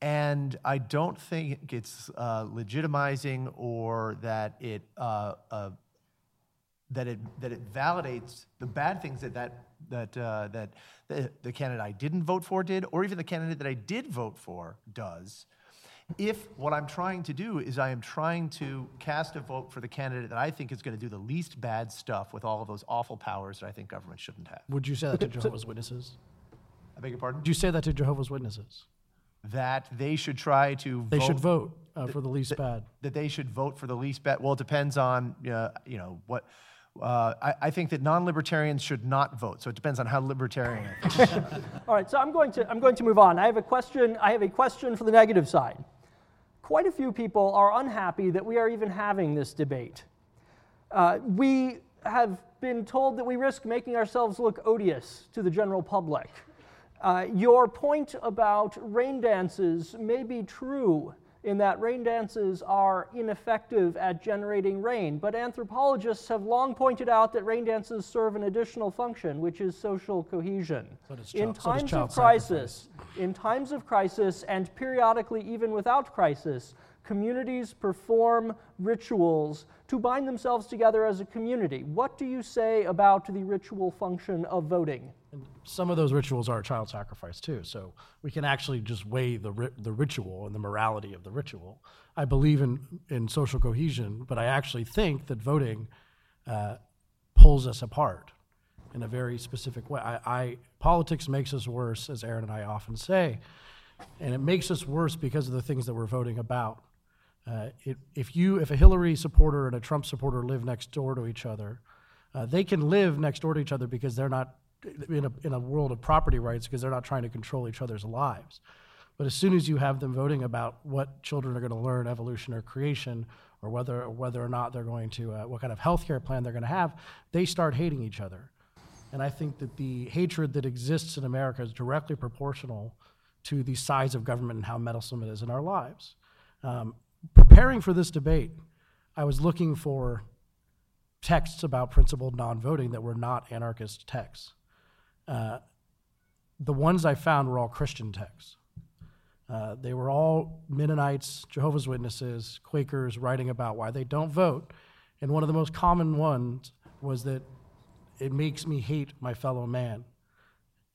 And 0.02 0.59
I 0.64 0.78
don't 0.78 1.18
think 1.18 1.72
it's 1.72 2.11
uh, 2.16 2.44
legitimizing 2.44 3.52
or 3.56 4.16
that 4.20 4.56
it, 4.61 4.82
uh, 4.96 5.35
uh, 5.50 5.70
that 6.90 7.06
it, 7.09 7.18
that 7.40 7.52
it 7.52 7.72
validates 7.72 8.44
the 8.59 8.66
bad 8.66 9.00
things 9.00 9.22
that, 9.22 9.35
that, 9.35 9.64
that, 9.88 10.16
uh, 10.16 10.48
that 10.48 10.74
the, 11.09 11.30
the 11.42 11.52
candidate 11.52 11.82
I 11.82 11.92
didn't 11.92 12.24
vote 12.24 12.44
for 12.44 12.62
did, 12.62 12.85
or 12.92 13.04
even 13.04 13.16
the 13.16 13.24
candidate 13.24 13.59
that 13.59 13.66
I 13.66 13.74
did 13.74 14.06
vote 14.09 14.38
for 14.38 14.76
does, 14.92 15.46
if 16.18 16.48
what 16.56 16.72
I'm 16.72 16.87
trying 16.87 17.22
to 17.24 17.32
do 17.32 17.59
is 17.59 17.78
I 17.78 17.90
am 17.90 18.00
trying 18.00 18.48
to 18.50 18.87
cast 19.00 19.35
a 19.35 19.40
vote 19.40 19.72
for 19.72 19.80
the 19.80 19.88
candidate 19.88 20.30
that 20.30 20.38
I 20.38 20.50
think 20.50 20.70
is 20.70 20.82
going 20.82 20.96
to 20.96 21.00
do 21.00 21.09
the 21.09 21.18
least 21.18 21.61
bad 21.61 21.90
stuff 21.90 22.32
with 22.32 22.44
all 22.44 22.62
of 22.62 22.68
those 22.68 22.85
awful 22.87 23.16
powers 23.16 23.61
that 23.61 23.66
I 23.66 23.72
think 23.72 23.88
government 23.88 24.20
shouldn't 24.20 24.48
have. 24.48 24.62
Would 24.68 24.87
you 24.87 24.94
say 24.94 25.11
that 25.11 25.20
to 25.20 25.26
Jehovah's 25.26 25.66
Witnesses? 25.66 26.12
I 26.96 27.00
beg 27.00 27.11
your 27.11 27.18
pardon? 27.18 27.40
Would 27.40 27.48
you 27.48 27.54
say 27.54 27.70
that 27.70 27.82
to 27.85 27.92
Jehovah's 27.92 28.30
Witnesses? 28.30 28.85
That 29.52 29.87
they 29.92 30.16
should 30.16 30.38
try 30.38 30.74
to 30.76 31.06
They 31.09 31.18
vote 31.18 31.26
should 31.26 31.40
vote 31.40 31.78
uh, 31.94 32.06
for 32.06 32.20
the 32.20 32.28
least 32.28 32.56
bad. 32.56 32.85
that 33.02 33.14
they 33.14 33.28
should 33.28 33.50
vote 33.50 33.78
for 33.78 33.87
the 33.87 33.96
least 33.96 34.22
bad. 34.22 34.40
Well, 34.40 34.52
it 34.52 34.59
depends 34.59 34.96
on 34.96 35.35
uh, 35.50 35.70
you 35.85 35.98
know 35.98 36.20
what. 36.26 36.44
Uh, 37.00 37.35
I, 37.42 37.54
I 37.61 37.70
think 37.70 37.90
that 37.90 38.00
non-libertarians 38.00 38.80
should 38.80 39.04
not 39.04 39.38
vote. 39.38 39.61
So 39.61 39.68
it 39.68 39.76
depends 39.76 40.00
on 40.00 40.06
how 40.06 40.20
libertarian. 40.20 40.88
All 41.87 41.94
right, 41.94 42.11
so 42.11 42.16
I'm 42.16 42.32
going 42.32 42.50
to 42.52 42.68
I'm 42.70 42.80
going 42.80 42.96
to 42.96 43.04
move 43.04 43.18
on. 43.18 43.38
I 43.38 43.44
have 43.46 43.59
a 43.59 43.62
question. 43.62 44.16
I 44.20 44.32
have 44.32 44.40
a 44.42 44.48
question 44.48 44.96
for 44.96 45.04
the 45.04 45.12
negative 45.12 45.46
side. 45.46 45.76
Quite 46.62 46.87
a 46.87 46.90
few 46.90 47.12
people 47.12 47.52
are 47.54 47.78
unhappy 47.80 48.30
that 48.30 48.44
we 48.44 48.56
are 48.56 48.68
even 48.68 48.88
having 48.90 49.35
this 49.35 49.52
debate. 49.52 50.04
Uh, 50.90 51.18
we 51.24 51.78
have 52.04 52.42
been 52.61 52.85
told 52.85 53.18
that 53.18 53.24
we 53.24 53.37
risk 53.37 53.64
making 53.64 53.94
ourselves 53.94 54.38
look 54.38 54.61
odious 54.64 55.28
to 55.32 55.42
the 55.42 55.50
general 55.50 55.82
public. 55.82 56.30
Uh, 57.06 57.24
your 57.32 57.68
point 57.68 58.16
about 58.24 58.76
rain 58.92 59.20
dances 59.20 59.94
may 60.00 60.24
be 60.24 60.42
true 60.42 61.14
in 61.44 61.56
that 61.56 61.80
rain 61.80 62.02
dances 62.02 62.62
are 62.62 63.06
ineffective 63.14 63.96
at 63.96 64.20
generating 64.20 64.82
rain, 64.82 65.16
but 65.16 65.32
anthropologists 65.32 66.26
have 66.26 66.42
long 66.42 66.74
pointed 66.74 67.08
out 67.08 67.32
that 67.32 67.44
rain 67.44 67.64
dances 67.64 68.04
serve 68.04 68.34
an 68.34 68.42
additional 68.42 68.90
function, 68.90 69.40
which 69.40 69.60
is 69.60 69.78
social 69.78 70.24
cohesion. 70.24 70.84
in 71.08 71.16
child- 71.16 71.26
so 71.32 71.44
does 71.44 71.62
times 71.62 71.90
child 71.92 72.10
of 72.10 72.14
crisis, 72.16 72.88
in 73.16 73.32
times 73.32 73.70
of 73.70 73.86
crisis, 73.86 74.42
and 74.48 74.74
periodically 74.74 75.42
even 75.42 75.70
without 75.70 76.12
crisis, 76.12 76.74
communities 77.04 77.72
perform 77.72 78.52
rituals 78.80 79.66
to 79.88 79.99
bind 79.99 80.27
themselves 80.27 80.66
together 80.66 81.07
as 81.07 81.20
a 81.20 81.25
community. 81.25 81.85
What 81.85 82.18
do 82.18 82.25
you 82.25 82.42
say 82.42 82.85
about 82.85 83.27
the 83.27 83.44
ritual 83.44 83.90
function 83.90 84.44
of 84.46 84.64
voting? 84.64 85.12
And 85.33 85.44
some 85.64 85.90
of 85.90 85.96
those 85.96 86.12
rituals 86.12 86.49
are 86.49 86.61
child 86.62 86.88
sacrifice 86.88 87.40
too. 87.40 87.61
So 87.62 87.94
we 88.22 88.31
can 88.31 88.44
actually 88.44 88.81
just 88.81 89.07
weigh 89.07 89.37
the 89.37 89.53
ri- 89.53 89.70
the 89.79 89.92
ritual 89.92 90.46
and 90.46 90.55
the 90.55 90.59
morality 90.59 91.14
of 91.14 91.22
the 91.22 91.31
ritual. 91.31 91.83
I 92.16 92.25
believe 92.25 92.61
in 92.62 92.81
in 93.09 93.29
social 93.29 93.61
cohesion, 93.61 94.25
but 94.27 94.38
I 94.38 94.46
actually 94.46 94.85
think 94.85 95.27
that 95.27 95.40
voting 95.40 95.88
uh, 96.46 96.77
pulls 97.35 97.66
us 97.66 97.83
apart 97.83 98.33
in 98.94 99.03
a 99.03 99.09
very 99.09 99.38
specific 99.38 99.88
way. 99.90 100.01
I, 100.01 100.18
I 100.27 100.57
politics 100.79 101.29
makes 101.29 101.55
us 101.55 101.68
worse, 101.68 102.11
as 102.11 102.25
Aaron 102.25 102.44
and 102.44 102.53
I 102.53 102.62
often 102.62 102.96
say, 102.96 103.38
and 104.20 104.35
it 104.35 104.38
makes 104.38 104.70
us 104.70 104.87
worse 104.87 105.16
because 105.16 105.46
of 105.46 105.55
the 105.55 105.62
things 105.62 105.87
that 105.87 105.94
we're 105.94 106.07
voting 106.07 106.38
about. 106.38 106.83
Uh, 107.46 107.68
it, 107.85 107.96
if 108.14 108.35
you 108.35 108.56
if 108.56 108.70
a 108.70 108.76
Hillary 108.76 109.14
supporter 109.14 109.66
and 109.66 109.76
a 109.76 109.80
Trump 109.80 110.04
supporter 110.04 110.42
live 110.42 110.64
next 110.64 110.90
door 110.90 111.14
to 111.14 111.26
each 111.26 111.46
other, 111.46 111.80
uh, 112.35 112.44
they 112.46 112.64
can 112.64 112.80
live 112.90 113.18
next 113.18 113.40
door 113.40 113.54
to 113.54 113.61
each 113.61 113.72
other 113.72 113.87
because 113.87 114.16
they're 114.16 114.28
not 114.28 114.56
in 115.09 115.24
a, 115.24 115.32
in 115.44 115.52
a 115.52 115.59
world 115.59 115.92
of 115.92 116.00
property 116.00 116.38
rights 116.38 116.66
because 116.66 116.82
they're 116.82 116.90
not 116.90 117.04
trying 117.04 117.22
to 117.22 117.28
control 117.28 117.68
each 117.68 117.80
other's 117.80 118.04
lives. 118.04 118.61
But 119.16 119.26
as 119.26 119.35
soon 119.35 119.54
as 119.54 119.68
you 119.68 119.78
have 119.78 120.00
them 120.00 120.12
voting 120.12 120.42
about 120.42 120.78
what 120.82 121.22
children 121.22 121.56
are 121.56 121.61
going 121.61 121.70
to 121.70 121.76
learn, 121.76 122.06
evolution 122.06 122.52
or 122.52 122.62
creation, 122.62 123.26
or 123.62 123.70
whether 123.70 124.02
or 124.02 124.11
whether 124.11 124.42
or 124.42 124.48
not 124.48 124.72
they're 124.72 124.85
going 124.85 125.11
to 125.11 125.32
uh, 125.32 125.42
what 125.44 125.61
kind 125.61 125.72
of 125.72 125.78
health 125.78 126.06
care 126.06 126.20
plan 126.20 126.42
they're 126.42 126.52
going 126.52 126.62
to 126.62 126.68
have, 126.68 126.94
they 127.32 127.44
start 127.44 127.74
hating 127.74 128.02
each 128.02 128.20
other. 128.20 128.50
And 129.12 129.22
I 129.22 129.30
think 129.30 129.59
that 129.59 129.76
the 129.76 130.06
hatred 130.06 130.52
that 130.54 130.66
exists 130.66 131.16
in 131.16 131.24
America 131.24 131.62
is 131.62 131.72
directly 131.72 132.16
proportional 132.16 132.94
to 133.44 133.62
the 133.62 133.74
size 133.74 134.14
of 134.14 134.24
government 134.24 134.56
and 134.56 134.66
how 134.66 134.76
meddlesome 134.76 135.22
it 135.22 135.28
is 135.28 135.42
in 135.42 135.50
our 135.50 135.62
lives. 135.62 136.16
Um, 136.62 136.94
preparing 137.35 137.81
for 137.81 137.92
this 137.92 138.11
debate, 138.11 138.52
I 139.16 139.24
was 139.24 139.40
looking 139.40 139.74
for 139.74 140.24
texts 141.22 141.62
about 141.62 141.90
principled 141.90 142.37
non 142.37 142.61
voting 142.61 142.90
that 142.90 143.02
were 143.02 143.14
not 143.14 143.50
anarchist 143.50 144.07
texts. 144.07 144.55
Uh, 145.26 145.59
the 146.61 146.72
ones 146.72 147.05
I 147.05 147.14
found 147.14 147.49
were 147.49 147.59
all 147.59 147.68
Christian 147.68 148.12
texts. 148.12 148.57
Uh, 149.49 149.76
they 149.80 149.95
were 149.95 150.11
all 150.11 150.64
Mennonites, 150.68 151.45
Jehovah's 151.51 151.86
Witnesses, 151.86 152.61
Quakers 152.64 153.16
writing 153.18 153.49
about 153.49 153.76
why 153.76 153.90
they 153.90 154.05
don't 154.05 154.30
vote. 154.30 154.72
And 155.20 155.30
one 155.30 155.43
of 155.43 155.47
the 155.47 155.53
most 155.53 155.72
common 155.72 156.16
ones 156.16 156.72
was 157.01 157.24
that 157.24 157.43
it 158.18 158.32
makes 158.32 158.66
me 158.66 158.80
hate 158.80 159.12
my 159.20 159.34
fellow 159.34 159.66
man. 159.66 160.05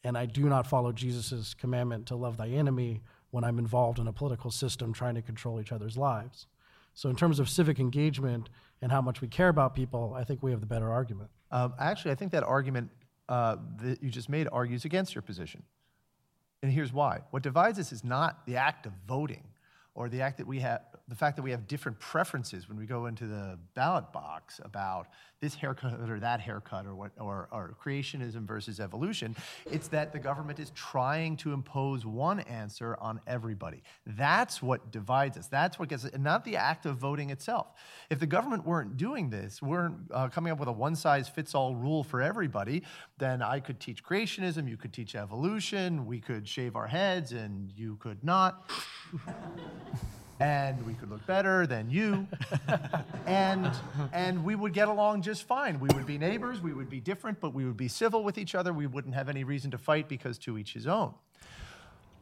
And 0.04 0.18
I 0.18 0.26
do 0.26 0.50
not 0.50 0.68
follow 0.68 0.91
Jesus' 0.91 1.54
commandment 1.54 2.08
to 2.08 2.16
love 2.16 2.38
thy 2.38 2.50
enemy 2.50 3.02
when 3.32 3.44
I'm 3.44 3.58
involved 3.60 4.00
in 4.00 4.08
a 4.08 4.14
political 4.14 4.52
system 4.52 4.94
trying 4.94 5.16
to 5.16 5.22
control 5.22 5.60
each 5.60 5.72
other's 5.72 5.98
lives. 5.98 6.48
So, 6.94 7.10
in 7.10 7.16
terms 7.16 7.40
of 7.40 7.50
civic 7.50 7.80
engagement 7.80 8.50
and 8.82 8.92
how 8.92 9.02
much 9.02 9.22
we 9.22 9.28
care 9.28 9.50
about 9.50 9.74
people, 9.74 10.14
I 10.16 10.24
think 10.24 10.44
we 10.44 10.52
have 10.52 10.60
the 10.60 10.68
better 10.68 10.92
argument. 10.92 11.30
um, 11.52 11.74
actually, 11.80 12.12
I 12.12 12.16
think 12.16 12.32
that 12.34 12.44
argument 12.44 12.90
uh, 13.30 13.56
that 13.82 14.04
you 14.04 14.10
just 14.10 14.30
made 14.30 14.48
argues 14.52 14.84
against 14.84 15.16
your 15.16 15.22
position. 15.22 15.64
And 16.62 16.72
here's 16.72 16.94
why. 16.94 17.22
What 17.32 17.44
divides 17.44 17.80
us 17.80 17.92
is 17.92 18.04
not 18.04 18.46
the 18.46 18.58
act 18.58 18.86
of 18.86 18.94
voting 19.08 19.44
or 19.96 20.10
the 20.10 20.22
act 20.22 20.38
that 20.38 20.48
we 20.48 20.60
have 20.60 20.82
the 21.08 21.16
fact 21.16 21.36
that 21.36 21.43
we 21.43 21.52
have 21.52 21.68
different 21.68 21.99
preferences 21.99 22.68
when 22.68 22.78
we 22.78 22.86
go 22.86 23.06
into 23.06 23.28
the 23.28 23.58
ballot 23.76 24.12
box 24.12 24.60
about 24.64 25.08
this 25.39 25.56
haircut 25.56 26.10
or 26.10 26.20
that 26.20 26.39
haircut 26.39 26.86
or 26.86 26.93
what 26.95 27.12
or, 27.20 27.47
or 27.52 27.76
creationism 27.84 28.45
versus 28.47 28.80
evolution 28.80 29.36
it's 29.66 29.88
that 29.88 30.14
the 30.14 30.20
government 30.20 30.60
is 30.60 30.72
trying 30.72 31.36
to 31.38 31.52
impose 31.52 32.06
one 32.06 32.41
answer 32.41 32.95
on 33.02 33.20
everybody. 33.26 33.82
That's 34.06 34.62
what 34.62 34.91
divides 34.91 35.38
us. 35.38 35.47
That's 35.47 35.80
what 35.80 35.89
gets 35.89 36.06
and 36.06 36.24
not 36.24 36.45
the 36.45 36.58
act 36.58 36.86
of 36.86 36.97
voting 36.97 37.30
itself. 37.32 37.68
If 38.10 38.20
the 38.20 38.28
government 38.28 38.66
weren't 38.66 38.97
doing 38.97 39.30
this 39.30 39.62
weren't 39.62 39.95
uh, 40.12 40.30
coming 40.30 40.52
up 40.52 40.60
with 40.60 40.68
a 40.68 40.72
one 40.72 40.95
size 40.95 41.28
fits 41.28 41.56
all 41.56 41.76
rule 41.76 42.04
for 42.04 42.22
everybody 42.22 42.84
then 43.18 43.41
i 43.41 43.60
could 43.60 43.80
teach 43.80 44.04
creationism 44.04 44.70
you 44.70 44.78
could 44.78 44.93
teach 44.93 45.16
evolution 45.16 46.06
we 46.06 46.20
could 46.20 46.47
shave 46.47 46.76
our 46.76 46.88
heads 46.88 47.32
and 47.32 47.72
you 47.76 47.95
could 47.97 48.24
not 48.24 48.70
and 50.42 50.84
we 50.88 50.96
could 50.96 51.12
look 51.12 51.26
better 51.28 51.68
than 51.68 51.89
you. 51.89 52.28
And 53.28 53.72
and 54.12 54.44
we 54.44 54.56
would 54.56 54.74
get 54.74 54.88
along 54.88 55.22
just 55.22 55.44
fine. 55.44 55.80
We 55.80 55.88
would 55.94 56.06
be 56.06 56.18
neighbors 56.18 56.60
we 56.60 56.74
would 56.74 56.89
be 56.89 57.00
different 57.00 57.39
but 57.39 57.54
we 57.54 57.66
would 57.66 57.78
be 57.78 57.88
civil 57.88 58.24
with 58.24 58.38
each 58.38 58.56
other. 58.56 58.74
We 58.74 58.88
wouldn't 58.88 59.14
have 59.14 59.30
any 59.30 59.44
reason 59.44 59.72
to 59.72 59.78
fight 59.78 60.10
because 60.10 60.38
to 60.39 60.58
each 60.58 60.74
his 60.74 60.88
own. 60.88 61.14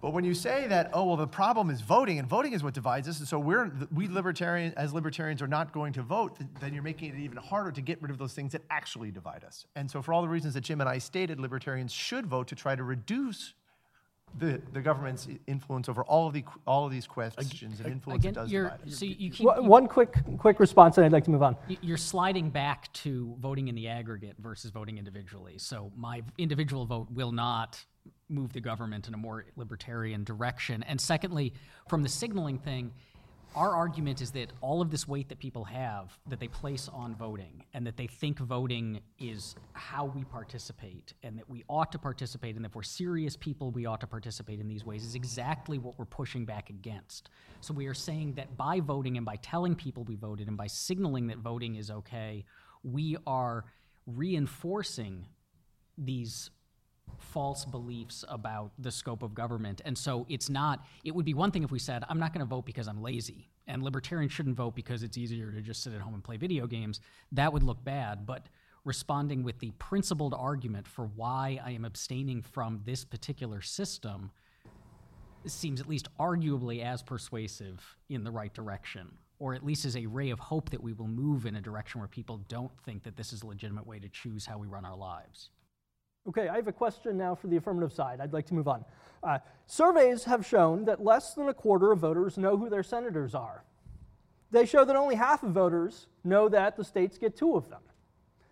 But 0.02 0.12
when 0.12 0.24
you 0.24 0.34
say 0.34 0.68
that 0.68 0.92
oh 0.94 1.06
well 1.06 1.16
the 1.16 1.26
problem 1.26 1.70
is 1.70 1.82
voting 1.82 2.20
and 2.20 2.28
voting 2.28 2.54
is 2.54 2.64
what 2.64 2.74
divides 2.74 3.08
us 3.08 3.20
and 3.20 3.28
so 3.28 3.40
we're 3.40 3.72
we 3.92 4.08
libertarian 4.08 4.74
as 4.76 4.94
libertarians 4.94 5.42
are 5.42 5.48
not 5.48 5.72
going 5.72 5.94
to 5.94 6.04
vote 6.04 6.38
then 6.60 6.74
you're 6.74 6.84
making 6.84 7.16
it 7.16 7.20
even 7.20 7.38
harder 7.38 7.72
to 7.72 7.82
get 7.82 8.02
rid 8.02 8.12
of 8.12 8.18
those 8.18 8.34
things 8.34 8.52
that 8.52 8.62
actually 8.70 9.10
divide 9.10 9.44
us. 9.46 9.66
And 9.76 9.90
so 9.90 10.02
for 10.02 10.14
all 10.14 10.22
the 10.22 10.30
reasons 10.30 10.54
that 10.54 10.62
jim 10.62 10.82
and 10.82 10.90
i 10.90 10.98
stated 10.98 11.40
libertarians 11.40 11.94
should 11.94 12.28
vote 12.28 12.48
to 12.50 12.56
try 12.56 12.76
to 12.76 12.84
reduce 12.84 13.54
the, 14.38 14.62
the 14.74 14.82
government's 14.82 15.28
influence 15.48 15.90
over 15.90 16.04
all 16.04 16.28
of 16.28 16.34
the 16.34 16.44
all 16.68 16.86
of 16.86 16.92
these 16.92 17.08
questions 17.08 17.80
and 17.80 17.88
influence 17.92 18.24
Again, 18.24 18.32
it 18.32 18.36
does 18.36 18.52
you're, 18.52 18.70
divide 18.70 18.94
so 18.94 19.06
you 19.06 19.32
keep, 19.32 19.46
Wha- 19.46 19.62
One 19.62 19.88
quick, 19.88 20.16
quick 20.38 20.60
response, 20.60 20.98
and 20.98 21.06
I'd 21.06 21.12
like 21.12 21.26
to 21.26 21.32
move 21.32 21.44
on. 21.44 21.56
you're 21.82 21.98
sliding 21.98 22.50
back 22.50 22.92
to 22.94 23.36
voting 23.40 23.68
in 23.68 23.76
the 23.76 23.88
aggregate 23.88 24.36
versus 24.40 24.72
voting 24.72 24.98
individually. 24.98 25.58
So 25.58 25.92
my 25.96 26.22
individual 26.38 26.86
vote 26.86 27.08
will 27.12 27.32
not 27.32 27.84
move 28.30 28.54
the 28.54 28.62
government 28.62 29.08
in 29.08 29.14
a 29.14 29.18
more 29.18 29.46
libertarian 29.56 30.24
direction. 30.24 30.84
And 30.84 31.00
secondly, 31.02 31.54
from 31.88 32.04
the 32.04 32.10
signaling 32.10 32.60
thing, 32.60 32.92
our 33.56 33.76
argument 33.76 34.22
is 34.22 34.32
that 34.32 34.52
all 34.62 34.82
of 34.82 34.92
this 34.92 35.08
weight 35.08 35.30
that 35.30 35.40
people 35.40 35.64
have 35.64 36.18
that 36.28 36.40
they 36.40 36.48
place 36.48 36.90
on 36.94 37.16
voting 37.16 37.64
and 37.74 37.86
that 37.86 37.98
they 37.98 38.08
think 38.08 38.40
voting 38.40 39.02
is 39.20 39.56
how 39.74 40.06
we 40.06 40.24
participate 40.24 41.14
and 41.24 41.38
that 41.38 41.50
we 41.50 41.64
ought 41.68 41.92
to 41.92 42.00
participate 42.00 42.56
and 42.56 42.64
that 42.64 42.70
if 42.70 42.76
we're 42.76 42.84
serious 42.84 43.36
people 43.36 43.72
we 43.72 43.86
ought 43.86 44.00
to 44.00 44.08
participate 44.08 44.60
in 44.60 44.68
these 44.68 44.86
ways 44.86 45.04
is 45.04 45.16
exactly 45.16 45.78
what 45.78 45.98
we're 45.98 46.06
pushing 46.06 46.46
back 46.46 46.70
against. 46.70 47.30
So 47.62 47.74
we 47.74 47.88
are 47.88 47.94
saying 47.94 48.34
that 48.34 48.56
by 48.56 48.80
voting 48.80 49.18
and 49.18 49.26
by 49.26 49.38
telling 49.38 49.76
people 49.76 50.04
we 50.04 50.16
voted 50.16 50.48
and 50.48 50.56
by 50.56 50.68
signaling 50.68 51.28
that 51.28 51.38
voting 51.38 51.76
is 51.76 51.90
okay 51.90 52.46
we 52.84 53.18
are 53.28 53.66
reinforcing 54.06 55.28
these 55.98 56.50
false 57.18 57.66
beliefs 57.66 58.24
about 58.30 58.72
the 58.80 58.92
scope 58.92 59.24
of 59.24 59.34
government. 59.34 59.82
And 59.86 59.98
so 59.98 60.26
it's 60.30 60.50
not, 60.50 60.86
it 61.04 61.14
would 61.14 61.26
be 61.26 61.34
one 61.34 61.52
thing 61.52 61.64
if 61.64 61.72
we 61.72 61.80
said, 61.80 62.04
I'm 62.10 62.20
not 62.20 62.34
going 62.34 62.46
to 62.46 62.50
vote 62.50 62.66
because 62.66 62.88
I'm 62.88 63.02
lazy, 63.02 63.50
and 63.68 63.84
libertarians 63.84 64.32
shouldn't 64.32 64.56
vote 64.56 64.76
because 64.76 65.04
it's 65.04 65.18
easier 65.18 65.52
to 65.52 65.62
just 65.62 65.84
sit 65.84 65.94
at 65.94 66.02
home 66.02 66.14
and 66.14 66.24
play 66.24 66.38
video 66.38 66.68
games. 66.68 67.02
That 67.32 67.54
would 67.54 67.64
look 67.64 67.84
bad. 67.84 68.26
But 68.26 68.48
responding 68.86 69.44
with 69.44 69.60
the 69.60 69.72
principled 69.72 70.34
argument 70.34 70.88
for 70.88 71.06
why 71.16 71.60
I 71.64 71.72
am 71.72 71.86
abstaining 71.86 72.42
from 72.42 72.82
this 72.86 73.04
particular 73.04 73.62
system 73.62 74.32
seems 75.46 75.80
at 75.80 75.88
least 75.88 76.08
arguably 76.20 76.84
as 76.84 77.02
persuasive 77.02 77.98
in 78.10 78.24
the 78.24 78.32
right 78.32 78.54
direction, 78.54 79.10
or 79.38 79.54
at 79.54 79.66
least 79.66 79.86
as 79.86 79.96
a 79.96 80.06
ray 80.06 80.32
of 80.32 80.40
hope 80.40 80.70
that 80.70 80.84
we 80.84 80.94
will 80.94 81.08
move 81.08 81.46
in 81.46 81.56
a 81.56 81.62
direction 81.62 82.00
where 82.00 82.08
people 82.08 82.38
don't 82.50 82.72
think 82.84 83.04
that 83.04 83.16
this 83.16 83.32
is 83.32 83.44
a 83.44 83.48
legitimate 83.48 83.88
way 83.88 84.00
to 84.00 84.10
choose 84.10 84.46
how 84.46 84.58
we 84.58 84.68
run 84.68 84.86
our 84.86 84.98
lives. 84.98 85.50
Okay, 86.28 86.48
I 86.48 86.58
have 86.58 86.68
a 86.68 86.74
question 86.74 87.18
now 87.18 87.34
for 87.34 87.48
the 87.48 87.58
affirmative 87.58 87.94
side. 87.94 88.20
I'd 88.20 88.34
like 88.34 88.46
to 88.48 88.54
move 88.54 88.68
on. 88.68 88.84
Uh, 89.24 89.40
surveys 89.66 90.26
have 90.26 90.46
shown 90.46 90.86
that 90.86 91.04
less 91.04 91.34
than 91.34 91.50
a 91.50 91.54
quarter 91.54 91.92
of 91.92 92.00
voters 92.00 92.38
know 92.38 92.58
who 92.58 92.70
their 92.70 92.84
senators 92.84 93.34
are. 93.34 93.64
They 94.52 94.66
show 94.66 94.84
that 94.84 94.96
only 94.96 95.16
half 95.16 95.44
of 95.44 95.52
voters 95.52 96.08
know 96.24 96.50
that 96.50 96.76
the 96.76 96.84
states 96.84 97.18
get 97.18 97.36
two 97.36 97.56
of 97.56 97.70
them. 97.70 97.82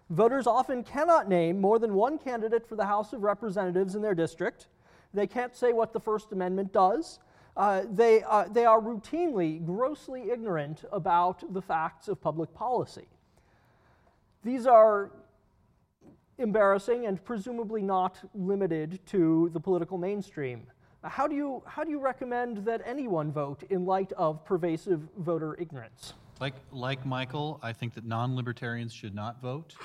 Voters 0.10 0.48
often 0.48 0.84
cannot 0.84 1.28
name 1.28 1.60
more 1.60 1.80
than 1.80 1.94
one 1.94 2.18
candidate 2.18 2.66
for 2.66 2.76
the 2.76 2.86
House 2.86 3.12
of 3.14 3.24
Representatives 3.24 3.96
in 3.96 4.02
their 4.02 4.16
district. 4.16 4.68
They 5.14 5.28
can't 5.28 5.56
say 5.56 5.74
what 5.74 5.92
the 5.92 6.00
First 6.00 6.32
Amendment 6.32 6.72
does. 6.72 7.20
Uh, 7.58 7.84
they, 7.92 8.24
uh, 8.24 8.46
they 8.48 8.66
are 8.66 8.80
routinely 8.80 9.64
grossly 9.66 10.30
ignorant 10.30 10.86
about 10.92 11.54
the 11.54 11.62
facts 11.62 12.08
of 12.08 12.22
public 12.22 12.54
policy. 12.54 13.08
These 14.44 14.66
are 14.66 15.12
embarrassing 16.38 17.06
and 17.06 17.24
presumably 17.24 17.82
not 17.82 18.18
limited 18.34 19.00
to 19.08 19.50
the 19.54 19.60
political 19.60 19.98
mainstream. 19.98 20.68
Uh, 21.04 21.10
How 21.10 21.28
do 21.28 21.36
you, 21.36 21.64
how 21.66 21.84
do 21.84 21.92
you 21.92 22.00
recommend 22.00 22.66
that 22.66 22.82
anyone 22.86 23.32
vote 23.32 23.64
in 23.70 23.86
light 23.86 24.12
of 24.14 24.44
pervasive 24.46 25.02
voter 25.18 25.56
ignorance? 25.60 26.14
Like, 26.40 26.56
like 26.72 27.06
Michael, 27.06 27.60
I 27.64 27.74
think 27.74 27.94
that 27.96 28.06
non-libertarians 28.06 28.94
should 28.94 29.16
not 29.16 29.42
vote. 29.42 29.76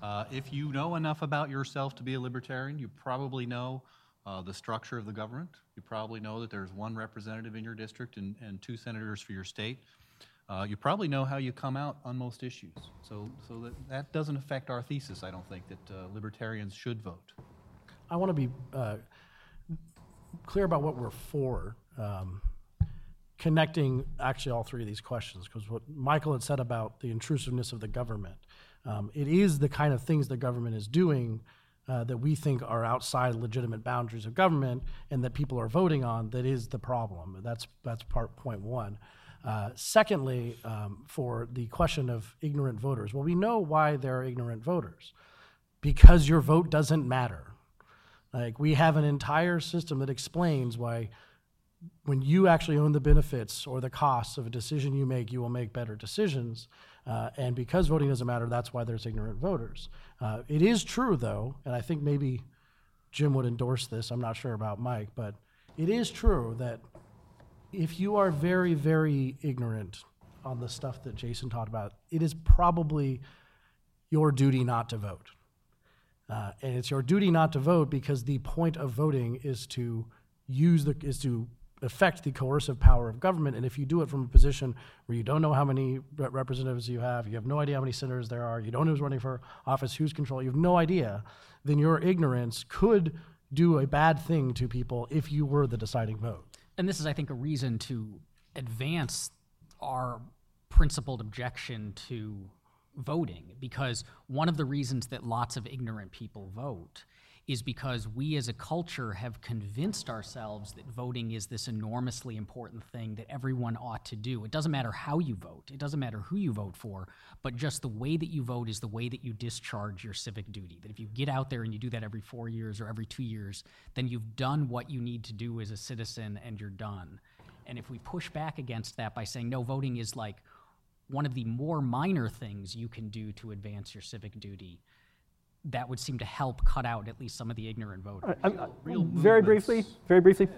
Uh, 0.00 0.24
if 0.30 0.52
you 0.52 0.72
know 0.72 0.94
enough 0.94 1.22
about 1.22 1.50
yourself 1.50 1.94
to 1.96 2.02
be 2.04 2.14
a 2.14 2.20
libertarian, 2.20 2.78
you 2.78 2.88
probably 2.88 3.46
know 3.46 3.82
uh, 4.24 4.40
the 4.40 4.54
structure 4.54 4.96
of 4.96 5.06
the 5.06 5.12
government. 5.12 5.50
You 5.74 5.82
probably 5.82 6.20
know 6.20 6.40
that 6.40 6.50
there's 6.50 6.72
one 6.72 6.94
representative 6.94 7.56
in 7.56 7.64
your 7.64 7.74
district 7.74 8.16
and, 8.16 8.36
and 8.40 8.62
two 8.62 8.76
senators 8.76 9.20
for 9.20 9.32
your 9.32 9.42
state. 9.42 9.80
Uh, 10.48 10.66
you 10.68 10.76
probably 10.76 11.08
know 11.08 11.24
how 11.24 11.38
you 11.38 11.52
come 11.52 11.76
out 11.76 11.96
on 12.04 12.16
most 12.16 12.42
issues. 12.42 12.74
So, 13.02 13.30
so 13.48 13.60
that, 13.60 13.88
that 13.88 14.12
doesn't 14.12 14.36
affect 14.36 14.68
our 14.68 14.82
thesis, 14.82 15.22
I 15.22 15.30
don't 15.30 15.48
think, 15.48 15.64
that 15.68 15.94
uh, 15.94 16.06
libertarians 16.12 16.74
should 16.74 17.00
vote. 17.02 17.32
I 18.10 18.16
want 18.16 18.30
to 18.30 18.34
be 18.34 18.48
uh, 18.74 18.96
clear 20.44 20.64
about 20.64 20.82
what 20.82 20.96
we're 20.96 21.10
for, 21.10 21.76
um, 21.96 22.42
connecting 23.38 24.04
actually 24.20 24.52
all 24.52 24.62
three 24.62 24.82
of 24.82 24.86
these 24.86 25.00
questions, 25.00 25.46
because 25.46 25.70
what 25.70 25.82
Michael 25.88 26.32
had 26.32 26.42
said 26.42 26.60
about 26.60 27.00
the 27.00 27.10
intrusiveness 27.10 27.72
of 27.72 27.80
the 27.80 27.88
government, 27.88 28.36
um, 28.84 29.10
it 29.14 29.28
is 29.28 29.58
the 29.58 29.68
kind 29.68 29.94
of 29.94 30.02
things 30.02 30.28
the 30.28 30.36
government 30.36 30.74
is 30.76 30.86
doing 30.86 31.40
uh, 31.88 32.04
that 32.04 32.16
we 32.16 32.34
think 32.34 32.62
are 32.62 32.84
outside 32.84 33.34
legitimate 33.34 33.82
boundaries 33.82 34.26
of 34.26 34.34
government 34.34 34.82
and 35.10 35.24
that 35.24 35.34
people 35.34 35.58
are 35.58 35.68
voting 35.68 36.04
on 36.04 36.30
that 36.30 36.44
is 36.44 36.68
the 36.68 36.78
problem. 36.78 37.40
That's, 37.42 37.66
that's 37.84 38.02
part 38.02 38.36
point 38.36 38.60
one. 38.60 38.98
Uh, 39.44 39.70
secondly, 39.74 40.56
um, 40.64 41.04
for 41.08 41.48
the 41.52 41.66
question 41.66 42.08
of 42.08 42.36
ignorant 42.40 42.78
voters, 42.78 43.12
well, 43.12 43.24
we 43.24 43.34
know 43.34 43.58
why 43.58 43.96
there 43.96 44.18
are 44.18 44.24
ignorant 44.24 44.62
voters 44.62 45.12
because 45.80 46.28
your 46.28 46.40
vote 46.40 46.70
doesn't 46.70 47.06
matter. 47.06 47.52
Like 48.32 48.58
we 48.58 48.74
have 48.74 48.96
an 48.96 49.04
entire 49.04 49.60
system 49.60 49.98
that 49.98 50.08
explains 50.08 50.78
why 50.78 51.10
when 52.04 52.22
you 52.22 52.46
actually 52.46 52.78
own 52.78 52.92
the 52.92 53.00
benefits 53.00 53.66
or 53.66 53.80
the 53.80 53.90
costs 53.90 54.38
of 54.38 54.46
a 54.46 54.50
decision 54.50 54.94
you 54.94 55.04
make, 55.04 55.32
you 55.32 55.40
will 55.40 55.48
make 55.48 55.72
better 55.72 55.96
decisions. 55.96 56.68
Uh, 57.06 57.30
and 57.36 57.56
because 57.56 57.88
voting 57.88 58.08
doesn't 58.08 58.26
matter, 58.26 58.46
that's 58.46 58.72
why 58.72 58.84
there's 58.84 59.06
ignorant 59.06 59.38
voters. 59.38 59.88
Uh, 60.20 60.42
it 60.48 60.62
is 60.62 60.84
true, 60.84 61.16
though, 61.16 61.56
and 61.64 61.74
I 61.74 61.80
think 61.80 62.00
maybe 62.00 62.42
Jim 63.10 63.34
would 63.34 63.46
endorse 63.46 63.88
this. 63.88 64.10
I'm 64.10 64.20
not 64.20 64.36
sure 64.36 64.54
about 64.54 64.80
Mike, 64.80 65.08
but 65.16 65.34
it 65.76 65.88
is 65.88 66.10
true 66.10 66.54
that 66.58 66.80
if 67.72 67.98
you 67.98 68.16
are 68.16 68.30
very, 68.30 68.74
very 68.74 69.36
ignorant 69.42 70.04
on 70.44 70.60
the 70.60 70.68
stuff 70.68 71.02
that 71.04 71.14
Jason 71.14 71.48
talked 71.48 71.68
about, 71.68 71.94
it 72.10 72.22
is 72.22 72.34
probably 72.34 73.20
your 74.10 74.32
duty 74.32 74.64
not 74.64 74.88
to 74.90 74.96
vote. 74.96 75.30
Uh, 76.28 76.52
and 76.62 76.76
it's 76.76 76.90
your 76.90 77.02
duty 77.02 77.30
not 77.30 77.52
to 77.52 77.58
vote 77.58 77.90
because 77.90 78.24
the 78.24 78.38
point 78.38 78.76
of 78.76 78.90
voting 78.90 79.38
is 79.42 79.66
to 79.66 80.06
use 80.48 80.84
the 80.84 80.96
is 81.02 81.18
to 81.18 81.46
affect 81.82 82.22
the 82.22 82.30
coercive 82.30 82.78
power 82.78 83.08
of 83.08 83.18
government. 83.18 83.56
And 83.56 83.66
if 83.66 83.76
you 83.78 83.84
do 83.84 84.02
it 84.02 84.08
from 84.08 84.22
a 84.22 84.28
position 84.28 84.74
where 85.06 85.16
you 85.16 85.24
don't 85.24 85.42
know 85.42 85.52
how 85.52 85.64
many 85.64 85.98
re- 86.16 86.28
representatives 86.30 86.88
you 86.88 87.00
have, 87.00 87.26
you 87.26 87.34
have 87.34 87.46
no 87.46 87.58
idea 87.58 87.74
how 87.74 87.80
many 87.80 87.92
senators 87.92 88.28
there 88.28 88.44
are, 88.44 88.60
you 88.60 88.70
don't 88.70 88.86
know 88.86 88.92
who's 88.92 89.00
running 89.00 89.18
for 89.18 89.40
office, 89.66 89.94
who's 89.96 90.12
controlling, 90.12 90.46
you 90.46 90.50
have 90.52 90.60
no 90.60 90.76
idea, 90.76 91.24
then 91.64 91.78
your 91.78 91.98
ignorance 92.00 92.64
could 92.68 93.18
do 93.52 93.78
a 93.78 93.86
bad 93.86 94.18
thing 94.20 94.54
to 94.54 94.68
people 94.68 95.08
if 95.10 95.32
you 95.32 95.44
were 95.44 95.66
the 95.66 95.76
deciding 95.76 96.18
vote. 96.18 96.46
And 96.82 96.88
this 96.88 96.98
is, 96.98 97.06
I 97.06 97.12
think, 97.12 97.30
a 97.30 97.34
reason 97.34 97.78
to 97.78 98.18
advance 98.56 99.30
our 99.78 100.20
principled 100.68 101.20
objection 101.20 101.92
to 102.08 102.50
voting, 102.96 103.52
because 103.60 104.02
one 104.26 104.48
of 104.48 104.56
the 104.56 104.64
reasons 104.64 105.06
that 105.06 105.22
lots 105.22 105.56
of 105.56 105.64
ignorant 105.64 106.10
people 106.10 106.50
vote 106.52 107.04
is 107.48 107.60
because 107.60 108.06
we 108.06 108.36
as 108.36 108.48
a 108.48 108.52
culture 108.52 109.12
have 109.12 109.40
convinced 109.40 110.08
ourselves 110.08 110.72
that 110.72 110.86
voting 110.86 111.32
is 111.32 111.46
this 111.46 111.66
enormously 111.66 112.36
important 112.36 112.84
thing 112.84 113.16
that 113.16 113.26
everyone 113.28 113.76
ought 113.76 114.04
to 114.04 114.14
do. 114.14 114.44
It 114.44 114.52
doesn't 114.52 114.70
matter 114.70 114.92
how 114.92 115.18
you 115.18 115.34
vote, 115.34 115.70
it 115.72 115.78
doesn't 115.78 115.98
matter 115.98 116.18
who 116.18 116.36
you 116.36 116.52
vote 116.52 116.76
for, 116.76 117.08
but 117.42 117.56
just 117.56 117.82
the 117.82 117.88
way 117.88 118.16
that 118.16 118.30
you 118.30 118.44
vote 118.44 118.68
is 118.68 118.78
the 118.78 118.86
way 118.86 119.08
that 119.08 119.24
you 119.24 119.32
discharge 119.32 120.04
your 120.04 120.14
civic 120.14 120.50
duty. 120.52 120.78
That 120.82 120.90
if 120.90 121.00
you 121.00 121.08
get 121.14 121.28
out 121.28 121.50
there 121.50 121.64
and 121.64 121.72
you 121.72 121.80
do 121.80 121.90
that 121.90 122.04
every 122.04 122.20
four 122.20 122.48
years 122.48 122.80
or 122.80 122.88
every 122.88 123.06
two 123.06 123.24
years, 123.24 123.64
then 123.94 124.06
you've 124.06 124.36
done 124.36 124.68
what 124.68 124.88
you 124.88 125.00
need 125.00 125.24
to 125.24 125.32
do 125.32 125.60
as 125.60 125.72
a 125.72 125.76
citizen 125.76 126.38
and 126.44 126.60
you're 126.60 126.70
done. 126.70 127.20
And 127.66 127.78
if 127.78 127.90
we 127.90 127.98
push 127.98 128.28
back 128.30 128.58
against 128.58 128.96
that 128.98 129.14
by 129.14 129.24
saying, 129.24 129.48
no, 129.48 129.62
voting 129.62 129.96
is 129.96 130.14
like 130.14 130.36
one 131.08 131.26
of 131.26 131.34
the 131.34 131.44
more 131.44 131.82
minor 131.82 132.28
things 132.28 132.74
you 132.76 132.88
can 132.88 133.08
do 133.08 133.32
to 133.32 133.50
advance 133.50 133.94
your 133.94 134.02
civic 134.02 134.38
duty, 134.38 134.80
that 135.66 135.88
would 135.88 136.00
seem 136.00 136.18
to 136.18 136.24
help 136.24 136.64
cut 136.64 136.84
out 136.84 137.08
at 137.08 137.20
least 137.20 137.36
some 137.36 137.50
of 137.50 137.56
the 137.56 137.68
ignorant 137.68 138.02
voters. 138.02 138.34
I'm- 138.42 138.58
I- 138.58 138.68
real 138.84 139.04
very 139.04 139.42
briefly, 139.42 139.84
very 140.08 140.20
briefly. 140.20 140.48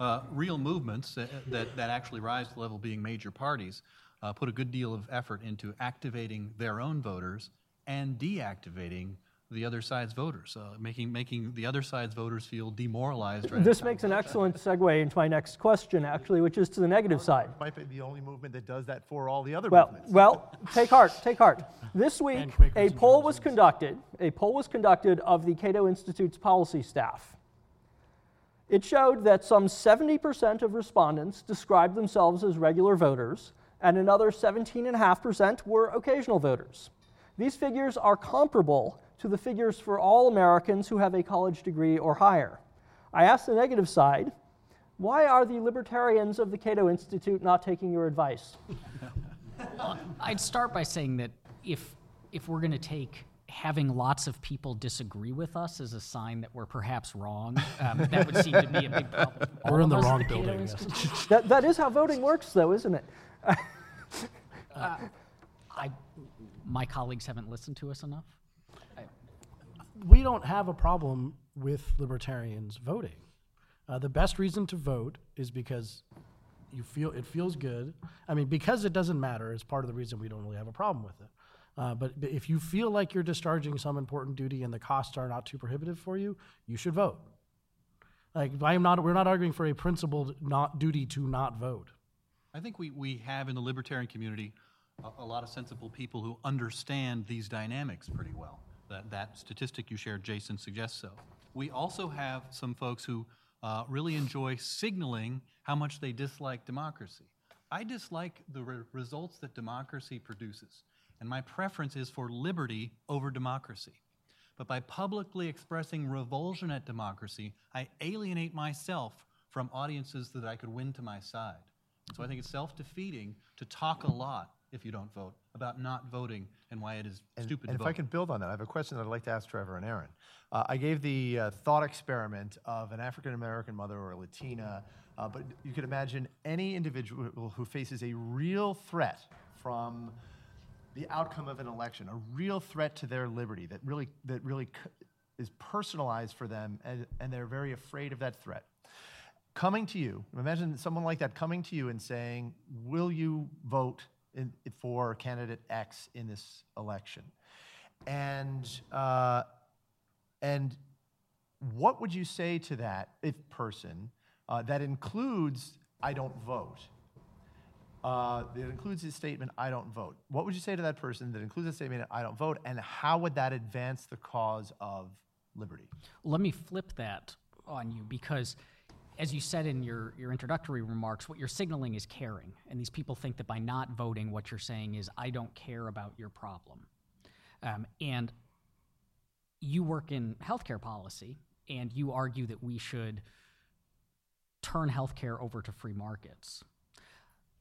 Uh, 0.00 0.22
real 0.30 0.58
movements 0.58 1.14
that, 1.14 1.28
that, 1.50 1.74
that 1.76 1.90
actually 1.90 2.20
rise 2.20 2.48
to 2.48 2.54
the 2.54 2.60
level 2.60 2.76
of 2.76 2.82
being 2.82 3.02
major 3.02 3.30
parties 3.30 3.82
uh, 4.22 4.32
put 4.32 4.48
a 4.48 4.52
good 4.52 4.70
deal 4.70 4.94
of 4.94 5.02
effort 5.10 5.42
into 5.42 5.74
activating 5.80 6.52
their 6.58 6.80
own 6.80 7.02
voters 7.02 7.50
and 7.86 8.16
deactivating 8.18 9.14
the 9.50 9.64
other 9.64 9.80
side's 9.80 10.12
voters, 10.12 10.56
uh, 10.60 10.74
making, 10.78 11.10
making 11.10 11.52
the 11.54 11.64
other 11.64 11.80
side's 11.80 12.14
voters 12.14 12.44
feel 12.44 12.70
demoralized. 12.70 13.50
Right 13.50 13.64
This 13.64 13.82
makes 13.82 14.04
an 14.04 14.12
excellent 14.12 14.56
segue 14.56 15.00
into 15.00 15.16
my 15.16 15.26
next 15.26 15.58
question, 15.58 16.04
actually, 16.04 16.42
which 16.42 16.58
is 16.58 16.68
to 16.70 16.80
the 16.80 16.88
negative 16.88 17.22
side. 17.22 17.48
Might 17.58 17.74
be 17.74 17.84
the 17.84 18.02
only 18.02 18.20
movement 18.20 18.52
that 18.52 18.66
does 18.66 18.84
that 18.86 19.08
for 19.08 19.28
all 19.28 19.42
the 19.42 19.54
other 19.54 19.70
Well, 19.70 19.86
movements. 19.86 20.12
well, 20.12 20.52
take 20.74 20.90
heart, 20.90 21.12
take 21.22 21.38
heart. 21.38 21.62
This 21.94 22.20
week, 22.20 22.50
a 22.76 22.90
poll 22.90 23.22
was 23.22 23.40
conducted. 23.40 23.96
A 24.20 24.30
poll 24.30 24.52
was 24.52 24.68
conducted 24.68 25.18
of 25.20 25.46
the 25.46 25.54
Cato 25.54 25.88
Institute's 25.88 26.36
policy 26.36 26.82
staff. 26.82 27.34
It 28.68 28.84
showed 28.84 29.24
that 29.24 29.44
some 29.44 29.66
70% 29.66 30.60
of 30.60 30.74
respondents 30.74 31.40
described 31.40 31.94
themselves 31.94 32.44
as 32.44 32.58
regular 32.58 32.96
voters, 32.96 33.52
and 33.80 33.96
another 33.96 34.30
17.5% 34.30 35.66
were 35.66 35.86
occasional 35.88 36.38
voters. 36.38 36.90
These 37.38 37.56
figures 37.56 37.96
are 37.96 38.16
comparable 38.16 39.00
to 39.18 39.28
the 39.28 39.38
figures 39.38 39.78
for 39.78 39.98
all 39.98 40.28
Americans 40.28 40.88
who 40.88 40.98
have 40.98 41.14
a 41.14 41.22
college 41.22 41.62
degree 41.62 41.98
or 41.98 42.14
higher. 42.14 42.60
I 43.12 43.24
asked 43.24 43.46
the 43.46 43.54
negative 43.54 43.88
side, 43.88 44.32
why 44.98 45.26
are 45.26 45.44
the 45.44 45.60
libertarians 45.60 46.38
of 46.38 46.50
the 46.50 46.58
Cato 46.58 46.88
Institute 46.88 47.42
not 47.42 47.62
taking 47.62 47.90
your 47.90 48.06
advice? 48.06 48.56
I'd 50.20 50.40
start 50.40 50.72
by 50.72 50.82
saying 50.82 51.16
that 51.18 51.30
if 51.64 51.96
if 52.30 52.46
we're 52.46 52.60
going 52.60 52.72
to 52.72 52.78
take 52.78 53.24
having 53.48 53.88
lots 53.88 54.26
of 54.26 54.40
people 54.42 54.74
disagree 54.74 55.32
with 55.32 55.56
us 55.56 55.80
as 55.80 55.94
a 55.94 56.00
sign 56.00 56.40
that 56.42 56.54
we're 56.54 56.66
perhaps 56.66 57.16
wrong, 57.16 57.56
um, 57.80 57.98
that 58.10 58.26
would 58.26 58.36
seem 58.44 58.52
to 58.52 58.66
be 58.68 58.84
a 58.84 58.90
big 58.90 59.10
problem. 59.10 59.48
We're 59.68 59.80
in 59.80 59.88
the 59.88 59.96
wrong 59.96 60.22
Cato 60.22 60.42
building, 60.42 60.60
yes. 60.60 61.26
That, 61.26 61.48
that 61.48 61.64
is 61.64 61.76
how 61.76 61.88
voting 61.88 62.20
works, 62.20 62.52
though, 62.52 62.72
isn't 62.72 62.94
it? 62.94 63.04
I, 64.76 65.90
my 66.66 66.84
colleagues 66.84 67.26
haven't 67.26 67.48
listened 67.48 67.76
to 67.78 67.90
us 67.90 68.02
enough. 68.02 68.24
We 70.06 70.22
don't 70.22 70.44
have 70.44 70.68
a 70.68 70.74
problem 70.74 71.34
with 71.56 71.92
libertarians 71.98 72.76
voting. 72.76 73.16
Uh, 73.88 73.98
the 73.98 74.08
best 74.08 74.38
reason 74.38 74.66
to 74.66 74.76
vote 74.76 75.18
is 75.36 75.50
because 75.50 76.02
you 76.72 76.82
feel 76.82 77.10
it 77.12 77.24
feels 77.24 77.56
good. 77.56 77.94
I 78.28 78.34
mean, 78.34 78.46
because 78.46 78.84
it 78.84 78.92
doesn't 78.92 79.18
matter 79.18 79.52
is 79.52 79.62
part 79.62 79.84
of 79.84 79.88
the 79.88 79.94
reason 79.94 80.18
we 80.18 80.28
don't 80.28 80.42
really 80.44 80.56
have 80.56 80.68
a 80.68 80.72
problem 80.72 81.04
with 81.04 81.20
it. 81.20 81.28
Uh, 81.76 81.94
but, 81.94 82.20
but 82.20 82.30
if 82.30 82.50
you 82.50 82.58
feel 82.58 82.90
like 82.90 83.14
you're 83.14 83.22
discharging 83.22 83.78
some 83.78 83.96
important 83.96 84.36
duty 84.36 84.62
and 84.62 84.74
the 84.74 84.78
costs 84.78 85.16
are 85.16 85.28
not 85.28 85.46
too 85.46 85.58
prohibitive 85.58 85.98
for 85.98 86.18
you, 86.18 86.36
you 86.66 86.76
should 86.76 86.92
vote. 86.92 87.18
Like 88.34 88.52
I 88.62 88.74
am 88.74 88.82
not. 88.82 89.02
We're 89.02 89.14
not 89.14 89.26
arguing 89.26 89.52
for 89.52 89.66
a 89.66 89.74
principled 89.74 90.34
not 90.40 90.78
duty 90.78 91.06
to 91.06 91.26
not 91.26 91.58
vote. 91.58 91.88
I 92.52 92.60
think 92.60 92.78
we, 92.78 92.90
we 92.90 93.18
have 93.26 93.48
in 93.48 93.54
the 93.54 93.60
libertarian 93.60 94.06
community 94.06 94.52
a, 95.02 95.22
a 95.22 95.24
lot 95.24 95.42
of 95.42 95.48
sensible 95.48 95.88
people 95.88 96.22
who 96.22 96.36
understand 96.44 97.26
these 97.26 97.48
dynamics 97.48 98.08
pretty 98.08 98.32
well. 98.34 98.60
That, 98.88 99.10
that 99.10 99.38
statistic 99.38 99.90
you 99.90 99.96
shared, 99.96 100.22
Jason, 100.22 100.58
suggests 100.58 101.00
so. 101.00 101.10
We 101.54 101.70
also 101.70 102.08
have 102.08 102.44
some 102.50 102.74
folks 102.74 103.04
who 103.04 103.26
uh, 103.62 103.84
really 103.88 104.14
enjoy 104.14 104.56
signaling 104.56 105.42
how 105.62 105.74
much 105.74 106.00
they 106.00 106.12
dislike 106.12 106.64
democracy. 106.64 107.24
I 107.70 107.84
dislike 107.84 108.42
the 108.52 108.62
re- 108.62 108.84
results 108.92 109.38
that 109.40 109.54
democracy 109.54 110.18
produces, 110.18 110.84
and 111.20 111.28
my 111.28 111.42
preference 111.42 111.96
is 111.96 112.08
for 112.08 112.30
liberty 112.30 112.92
over 113.08 113.30
democracy. 113.30 113.92
But 114.56 114.66
by 114.66 114.80
publicly 114.80 115.48
expressing 115.48 116.08
revulsion 116.08 116.70
at 116.70 116.84
democracy, 116.86 117.54
I 117.74 117.88
alienate 118.00 118.54
myself 118.54 119.12
from 119.50 119.70
audiences 119.72 120.30
that 120.30 120.44
I 120.44 120.56
could 120.56 120.68
win 120.68 120.92
to 120.94 121.02
my 121.02 121.20
side. 121.20 121.56
So 122.16 122.22
I 122.22 122.26
think 122.26 122.40
it's 122.40 122.50
self 122.50 122.76
defeating 122.76 123.36
to 123.58 123.64
talk 123.66 124.04
a 124.04 124.10
lot, 124.10 124.50
if 124.72 124.84
you 124.84 124.92
don't 124.92 125.12
vote, 125.14 125.34
about 125.58 125.80
not 125.80 126.08
voting 126.12 126.46
and 126.70 126.80
why 126.80 126.94
it 126.94 127.06
is 127.06 127.20
stupid 127.42 127.70
And 127.70 127.80
if. 127.80 127.84
I 127.84 127.92
can 127.92 128.04
build 128.04 128.30
on 128.30 128.38
that, 128.40 128.46
I 128.46 128.50
have 128.52 128.60
a 128.60 128.66
question 128.66 128.96
that 128.96 129.02
I'd 129.02 129.10
like 129.10 129.24
to 129.24 129.30
ask 129.30 129.48
Trevor 129.48 129.76
and 129.76 129.84
Aaron. 129.84 130.08
Uh, 130.52 130.62
I 130.68 130.76
gave 130.76 131.02
the 131.02 131.38
uh, 131.38 131.50
thought 131.50 131.82
experiment 131.82 132.58
of 132.64 132.92
an 132.92 133.00
African 133.00 133.34
American 133.34 133.74
mother 133.74 133.96
or 133.96 134.12
a 134.12 134.16
Latina, 134.16 134.84
uh, 135.18 135.28
but 135.28 135.42
you 135.64 135.72
could 135.72 135.82
imagine 135.82 136.28
any 136.44 136.76
individual 136.76 137.52
who 137.56 137.64
faces 137.64 138.04
a 138.04 138.12
real 138.14 138.74
threat 138.74 139.20
from 139.60 140.12
the 140.94 141.08
outcome 141.10 141.48
of 141.48 141.58
an 141.58 141.66
election, 141.66 142.08
a 142.08 142.20
real 142.32 142.60
threat 142.60 142.94
to 142.96 143.06
their 143.06 143.26
liberty 143.28 143.66
that 143.66 143.80
really 143.84 144.08
that 144.26 144.44
really 144.44 144.66
c- 144.66 145.06
is 145.40 145.50
personalized 145.58 146.36
for 146.36 146.46
them, 146.46 146.78
and, 146.84 147.04
and 147.18 147.32
they're 147.32 147.46
very 147.46 147.72
afraid 147.72 148.12
of 148.12 148.20
that 148.20 148.40
threat. 148.42 148.64
Coming 149.54 149.86
to 149.86 149.98
you, 149.98 150.24
imagine 150.38 150.78
someone 150.78 151.02
like 151.02 151.18
that 151.18 151.34
coming 151.34 151.62
to 151.64 151.74
you 151.74 151.88
and 151.88 152.00
saying, 152.00 152.54
"Will 152.84 153.10
you 153.10 153.48
vote 153.64 154.02
in, 154.38 154.52
for 154.80 155.14
candidate 155.14 155.60
X 155.68 156.08
in 156.14 156.26
this 156.26 156.64
election?" 156.76 157.24
And 158.06 158.68
uh, 158.92 159.42
and 160.40 160.74
what 161.74 162.00
would 162.00 162.14
you 162.14 162.24
say 162.24 162.58
to 162.58 162.76
that 162.76 163.10
if 163.22 163.34
person 163.50 164.10
uh, 164.48 164.62
that 164.62 164.80
includes 164.80 165.74
"I 166.02 166.12
don't 166.12 166.36
vote"? 166.46 166.78
Uh, 168.04 168.44
that 168.54 168.62
includes 168.62 169.02
his 169.02 169.14
statement, 169.14 169.50
I 169.58 169.70
don't 169.70 169.92
vote. 169.92 170.16
What 170.28 170.44
would 170.44 170.54
you 170.54 170.60
say 170.60 170.76
to 170.76 170.82
that 170.82 170.96
person 170.96 171.32
that 171.32 171.42
includes 171.42 171.66
the 171.66 171.72
statement, 171.72 172.04
I 172.10 172.22
don't 172.22 172.38
vote, 172.38 172.58
and 172.64 172.78
how 172.78 173.18
would 173.18 173.34
that 173.34 173.52
advance 173.52 174.06
the 174.06 174.16
cause 174.16 174.72
of 174.80 175.10
liberty? 175.56 175.88
Let 176.22 176.40
me 176.40 176.52
flip 176.52 176.92
that 176.96 177.34
on 177.66 177.90
you 177.90 178.04
because, 178.04 178.54
as 179.18 179.34
you 179.34 179.40
said 179.40 179.66
in 179.66 179.82
your, 179.82 180.14
your 180.16 180.30
introductory 180.30 180.80
remarks, 180.80 181.28
what 181.28 181.38
you're 181.38 181.48
signaling 181.48 181.94
is 181.94 182.06
caring. 182.06 182.52
And 182.68 182.78
these 182.78 182.88
people 182.88 183.16
think 183.16 183.36
that 183.38 183.48
by 183.48 183.58
not 183.58 183.90
voting, 183.90 184.30
what 184.30 184.50
you're 184.50 184.58
saying 184.58 184.94
is, 184.94 185.10
I 185.18 185.30
don't 185.30 185.52
care 185.54 185.88
about 185.88 186.12
your 186.16 186.28
problem. 186.28 186.86
Um, 187.62 187.86
and 188.00 188.32
you 189.60 189.82
work 189.82 190.12
in 190.12 190.36
healthcare 190.42 190.80
policy, 190.80 191.36
and 191.68 191.92
you 191.92 192.12
argue 192.12 192.46
that 192.46 192.62
we 192.62 192.78
should 192.78 193.20
turn 194.62 194.88
healthcare 194.88 195.40
over 195.40 195.62
to 195.62 195.72
free 195.72 195.94
markets. 195.94 196.62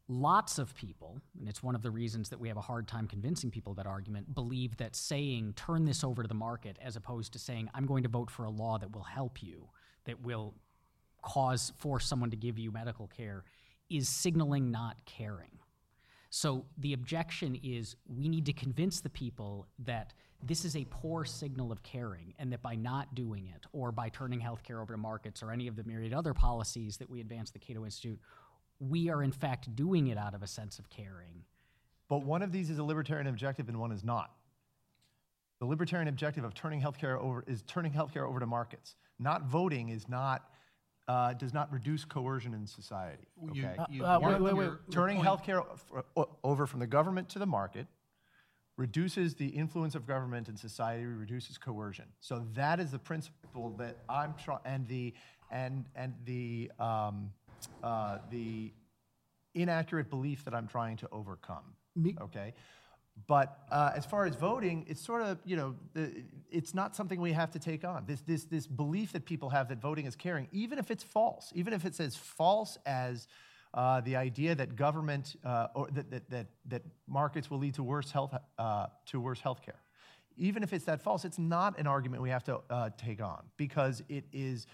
Lots 0.08 0.60
of 0.60 0.76
people, 0.76 1.20
and 1.40 1.50
it's 1.50 1.64
one 1.64 1.76
of 1.76 1.82
the 1.82 1.92
reasons 1.92 2.30
that 2.30 2.40
we 2.40 2.48
have 2.48 2.56
a 2.56 2.62
hard 2.62 2.88
time 2.88 3.08
convincing 3.08 3.50
people 3.50 3.72
of 3.72 3.78
that 3.78 3.88
argument, 3.88 4.34
believe 4.34 4.78
that 4.78 4.96
saying 4.96 5.54
turn 5.56 5.86
this 5.86 6.04
over 6.04 6.22
to 6.22 6.28
the 6.28 6.36
market 6.36 6.78
as 6.82 6.96
opposed 6.96 7.34
to 7.34 7.40
saying 7.40 7.68
I'm 7.74 7.88
going 7.88 8.04
to 8.04 8.10
vote 8.10 8.30
for 8.30 8.46
a 8.46 8.50
law 8.50 8.78
that 8.78 8.94
will 8.94 9.04
help 9.04 9.42
you, 9.42 9.70
that 10.06 10.22
will 10.22 10.54
cause 11.28 11.74
force 11.78 12.06
someone 12.06 12.32
to 12.32 12.38
give 12.38 12.58
you 12.58 12.72
medical 12.72 13.08
care, 13.08 13.44
is 13.90 14.08
signaling 14.08 14.72
not 14.72 14.96
caring. 15.06 15.60
So 16.30 16.66
the 16.78 16.94
objection 16.94 17.60
is 17.64 17.96
we 18.08 18.30
need 18.30 18.46
to 18.46 18.54
convince 18.54 19.02
the 19.02 19.10
people 19.10 19.68
that 19.80 20.14
this 20.44 20.64
is 20.64 20.76
a 20.76 20.86
poor 20.90 21.26
signal 21.26 21.72
of 21.72 21.84
caring 21.84 22.34
and 22.38 22.52
that 22.54 22.62
by 22.62 22.76
not 22.76 23.16
doing 23.16 23.48
it 23.48 23.66
or 23.74 23.92
by 23.92 24.10
turning 24.10 24.40
healthcare 24.40 24.82
over 24.82 24.94
to 24.94 24.98
markets 24.98 25.42
or 25.42 25.52
any 25.52 25.68
of 25.68 25.76
the 25.76 25.84
myriad 25.84 26.14
other 26.14 26.34
policies 26.34 26.98
that 26.98 27.10
we 27.10 27.22
advance 27.22 27.52
the 27.52 27.60
Cato 27.60 27.86
Institute, 27.86 28.20
we 28.80 29.10
are 29.10 29.24
in 29.24 29.32
fact 29.32 29.76
doing 29.76 30.08
it 30.08 30.18
out 30.18 30.34
of 30.34 30.44
a 30.44 30.48
sense 30.48 30.80
of 30.80 30.90
caring. 30.90 31.44
But 32.08 32.24
one 32.24 32.42
of 32.42 32.52
these 32.52 32.70
is 32.70 32.78
a 32.78 32.84
libertarian 32.84 33.28
objective 33.28 33.68
and 33.68 33.80
one 33.80 33.92
is 33.92 34.04
not. 34.04 34.32
The 35.60 35.66
libertarian 35.66 36.08
objective 36.08 36.44
of 36.44 36.54
turning 36.54 36.82
healthcare 36.82 37.20
over 37.20 37.44
is 37.48 37.64
turning 37.64 37.92
healthcare 37.92 38.28
over 38.28 38.40
to 38.40 38.46
markets. 38.46 38.96
Not 39.20 39.44
voting 39.44 39.90
is 39.90 40.08
not 40.08 40.52
uh, 41.08 41.34
does 41.34 41.54
not 41.54 41.72
reduce 41.72 42.04
coercion 42.06 42.54
in 42.54 42.68
society. 42.68 43.28
You- 43.54 43.66
Okay? 43.66 43.78
you- 43.90 44.06
Uh, 44.06 44.20
your- 44.20 44.30
wait, 44.32 44.42
wait, 44.42 44.54
wait. 44.54 44.64
your- 44.66 44.74
your 44.74 44.80
turning 44.90 45.18
point- 45.24 45.28
healthcare 45.30 45.66
f- 45.74 45.92
o- 46.18 46.38
over 46.44 46.68
from 46.68 46.80
the 46.80 46.88
government 46.88 47.30
to 47.30 47.40
the 47.40 47.46
market 47.46 47.88
reduces 48.78 49.36
the 49.36 49.48
influence 49.48 49.96
of 49.96 50.06
government 50.06 50.50
in 50.50 50.58
society, 50.58 51.06
reduces 51.06 51.58
coercion. 51.58 52.06
So 52.20 52.40
that 52.54 52.80
is 52.80 52.92
the 52.92 53.00
principle 53.00 53.72
that 53.78 53.98
I'm 54.10 54.36
trying, 54.36 54.60
and 54.66 54.88
the 54.88 55.14
and 55.50 55.86
and 55.96 56.14
the 56.26 56.72
um, 56.78 57.34
uh, 57.82 58.20
the 58.30 58.74
inaccurate 59.56 60.10
belief 60.10 60.44
that 60.44 60.54
I'm 60.54 60.68
trying 60.68 60.98
to 60.98 61.10
overcome. 61.10 61.76
Me- 61.96 62.16
Okay. 62.20 62.54
But 63.26 63.58
uh, 63.72 63.92
as 63.96 64.06
far 64.06 64.26
as 64.26 64.36
voting, 64.36 64.86
it's 64.88 65.04
sort 65.04 65.24
of, 65.24 65.40
you 65.44 65.56
know, 65.56 65.76
it's 66.52 66.74
not 66.74 66.96
something 66.96 67.20
we 67.20 67.34
have 67.34 67.52
to 67.52 67.60
take 67.60 67.84
on. 67.84 68.06
This, 68.06 68.22
this, 68.22 68.46
this 68.46 68.68
belief 68.68 69.12
that 69.14 69.26
people 69.26 69.50
have 69.50 69.70
that 69.70 69.82
voting 69.82 70.06
is 70.06 70.16
caring, 70.16 70.48
even 70.52 70.78
if 70.78 70.92
it's 70.92 71.04
false, 71.04 71.52
even 71.56 71.74
if 71.74 71.84
it's 71.84 72.00
as 72.00 72.16
false 72.16 72.78
as 72.86 73.28
uh, 73.74 74.02
the 74.02 74.16
idea 74.16 74.56
that 74.56 74.76
government 74.76 75.36
uh, 75.44 75.68
or 75.74 75.88
that, 75.92 76.10
that, 76.12 76.30
that, 76.30 76.48
that, 76.66 76.82
markets 77.08 77.50
will 77.50 77.58
lead 77.58 77.74
to 77.74 77.84
worse 77.84 78.12
health 78.12 78.34
uh, 78.58 78.88
to 79.06 79.20
worse 79.20 79.40
health 79.40 79.62
care. 79.64 79.82
Even 80.38 80.64
if 80.64 80.72
it's 80.72 80.86
that 80.86 81.02
false, 81.02 81.26
it's 81.26 81.40
not 81.40 81.78
an 81.80 81.88
argument 81.88 82.22
we 82.22 82.30
have 82.30 82.44
to 82.44 82.60
uh, 82.70 82.90
take 82.98 83.22
on 83.22 83.44
because 83.58 84.04
it 84.08 84.26
is 84.32 84.68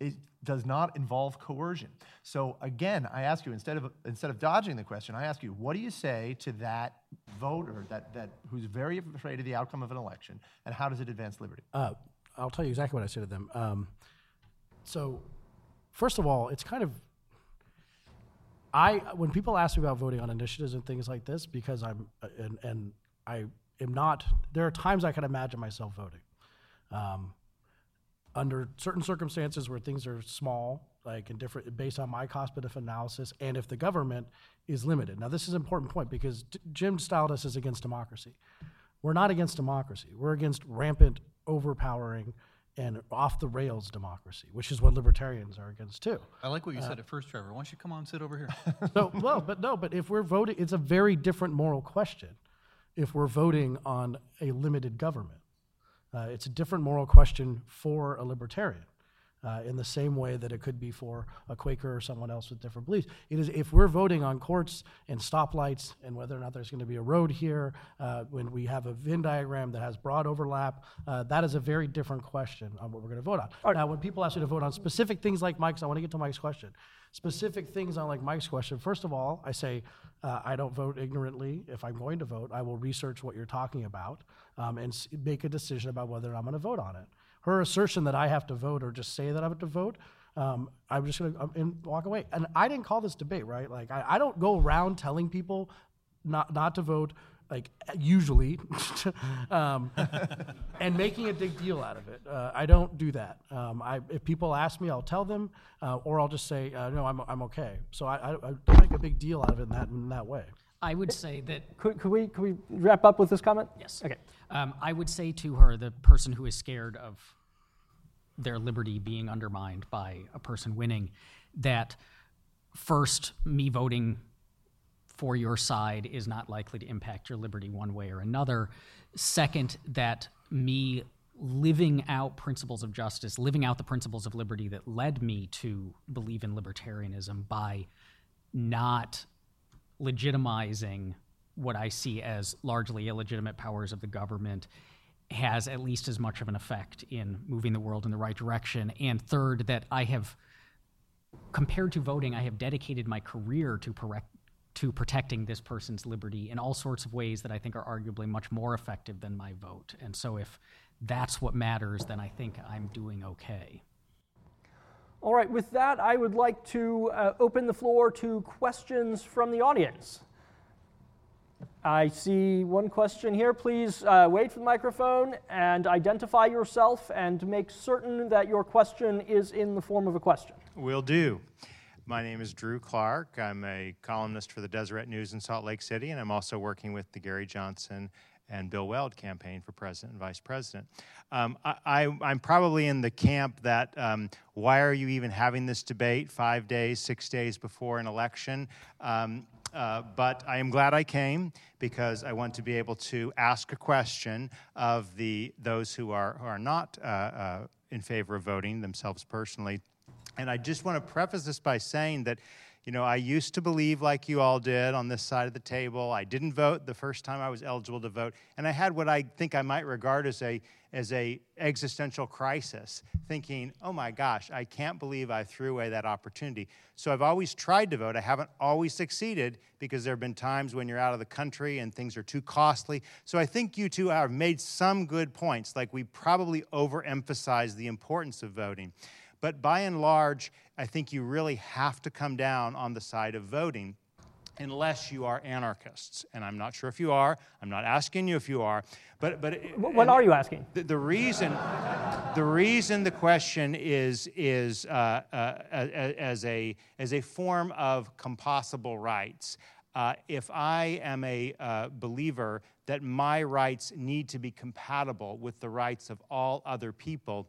it 0.00 0.14
does 0.44 0.64
not 0.64 0.96
involve 0.96 1.38
coercion. 1.38 1.88
So 2.22 2.56
again, 2.60 3.06
I 3.12 3.22
ask 3.22 3.44
you 3.46 3.52
instead 3.52 3.76
of 3.76 3.90
instead 4.04 4.30
of 4.30 4.38
dodging 4.38 4.76
the 4.76 4.84
question, 4.84 5.14
I 5.14 5.24
ask 5.24 5.42
you, 5.42 5.50
what 5.50 5.74
do 5.74 5.80
you 5.80 5.90
say 5.90 6.36
to 6.40 6.52
that 6.52 6.94
voter 7.40 7.84
that 7.88 8.14
that 8.14 8.30
who's 8.48 8.64
very 8.64 9.02
afraid 9.14 9.38
of 9.38 9.44
the 9.44 9.54
outcome 9.54 9.82
of 9.82 9.90
an 9.90 9.96
election, 9.96 10.40
and 10.64 10.74
how 10.74 10.88
does 10.88 11.00
it 11.00 11.08
advance 11.08 11.40
liberty? 11.40 11.62
Uh, 11.74 11.92
I'll 12.36 12.50
tell 12.50 12.64
you 12.64 12.70
exactly 12.70 12.96
what 12.96 13.02
I 13.02 13.06
say 13.06 13.20
to 13.20 13.26
them. 13.26 13.50
Um, 13.54 13.88
so, 14.84 15.20
first 15.90 16.18
of 16.18 16.26
all, 16.26 16.48
it's 16.48 16.62
kind 16.62 16.82
of 16.82 16.92
I 18.72 18.98
when 19.14 19.30
people 19.30 19.56
ask 19.58 19.76
me 19.76 19.82
about 19.82 19.98
voting 19.98 20.20
on 20.20 20.30
initiatives 20.30 20.74
and 20.74 20.84
things 20.84 21.08
like 21.08 21.24
this, 21.24 21.46
because 21.46 21.82
I'm 21.82 22.06
and 22.38 22.58
and 22.62 22.92
I 23.26 23.46
am 23.80 23.94
not. 23.94 24.24
There 24.52 24.66
are 24.66 24.70
times 24.70 25.04
I 25.04 25.12
can 25.12 25.24
imagine 25.24 25.58
myself 25.58 25.94
voting. 25.96 26.20
Um, 26.92 27.32
under 28.36 28.68
certain 28.76 29.02
circumstances 29.02 29.68
where 29.68 29.78
things 29.78 30.06
are 30.06 30.20
small, 30.22 30.88
like 31.04 31.30
in 31.30 31.38
different, 31.38 31.76
based 31.76 31.98
on 31.98 32.10
my 32.10 32.26
cost 32.26 32.54
benefit 32.54 32.82
analysis, 32.82 33.32
and 33.40 33.56
if 33.56 33.66
the 33.66 33.76
government 33.76 34.26
is 34.68 34.84
limited. 34.84 35.18
Now, 35.18 35.28
this 35.28 35.48
is 35.48 35.54
an 35.54 35.56
important 35.56 35.90
point 35.90 36.10
because 36.10 36.44
Jim 36.72 36.98
styled 36.98 37.30
us 37.30 37.44
as 37.44 37.56
against 37.56 37.82
democracy. 37.82 38.34
We're 39.02 39.14
not 39.14 39.30
against 39.30 39.56
democracy. 39.56 40.08
We're 40.16 40.32
against 40.32 40.62
rampant, 40.66 41.20
overpowering, 41.46 42.34
and 42.76 43.00
off 43.10 43.40
the 43.40 43.48
rails 43.48 43.90
democracy, 43.90 44.48
which 44.52 44.70
is 44.70 44.82
what 44.82 44.92
libertarians 44.92 45.58
are 45.58 45.70
against 45.70 46.02
too. 46.02 46.20
I 46.42 46.48
like 46.48 46.66
what 46.66 46.74
you 46.74 46.82
uh, 46.82 46.88
said 46.88 46.98
at 46.98 47.06
first, 47.06 47.28
Trevor. 47.30 47.52
Why 47.52 47.58
don't 47.58 47.72
you 47.72 47.78
come 47.78 47.92
on 47.92 48.00
and 48.00 48.08
sit 48.08 48.20
over 48.20 48.36
here? 48.36 48.48
so, 48.94 49.10
well, 49.14 49.40
but 49.40 49.60
no, 49.60 49.76
but 49.76 49.94
if 49.94 50.10
we're 50.10 50.22
voting, 50.22 50.56
it's 50.58 50.72
a 50.72 50.78
very 50.78 51.16
different 51.16 51.54
moral 51.54 51.80
question 51.80 52.30
if 52.96 53.14
we're 53.14 53.26
voting 53.28 53.78
on 53.86 54.18
a 54.40 54.50
limited 54.52 54.98
government. 54.98 55.38
Uh, 56.16 56.28
it's 56.30 56.46
a 56.46 56.50
different 56.50 56.82
moral 56.82 57.04
question 57.04 57.60
for 57.66 58.16
a 58.16 58.24
libertarian. 58.24 58.84
Uh, 59.44 59.60
in 59.64 59.76
the 59.76 59.84
same 59.84 60.16
way 60.16 60.36
that 60.36 60.50
it 60.50 60.60
could 60.60 60.80
be 60.80 60.90
for 60.90 61.24
a 61.48 61.54
Quaker 61.54 61.94
or 61.94 62.00
someone 62.00 62.32
else 62.32 62.50
with 62.50 62.58
different 62.58 62.84
beliefs. 62.84 63.06
It 63.30 63.38
is 63.38 63.48
if 63.50 63.72
we're 63.72 63.86
voting 63.86 64.24
on 64.24 64.40
courts 64.40 64.82
and 65.08 65.20
stoplights 65.20 65.94
and 66.02 66.16
whether 66.16 66.34
or 66.34 66.40
not 66.40 66.52
there's 66.52 66.68
going 66.68 66.80
to 66.80 66.86
be 66.86 66.96
a 66.96 67.02
road 67.02 67.30
here, 67.30 67.72
uh, 68.00 68.24
when 68.30 68.50
we 68.50 68.66
have 68.66 68.86
a 68.86 68.92
Venn 68.92 69.22
diagram 69.22 69.70
that 69.72 69.82
has 69.82 69.96
broad 69.96 70.26
overlap, 70.26 70.82
uh, 71.06 71.22
that 71.24 71.44
is 71.44 71.54
a 71.54 71.60
very 71.60 71.86
different 71.86 72.24
question 72.24 72.72
on 72.80 72.90
what 72.90 73.02
we're 73.02 73.10
going 73.10 73.22
to 73.22 73.22
vote 73.22 73.38
on. 73.38 73.48
Right. 73.62 73.76
Now, 73.76 73.86
when 73.86 73.98
people 73.98 74.24
ask 74.24 74.34
you 74.34 74.40
to 74.40 74.48
vote 74.48 74.64
on 74.64 74.72
specific 74.72 75.22
things 75.22 75.42
like 75.42 75.60
Mike's, 75.60 75.84
I 75.84 75.86
want 75.86 75.98
to 75.98 76.00
get 76.00 76.10
to 76.12 76.18
Mike's 76.18 76.38
question. 76.38 76.70
Specific 77.16 77.70
things 77.70 77.96
on 77.96 78.08
like 78.08 78.22
Mike's 78.22 78.46
question. 78.46 78.78
First 78.78 79.02
of 79.04 79.10
all, 79.10 79.40
I 79.42 79.50
say 79.50 79.82
uh, 80.22 80.40
I 80.44 80.54
don't 80.54 80.74
vote 80.74 80.98
ignorantly. 80.98 81.64
If 81.66 81.82
I'm 81.82 81.96
going 81.96 82.18
to 82.18 82.26
vote, 82.26 82.50
I 82.52 82.60
will 82.60 82.76
research 82.76 83.24
what 83.24 83.34
you're 83.34 83.46
talking 83.46 83.86
about 83.86 84.20
um, 84.58 84.76
and 84.76 84.92
s- 84.92 85.08
make 85.24 85.42
a 85.42 85.48
decision 85.48 85.88
about 85.88 86.08
whether 86.08 86.36
I'm 86.36 86.42
going 86.42 86.52
to 86.52 86.58
vote 86.58 86.78
on 86.78 86.94
it. 86.94 87.06
Her 87.40 87.62
assertion 87.62 88.04
that 88.04 88.14
I 88.14 88.26
have 88.28 88.46
to 88.48 88.54
vote 88.54 88.82
or 88.82 88.92
just 88.92 89.14
say 89.14 89.32
that 89.32 89.42
I 89.42 89.48
have 89.48 89.58
to 89.60 89.66
vote, 89.66 89.96
um, 90.36 90.68
I'm 90.90 91.06
just 91.06 91.18
going 91.18 91.32
to 91.32 91.40
um, 91.40 91.78
walk 91.84 92.04
away. 92.04 92.24
And 92.34 92.46
I 92.54 92.68
didn't 92.68 92.84
call 92.84 93.00
this 93.00 93.14
debate, 93.14 93.46
right? 93.46 93.70
Like, 93.70 93.90
I, 93.90 94.04
I 94.06 94.18
don't 94.18 94.38
go 94.38 94.60
around 94.60 94.98
telling 94.98 95.30
people 95.30 95.70
not, 96.22 96.52
not 96.52 96.74
to 96.74 96.82
vote 96.82 97.14
like 97.50 97.70
usually, 97.98 98.58
um, 99.50 99.90
and 100.80 100.96
making 100.96 101.28
a 101.28 101.34
big 101.34 101.56
deal 101.58 101.82
out 101.82 101.96
of 101.96 102.08
it. 102.08 102.20
Uh, 102.28 102.50
I 102.54 102.66
don't 102.66 102.98
do 102.98 103.12
that. 103.12 103.38
Um, 103.50 103.82
I, 103.82 104.00
if 104.08 104.24
people 104.24 104.54
ask 104.54 104.80
me, 104.80 104.90
I'll 104.90 105.02
tell 105.02 105.24
them, 105.24 105.50
uh, 105.80 105.96
or 106.04 106.20
I'll 106.20 106.28
just 106.28 106.48
say, 106.48 106.72
uh, 106.74 106.90
no, 106.90 107.06
I'm, 107.06 107.20
I'm 107.28 107.42
okay. 107.42 107.78
So 107.90 108.06
I, 108.06 108.32
I, 108.32 108.36
I, 108.42 108.80
make 108.80 108.92
a 108.92 108.98
big 108.98 109.18
deal 109.18 109.42
out 109.42 109.50
of 109.50 109.60
it 109.60 109.64
in 109.64 109.68
that, 109.70 109.88
in 109.88 110.08
that 110.08 110.26
way. 110.26 110.44
I 110.82 110.94
would 110.94 111.12
say 111.12 111.40
that. 111.42 111.76
Could, 111.78 111.98
could, 112.00 112.10
we, 112.10 112.28
could 112.28 112.42
we 112.42 112.54
wrap 112.68 113.04
up 113.04 113.18
with 113.18 113.30
this 113.30 113.40
comment? 113.40 113.68
Yes. 113.78 114.02
Okay. 114.04 114.16
Um, 114.50 114.74
I 114.82 114.92
would 114.92 115.08
say 115.08 115.32
to 115.32 115.54
her, 115.54 115.76
the 115.76 115.90
person 115.90 116.32
who 116.32 116.46
is 116.46 116.54
scared 116.54 116.96
of 116.96 117.18
their 118.38 118.58
liberty 118.58 118.98
being 118.98 119.28
undermined 119.28 119.86
by 119.90 120.20
a 120.34 120.38
person 120.38 120.76
winning, 120.76 121.10
that 121.56 121.96
first, 122.74 123.32
me 123.44 123.68
voting 123.68 124.18
for 125.16 125.36
your 125.36 125.56
side 125.56 126.06
is 126.10 126.28
not 126.28 126.48
likely 126.50 126.78
to 126.78 126.86
impact 126.86 127.28
your 127.28 127.38
liberty 127.38 127.70
one 127.70 127.94
way 127.94 128.10
or 128.10 128.20
another. 128.20 128.68
Second, 129.14 129.78
that 129.88 130.28
me 130.50 131.04
living 131.38 132.04
out 132.08 132.36
principles 132.36 132.82
of 132.82 132.92
justice, 132.92 133.38
living 133.38 133.64
out 133.64 133.78
the 133.78 133.84
principles 133.84 134.26
of 134.26 134.34
liberty 134.34 134.68
that 134.68 134.86
led 134.88 135.22
me 135.22 135.46
to 135.48 135.94
believe 136.12 136.44
in 136.44 136.54
libertarianism 136.54 137.46
by 137.48 137.86
not 138.52 139.24
legitimizing 140.00 141.14
what 141.54 141.76
I 141.76 141.88
see 141.88 142.22
as 142.22 142.54
largely 142.62 143.08
illegitimate 143.08 143.56
powers 143.56 143.92
of 143.92 144.00
the 144.00 144.06
government 144.06 144.66
has 145.30 145.66
at 145.68 145.80
least 145.80 146.08
as 146.08 146.18
much 146.18 146.40
of 146.40 146.48
an 146.48 146.54
effect 146.54 147.04
in 147.10 147.38
moving 147.48 147.72
the 147.72 147.80
world 147.80 148.04
in 148.04 148.10
the 148.10 148.16
right 148.16 148.36
direction. 148.36 148.92
And 149.00 149.20
third, 149.20 149.66
that 149.66 149.84
I 149.90 150.04
have, 150.04 150.36
compared 151.52 151.92
to 151.92 152.00
voting, 152.00 152.34
I 152.34 152.42
have 152.42 152.58
dedicated 152.58 153.08
my 153.08 153.20
career 153.20 153.76
to 153.78 153.92
to 154.76 154.92
protecting 154.92 155.44
this 155.44 155.60
person's 155.60 156.06
liberty 156.06 156.50
in 156.50 156.58
all 156.58 156.74
sorts 156.74 157.04
of 157.04 157.12
ways 157.12 157.42
that 157.42 157.50
I 157.50 157.58
think 157.58 157.76
are 157.76 157.84
arguably 157.84 158.26
much 158.26 158.52
more 158.52 158.74
effective 158.74 159.20
than 159.20 159.36
my 159.36 159.54
vote. 159.60 159.94
And 160.00 160.14
so 160.14 160.36
if 160.36 160.60
that's 161.00 161.40
what 161.42 161.54
matters, 161.54 162.04
then 162.04 162.20
I 162.20 162.28
think 162.28 162.54
I'm 162.68 162.88
doing 162.92 163.24
okay. 163.24 163.82
All 165.22 165.34
right, 165.34 165.50
with 165.50 165.70
that, 165.70 165.98
I 165.98 166.16
would 166.16 166.34
like 166.34 166.62
to 166.66 167.10
uh, 167.10 167.32
open 167.40 167.66
the 167.66 167.74
floor 167.74 168.10
to 168.12 168.42
questions 168.42 169.22
from 169.22 169.50
the 169.50 169.62
audience. 169.62 170.20
I 171.82 172.08
see 172.08 172.64
one 172.64 172.88
question 172.88 173.32
here. 173.32 173.54
Please 173.54 174.04
uh, 174.04 174.28
wait 174.30 174.52
for 174.52 174.58
the 174.58 174.64
microphone 174.64 175.36
and 175.48 175.86
identify 175.86 176.46
yourself 176.46 177.10
and 177.14 177.46
make 177.46 177.70
certain 177.70 178.28
that 178.28 178.46
your 178.46 178.62
question 178.62 179.22
is 179.22 179.52
in 179.52 179.74
the 179.74 179.80
form 179.80 180.06
of 180.06 180.14
a 180.14 180.20
question. 180.20 180.54
Will 180.74 181.02
do. 181.02 181.40
My 182.08 182.22
name 182.22 182.40
is 182.40 182.54
Drew 182.54 182.78
Clark. 182.78 183.36
I'm 183.36 183.64
a 183.64 183.92
columnist 184.00 184.52
for 184.52 184.60
the 184.60 184.68
Deseret 184.68 185.08
News 185.08 185.32
in 185.32 185.40
Salt 185.40 185.64
Lake 185.64 185.82
City, 185.82 186.10
and 186.10 186.20
I'm 186.20 186.30
also 186.30 186.56
working 186.56 186.92
with 186.92 187.10
the 187.10 187.18
Gary 187.18 187.46
Johnson 187.46 188.10
and 188.48 188.70
Bill 188.70 188.86
Weld 188.86 189.16
campaign 189.16 189.60
for 189.60 189.72
president 189.72 190.12
and 190.12 190.20
vice 190.20 190.38
president. 190.38 190.86
Um, 191.32 191.58
I, 191.64 192.02
am 192.22 192.38
probably 192.38 192.86
in 192.86 193.00
the 193.00 193.10
camp 193.10 193.60
that 193.62 193.92
um, 193.96 194.30
why 194.54 194.82
are 194.82 194.92
you 194.92 195.08
even 195.08 195.32
having 195.32 195.66
this 195.66 195.82
debate 195.82 196.30
five 196.30 196.68
days, 196.68 197.00
six 197.00 197.28
days 197.28 197.58
before 197.58 197.98
an 197.98 198.06
election? 198.06 198.68
Um, 199.00 199.44
uh, 199.74 200.02
but 200.14 200.44
I 200.46 200.58
am 200.58 200.70
glad 200.70 200.94
I 200.94 201.02
came 201.02 201.52
because 201.80 202.22
I 202.22 202.32
want 202.32 202.54
to 202.54 202.62
be 202.62 202.78
able 202.78 202.94
to 202.94 203.32
ask 203.36 203.72
a 203.72 203.76
question 203.76 204.52
of 204.76 205.16
the 205.16 205.52
those 205.58 205.92
who 205.92 206.12
are 206.12 206.36
who 206.40 206.46
are 206.46 206.60
not 206.60 206.98
uh, 207.02 207.06
uh, 207.06 207.66
in 207.90 208.00
favor 208.00 208.36
of 208.36 208.44
voting 208.44 208.80
themselves 208.80 209.24
personally 209.24 209.80
and 210.38 210.50
I 210.50 210.56
just 210.56 210.84
want 210.84 211.04
to 211.04 211.12
preface 211.12 211.44
this 211.44 211.58
by 211.58 211.78
saying 211.78 212.24
that, 212.24 212.38
you 212.84 212.92
know, 212.92 213.02
I 213.02 213.16
used 213.16 213.54
to 213.54 213.62
believe 213.62 214.00
like 214.00 214.28
you 214.28 214.40
all 214.40 214.60
did 214.60 214.94
on 214.94 215.08
this 215.08 215.22
side 215.22 215.48
of 215.48 215.52
the 215.52 215.60
table. 215.60 216.12
I 216.12 216.24
didn't 216.24 216.52
vote 216.52 216.86
the 216.86 216.94
first 216.94 217.24
time 217.24 217.40
I 217.40 217.48
was 217.48 217.62
eligible 217.62 218.00
to 218.00 218.08
vote, 218.08 218.34
and 218.56 218.66
I 218.66 218.70
had 218.70 218.94
what 218.94 219.08
I 219.08 219.22
think 219.22 219.54
I 219.54 219.62
might 219.62 219.86
regard 219.86 220.26
as 220.26 220.40
a 220.42 220.60
as 220.92 221.12
a 221.12 221.40
existential 221.58 222.26
crisis, 222.28 223.02
thinking, 223.26 223.72
"Oh 223.82 223.92
my 223.92 224.12
gosh, 224.12 224.52
I 224.52 224.64
can't 224.64 225.00
believe 225.00 225.32
I 225.32 225.42
threw 225.42 225.72
away 225.72 225.88
that 225.88 226.04
opportunity." 226.04 226.68
So 226.94 227.12
I've 227.12 227.22
always 227.22 227.54
tried 227.54 227.90
to 227.90 227.96
vote. 227.96 228.14
I 228.14 228.20
haven't 228.20 228.50
always 228.60 228.94
succeeded 228.94 229.58
because 229.80 230.04
there 230.04 230.12
have 230.12 230.20
been 230.20 230.32
times 230.32 230.74
when 230.74 230.86
you're 230.88 230.98
out 230.98 231.12
of 231.12 231.18
the 231.18 231.26
country 231.26 231.80
and 231.80 231.92
things 231.92 232.16
are 232.16 232.22
too 232.22 232.40
costly. 232.40 233.02
So 233.24 233.36
I 233.36 233.46
think 233.46 233.76
you 233.76 233.88
two 233.88 234.08
have 234.08 234.30
made 234.30 234.60
some 234.60 235.06
good 235.06 235.34
points, 235.34 235.74
like 235.74 235.92
we 235.92 236.04
probably 236.04 236.62
overemphasize 236.72 237.74
the 237.74 237.88
importance 237.88 238.44
of 238.44 238.52
voting. 238.52 238.92
But 239.40 239.62
by 239.62 239.80
and 239.80 240.00
large, 240.00 240.52
I 240.78 240.86
think 240.86 241.12
you 241.12 241.22
really 241.22 241.56
have 241.56 242.02
to 242.02 242.10
come 242.10 242.36
down 242.36 242.74
on 242.76 242.94
the 242.94 243.00
side 243.00 243.34
of 243.34 243.44
voting 243.44 243.96
unless 244.58 245.12
you 245.12 245.24
are 245.24 245.40
anarchists. 245.44 246.24
And 246.32 246.44
I'm 246.44 246.58
not 246.58 246.74
sure 246.74 246.88
if 246.88 246.98
you 246.98 247.12
are. 247.12 247.38
I'm 247.62 247.68
not 247.68 247.84
asking 247.84 248.28
you 248.28 248.36
if 248.36 248.48
you 248.48 248.62
are. 248.62 248.84
But, 249.20 249.40
but 249.40 249.60
what 249.78 250.08
are 250.08 250.22
you 250.22 250.32
asking? 250.32 250.66
The, 250.74 250.82
the, 250.82 250.96
reason, 250.96 251.52
the 252.34 252.44
reason 252.44 253.02
the 253.04 253.10
question 253.10 253.74
is, 253.74 254.28
is 254.34 254.86
uh, 254.86 255.22
uh, 255.32 255.58
as, 255.70 256.44
a, 256.44 256.76
as 256.98 257.12
a 257.12 257.20
form 257.20 257.72
of 257.76 258.16
compossible 258.16 258.98
rights. 258.98 259.58
Uh, 259.94 260.14
if 260.28 260.50
I 260.50 261.00
am 261.02 261.24
a 261.24 261.54
uh, 261.58 261.88
believer 261.90 262.60
that 262.84 263.02
my 263.02 263.42
rights 263.42 263.92
need 263.96 264.28
to 264.28 264.38
be 264.38 264.50
compatible 264.50 265.38
with 265.38 265.58
the 265.60 265.70
rights 265.70 266.10
of 266.10 266.22
all 266.30 266.62
other 266.66 266.92
people, 266.92 267.48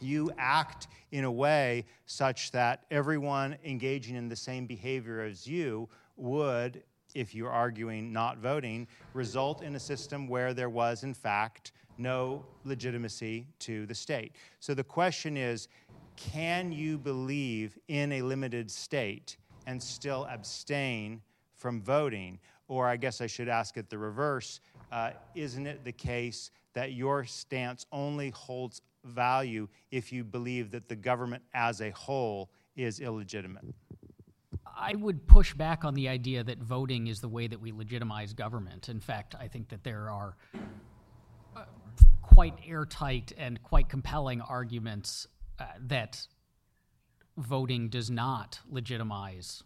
you 0.00 0.30
act 0.38 0.88
in 1.12 1.24
a 1.24 1.30
way 1.30 1.84
such 2.06 2.50
that 2.52 2.84
everyone 2.90 3.56
engaging 3.64 4.16
in 4.16 4.28
the 4.28 4.36
same 4.36 4.66
behavior 4.66 5.20
as 5.20 5.46
you 5.46 5.88
would 6.16 6.82
if 7.14 7.34
you're 7.34 7.50
arguing 7.50 8.12
not 8.12 8.38
voting, 8.38 8.86
result 9.14 9.62
in 9.62 9.74
a 9.74 9.80
system 9.80 10.28
where 10.28 10.54
there 10.54 10.70
was, 10.70 11.02
in 11.02 11.14
fact, 11.14 11.72
no 11.98 12.44
legitimacy 12.64 13.46
to 13.58 13.84
the 13.86 13.94
state. 13.94 14.32
So 14.60 14.74
the 14.74 14.84
question 14.84 15.36
is 15.36 15.68
can 16.16 16.70
you 16.70 16.98
believe 16.98 17.78
in 17.88 18.12
a 18.12 18.22
limited 18.22 18.70
state 18.70 19.38
and 19.66 19.82
still 19.82 20.26
abstain 20.30 21.22
from 21.54 21.80
voting? 21.80 22.38
Or 22.68 22.86
I 22.86 22.96
guess 22.96 23.20
I 23.20 23.26
should 23.26 23.48
ask 23.48 23.76
it 23.76 23.88
the 23.88 23.98
reverse 23.98 24.60
uh, 24.92 25.12
isn't 25.34 25.66
it 25.66 25.84
the 25.84 25.92
case 25.92 26.50
that 26.74 26.92
your 26.92 27.24
stance 27.24 27.86
only 27.92 28.30
holds 28.30 28.82
value 29.04 29.68
if 29.90 30.12
you 30.12 30.24
believe 30.24 30.70
that 30.70 30.88
the 30.88 30.96
government 30.96 31.42
as 31.54 31.80
a 31.80 31.90
whole 31.90 32.50
is 32.76 33.00
illegitimate? 33.00 33.64
I 34.66 34.94
would 34.94 35.26
push 35.26 35.52
back 35.52 35.84
on 35.84 35.94
the 35.94 36.08
idea 36.08 36.42
that 36.44 36.58
voting 36.58 37.08
is 37.08 37.20
the 37.20 37.28
way 37.28 37.46
that 37.46 37.60
we 37.60 37.72
legitimize 37.72 38.32
government. 38.32 38.88
In 38.88 39.00
fact, 39.00 39.34
I 39.38 39.48
think 39.48 39.68
that 39.68 39.84
there 39.84 40.08
are 40.10 40.36
uh, 41.54 41.64
quite 42.22 42.54
airtight 42.66 43.32
and 43.36 43.62
quite 43.62 43.88
compelling 43.88 44.40
arguments 44.40 45.26
uh, 45.58 45.64
that 45.88 46.26
voting 47.36 47.88
does 47.88 48.10
not 48.10 48.60
legitimize 48.70 49.62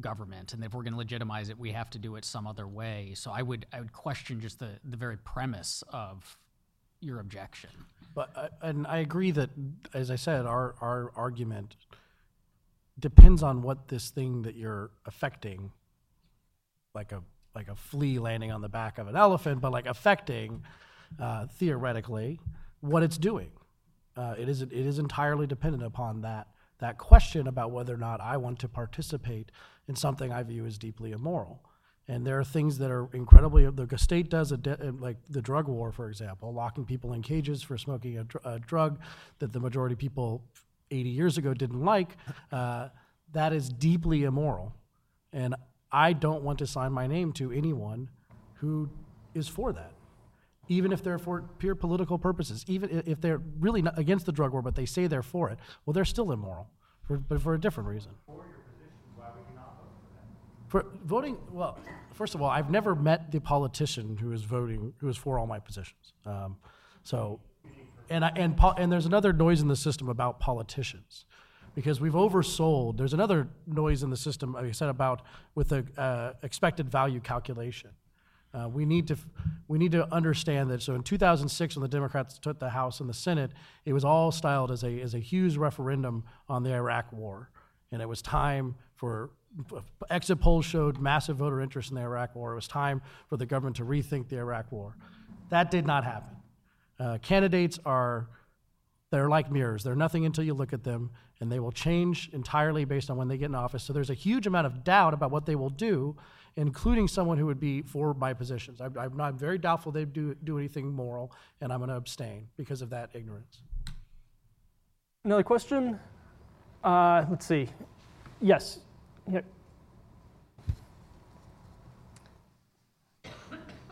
government, 0.00 0.54
and 0.54 0.64
if 0.64 0.74
we're 0.74 0.82
going 0.82 0.92
to 0.92 0.98
legitimize 0.98 1.48
it, 1.50 1.58
we 1.58 1.72
have 1.72 1.90
to 1.90 1.98
do 1.98 2.16
it 2.16 2.24
some 2.24 2.46
other 2.46 2.66
way. 2.66 3.12
So 3.14 3.30
I 3.30 3.42
would 3.42 3.66
I 3.72 3.80
would 3.80 3.92
question 3.92 4.40
just 4.40 4.58
the 4.58 4.70
the 4.84 4.96
very 4.96 5.18
premise 5.18 5.84
of 5.88 6.38
your 7.04 7.20
objection. 7.20 7.70
But 8.14 8.30
uh, 8.36 8.48
and 8.62 8.86
I 8.86 8.98
agree 8.98 9.30
that, 9.32 9.50
as 9.92 10.10
I 10.10 10.16
said, 10.16 10.46
our 10.46 10.74
our 10.80 11.12
argument 11.16 11.76
depends 12.98 13.42
on 13.42 13.62
what 13.62 13.88
this 13.88 14.10
thing 14.10 14.42
that 14.42 14.54
you're 14.54 14.90
affecting, 15.04 15.72
like 16.94 17.12
a 17.12 17.22
like 17.54 17.68
a 17.68 17.74
flea 17.74 18.18
landing 18.18 18.50
on 18.50 18.60
the 18.60 18.68
back 18.68 18.98
of 18.98 19.08
an 19.08 19.16
elephant, 19.16 19.60
but 19.60 19.72
like 19.72 19.86
affecting 19.86 20.62
uh, 21.20 21.46
theoretically 21.46 22.40
what 22.80 23.02
it's 23.02 23.18
doing. 23.18 23.50
Uh, 24.16 24.34
it 24.38 24.48
is 24.48 24.62
it 24.62 24.72
is 24.72 24.98
entirely 24.98 25.46
dependent 25.46 25.82
upon 25.82 26.22
that 26.22 26.48
that 26.78 26.98
question 26.98 27.46
about 27.46 27.70
whether 27.70 27.94
or 27.94 27.98
not 27.98 28.20
I 28.20 28.36
want 28.36 28.58
to 28.60 28.68
participate 28.68 29.50
in 29.88 29.96
something 29.96 30.32
I 30.32 30.42
view 30.42 30.66
as 30.66 30.78
deeply 30.78 31.12
immoral. 31.12 31.62
And 32.06 32.26
there 32.26 32.38
are 32.38 32.44
things 32.44 32.78
that 32.78 32.90
are 32.90 33.08
incredibly. 33.14 33.68
The 33.70 33.96
state 33.96 34.28
does 34.28 34.52
a 34.52 34.58
de, 34.58 34.92
like 34.98 35.16
the 35.30 35.40
drug 35.40 35.68
war, 35.68 35.90
for 35.90 36.08
example, 36.08 36.52
locking 36.52 36.84
people 36.84 37.14
in 37.14 37.22
cages 37.22 37.62
for 37.62 37.78
smoking 37.78 38.18
a, 38.18 38.24
dr- 38.24 38.44
a 38.44 38.58
drug 38.58 38.98
that 39.38 39.52
the 39.52 39.60
majority 39.60 39.94
of 39.94 39.98
people 39.98 40.42
80 40.90 41.08
years 41.08 41.38
ago 41.38 41.54
didn't 41.54 41.82
like. 41.82 42.16
Uh, 42.52 42.88
that 43.32 43.52
is 43.52 43.68
deeply 43.70 44.24
immoral, 44.24 44.74
and 45.32 45.54
I 45.90 46.12
don't 46.12 46.42
want 46.42 46.58
to 46.58 46.66
sign 46.66 46.92
my 46.92 47.06
name 47.06 47.32
to 47.34 47.50
anyone 47.50 48.10
who 48.54 48.90
is 49.34 49.48
for 49.48 49.72
that, 49.72 49.92
even 50.68 50.92
if 50.92 51.02
they're 51.02 51.18
for 51.18 51.42
pure 51.58 51.74
political 51.74 52.18
purposes. 52.18 52.64
Even 52.68 53.02
if 53.06 53.20
they're 53.20 53.40
really 53.58 53.80
not 53.80 53.98
against 53.98 54.26
the 54.26 54.32
drug 54.32 54.52
war, 54.52 54.60
but 54.60 54.74
they 54.74 54.86
say 54.86 55.06
they're 55.06 55.22
for 55.22 55.50
it, 55.50 55.58
well, 55.84 55.92
they're 55.94 56.04
still 56.04 56.32
immoral, 56.32 56.68
for, 57.02 57.16
but 57.16 57.40
for 57.40 57.54
a 57.54 57.60
different 57.60 57.88
reason. 57.88 58.12
For 60.74 60.86
voting, 61.04 61.36
well, 61.52 61.78
first 62.14 62.34
of 62.34 62.42
all, 62.42 62.50
I've 62.50 62.68
never 62.68 62.96
met 62.96 63.30
the 63.30 63.40
politician 63.40 64.16
who 64.16 64.32
is 64.32 64.42
voting, 64.42 64.92
who 64.98 65.08
is 65.08 65.16
for 65.16 65.38
all 65.38 65.46
my 65.46 65.60
positions. 65.60 66.14
Um, 66.26 66.56
so, 67.04 67.38
and 68.10 68.24
I, 68.24 68.32
and 68.34 68.56
po- 68.56 68.74
and 68.76 68.90
there's 68.90 69.06
another 69.06 69.32
noise 69.32 69.60
in 69.60 69.68
the 69.68 69.76
system 69.76 70.08
about 70.08 70.40
politicians, 70.40 71.26
because 71.76 72.00
we've 72.00 72.14
oversold. 72.14 72.96
There's 72.96 73.12
another 73.12 73.46
noise 73.68 74.02
in 74.02 74.10
the 74.10 74.16
system 74.16 74.56
I 74.56 74.72
said 74.72 74.88
about 74.88 75.22
with 75.54 75.68
the 75.68 75.86
uh, 75.96 76.32
expected 76.42 76.90
value 76.90 77.20
calculation. 77.20 77.90
Uh, 78.52 78.68
we 78.68 78.84
need 78.84 79.06
to 79.06 79.16
we 79.68 79.78
need 79.78 79.92
to 79.92 80.12
understand 80.12 80.72
that. 80.72 80.82
So 80.82 80.96
in 80.96 81.04
2006, 81.04 81.76
when 81.76 81.82
the 81.82 81.88
Democrats 81.88 82.36
took 82.36 82.58
the 82.58 82.70
House 82.70 82.98
and 82.98 83.08
the 83.08 83.14
Senate, 83.14 83.52
it 83.84 83.92
was 83.92 84.04
all 84.04 84.32
styled 84.32 84.72
as 84.72 84.82
a 84.82 85.00
as 85.00 85.14
a 85.14 85.20
huge 85.20 85.56
referendum 85.56 86.24
on 86.48 86.64
the 86.64 86.72
Iraq 86.72 87.12
War, 87.12 87.48
and 87.92 88.02
it 88.02 88.08
was 88.08 88.20
time 88.20 88.74
for 88.96 89.30
exit 90.10 90.40
polls 90.40 90.64
showed 90.64 90.98
massive 90.98 91.36
voter 91.36 91.60
interest 91.60 91.90
in 91.90 91.96
the 91.96 92.02
Iraq 92.02 92.34
War. 92.34 92.52
It 92.52 92.56
was 92.56 92.68
time 92.68 93.02
for 93.28 93.36
the 93.36 93.46
government 93.46 93.76
to 93.76 93.84
rethink 93.84 94.28
the 94.28 94.38
Iraq 94.38 94.70
War. 94.72 94.96
That 95.50 95.70
did 95.70 95.86
not 95.86 96.04
happen. 96.04 96.36
Uh, 96.98 97.18
candidates 97.18 97.78
are 97.84 98.28
they're 99.10 99.28
like 99.28 99.50
mirrors. 99.50 99.84
They're 99.84 99.94
nothing 99.94 100.26
until 100.26 100.42
you 100.42 100.54
look 100.54 100.72
at 100.72 100.82
them, 100.82 101.10
and 101.40 101.50
they 101.50 101.60
will 101.60 101.70
change 101.72 102.30
entirely 102.32 102.84
based 102.84 103.10
on 103.10 103.16
when 103.16 103.28
they 103.28 103.36
get 103.36 103.46
in 103.46 103.54
office. 103.54 103.84
So 103.84 103.92
there's 103.92 104.10
a 104.10 104.14
huge 104.14 104.46
amount 104.46 104.66
of 104.66 104.82
doubt 104.82 105.14
about 105.14 105.30
what 105.30 105.46
they 105.46 105.54
will 105.54 105.70
do, 105.70 106.16
including 106.56 107.06
someone 107.06 107.38
who 107.38 107.46
would 107.46 107.60
be 107.60 107.82
for 107.82 108.14
my 108.14 108.32
positions. 108.32 108.80
I, 108.80 108.86
I'm, 108.86 109.16
not, 109.16 109.28
I'm 109.28 109.38
very 109.38 109.58
doubtful 109.58 109.92
they 109.92 110.04
do 110.04 110.34
do 110.42 110.58
anything 110.58 110.92
moral, 110.92 111.32
and 111.60 111.72
I'm 111.72 111.78
going 111.78 111.90
to 111.90 111.96
abstain 111.96 112.48
because 112.56 112.82
of 112.82 112.90
that 112.90 113.10
ignorance. 113.14 113.60
Another 115.24 115.44
question? 115.44 116.00
Uh, 116.82 117.24
let's 117.30 117.46
see. 117.46 117.68
Yes, 118.40 118.80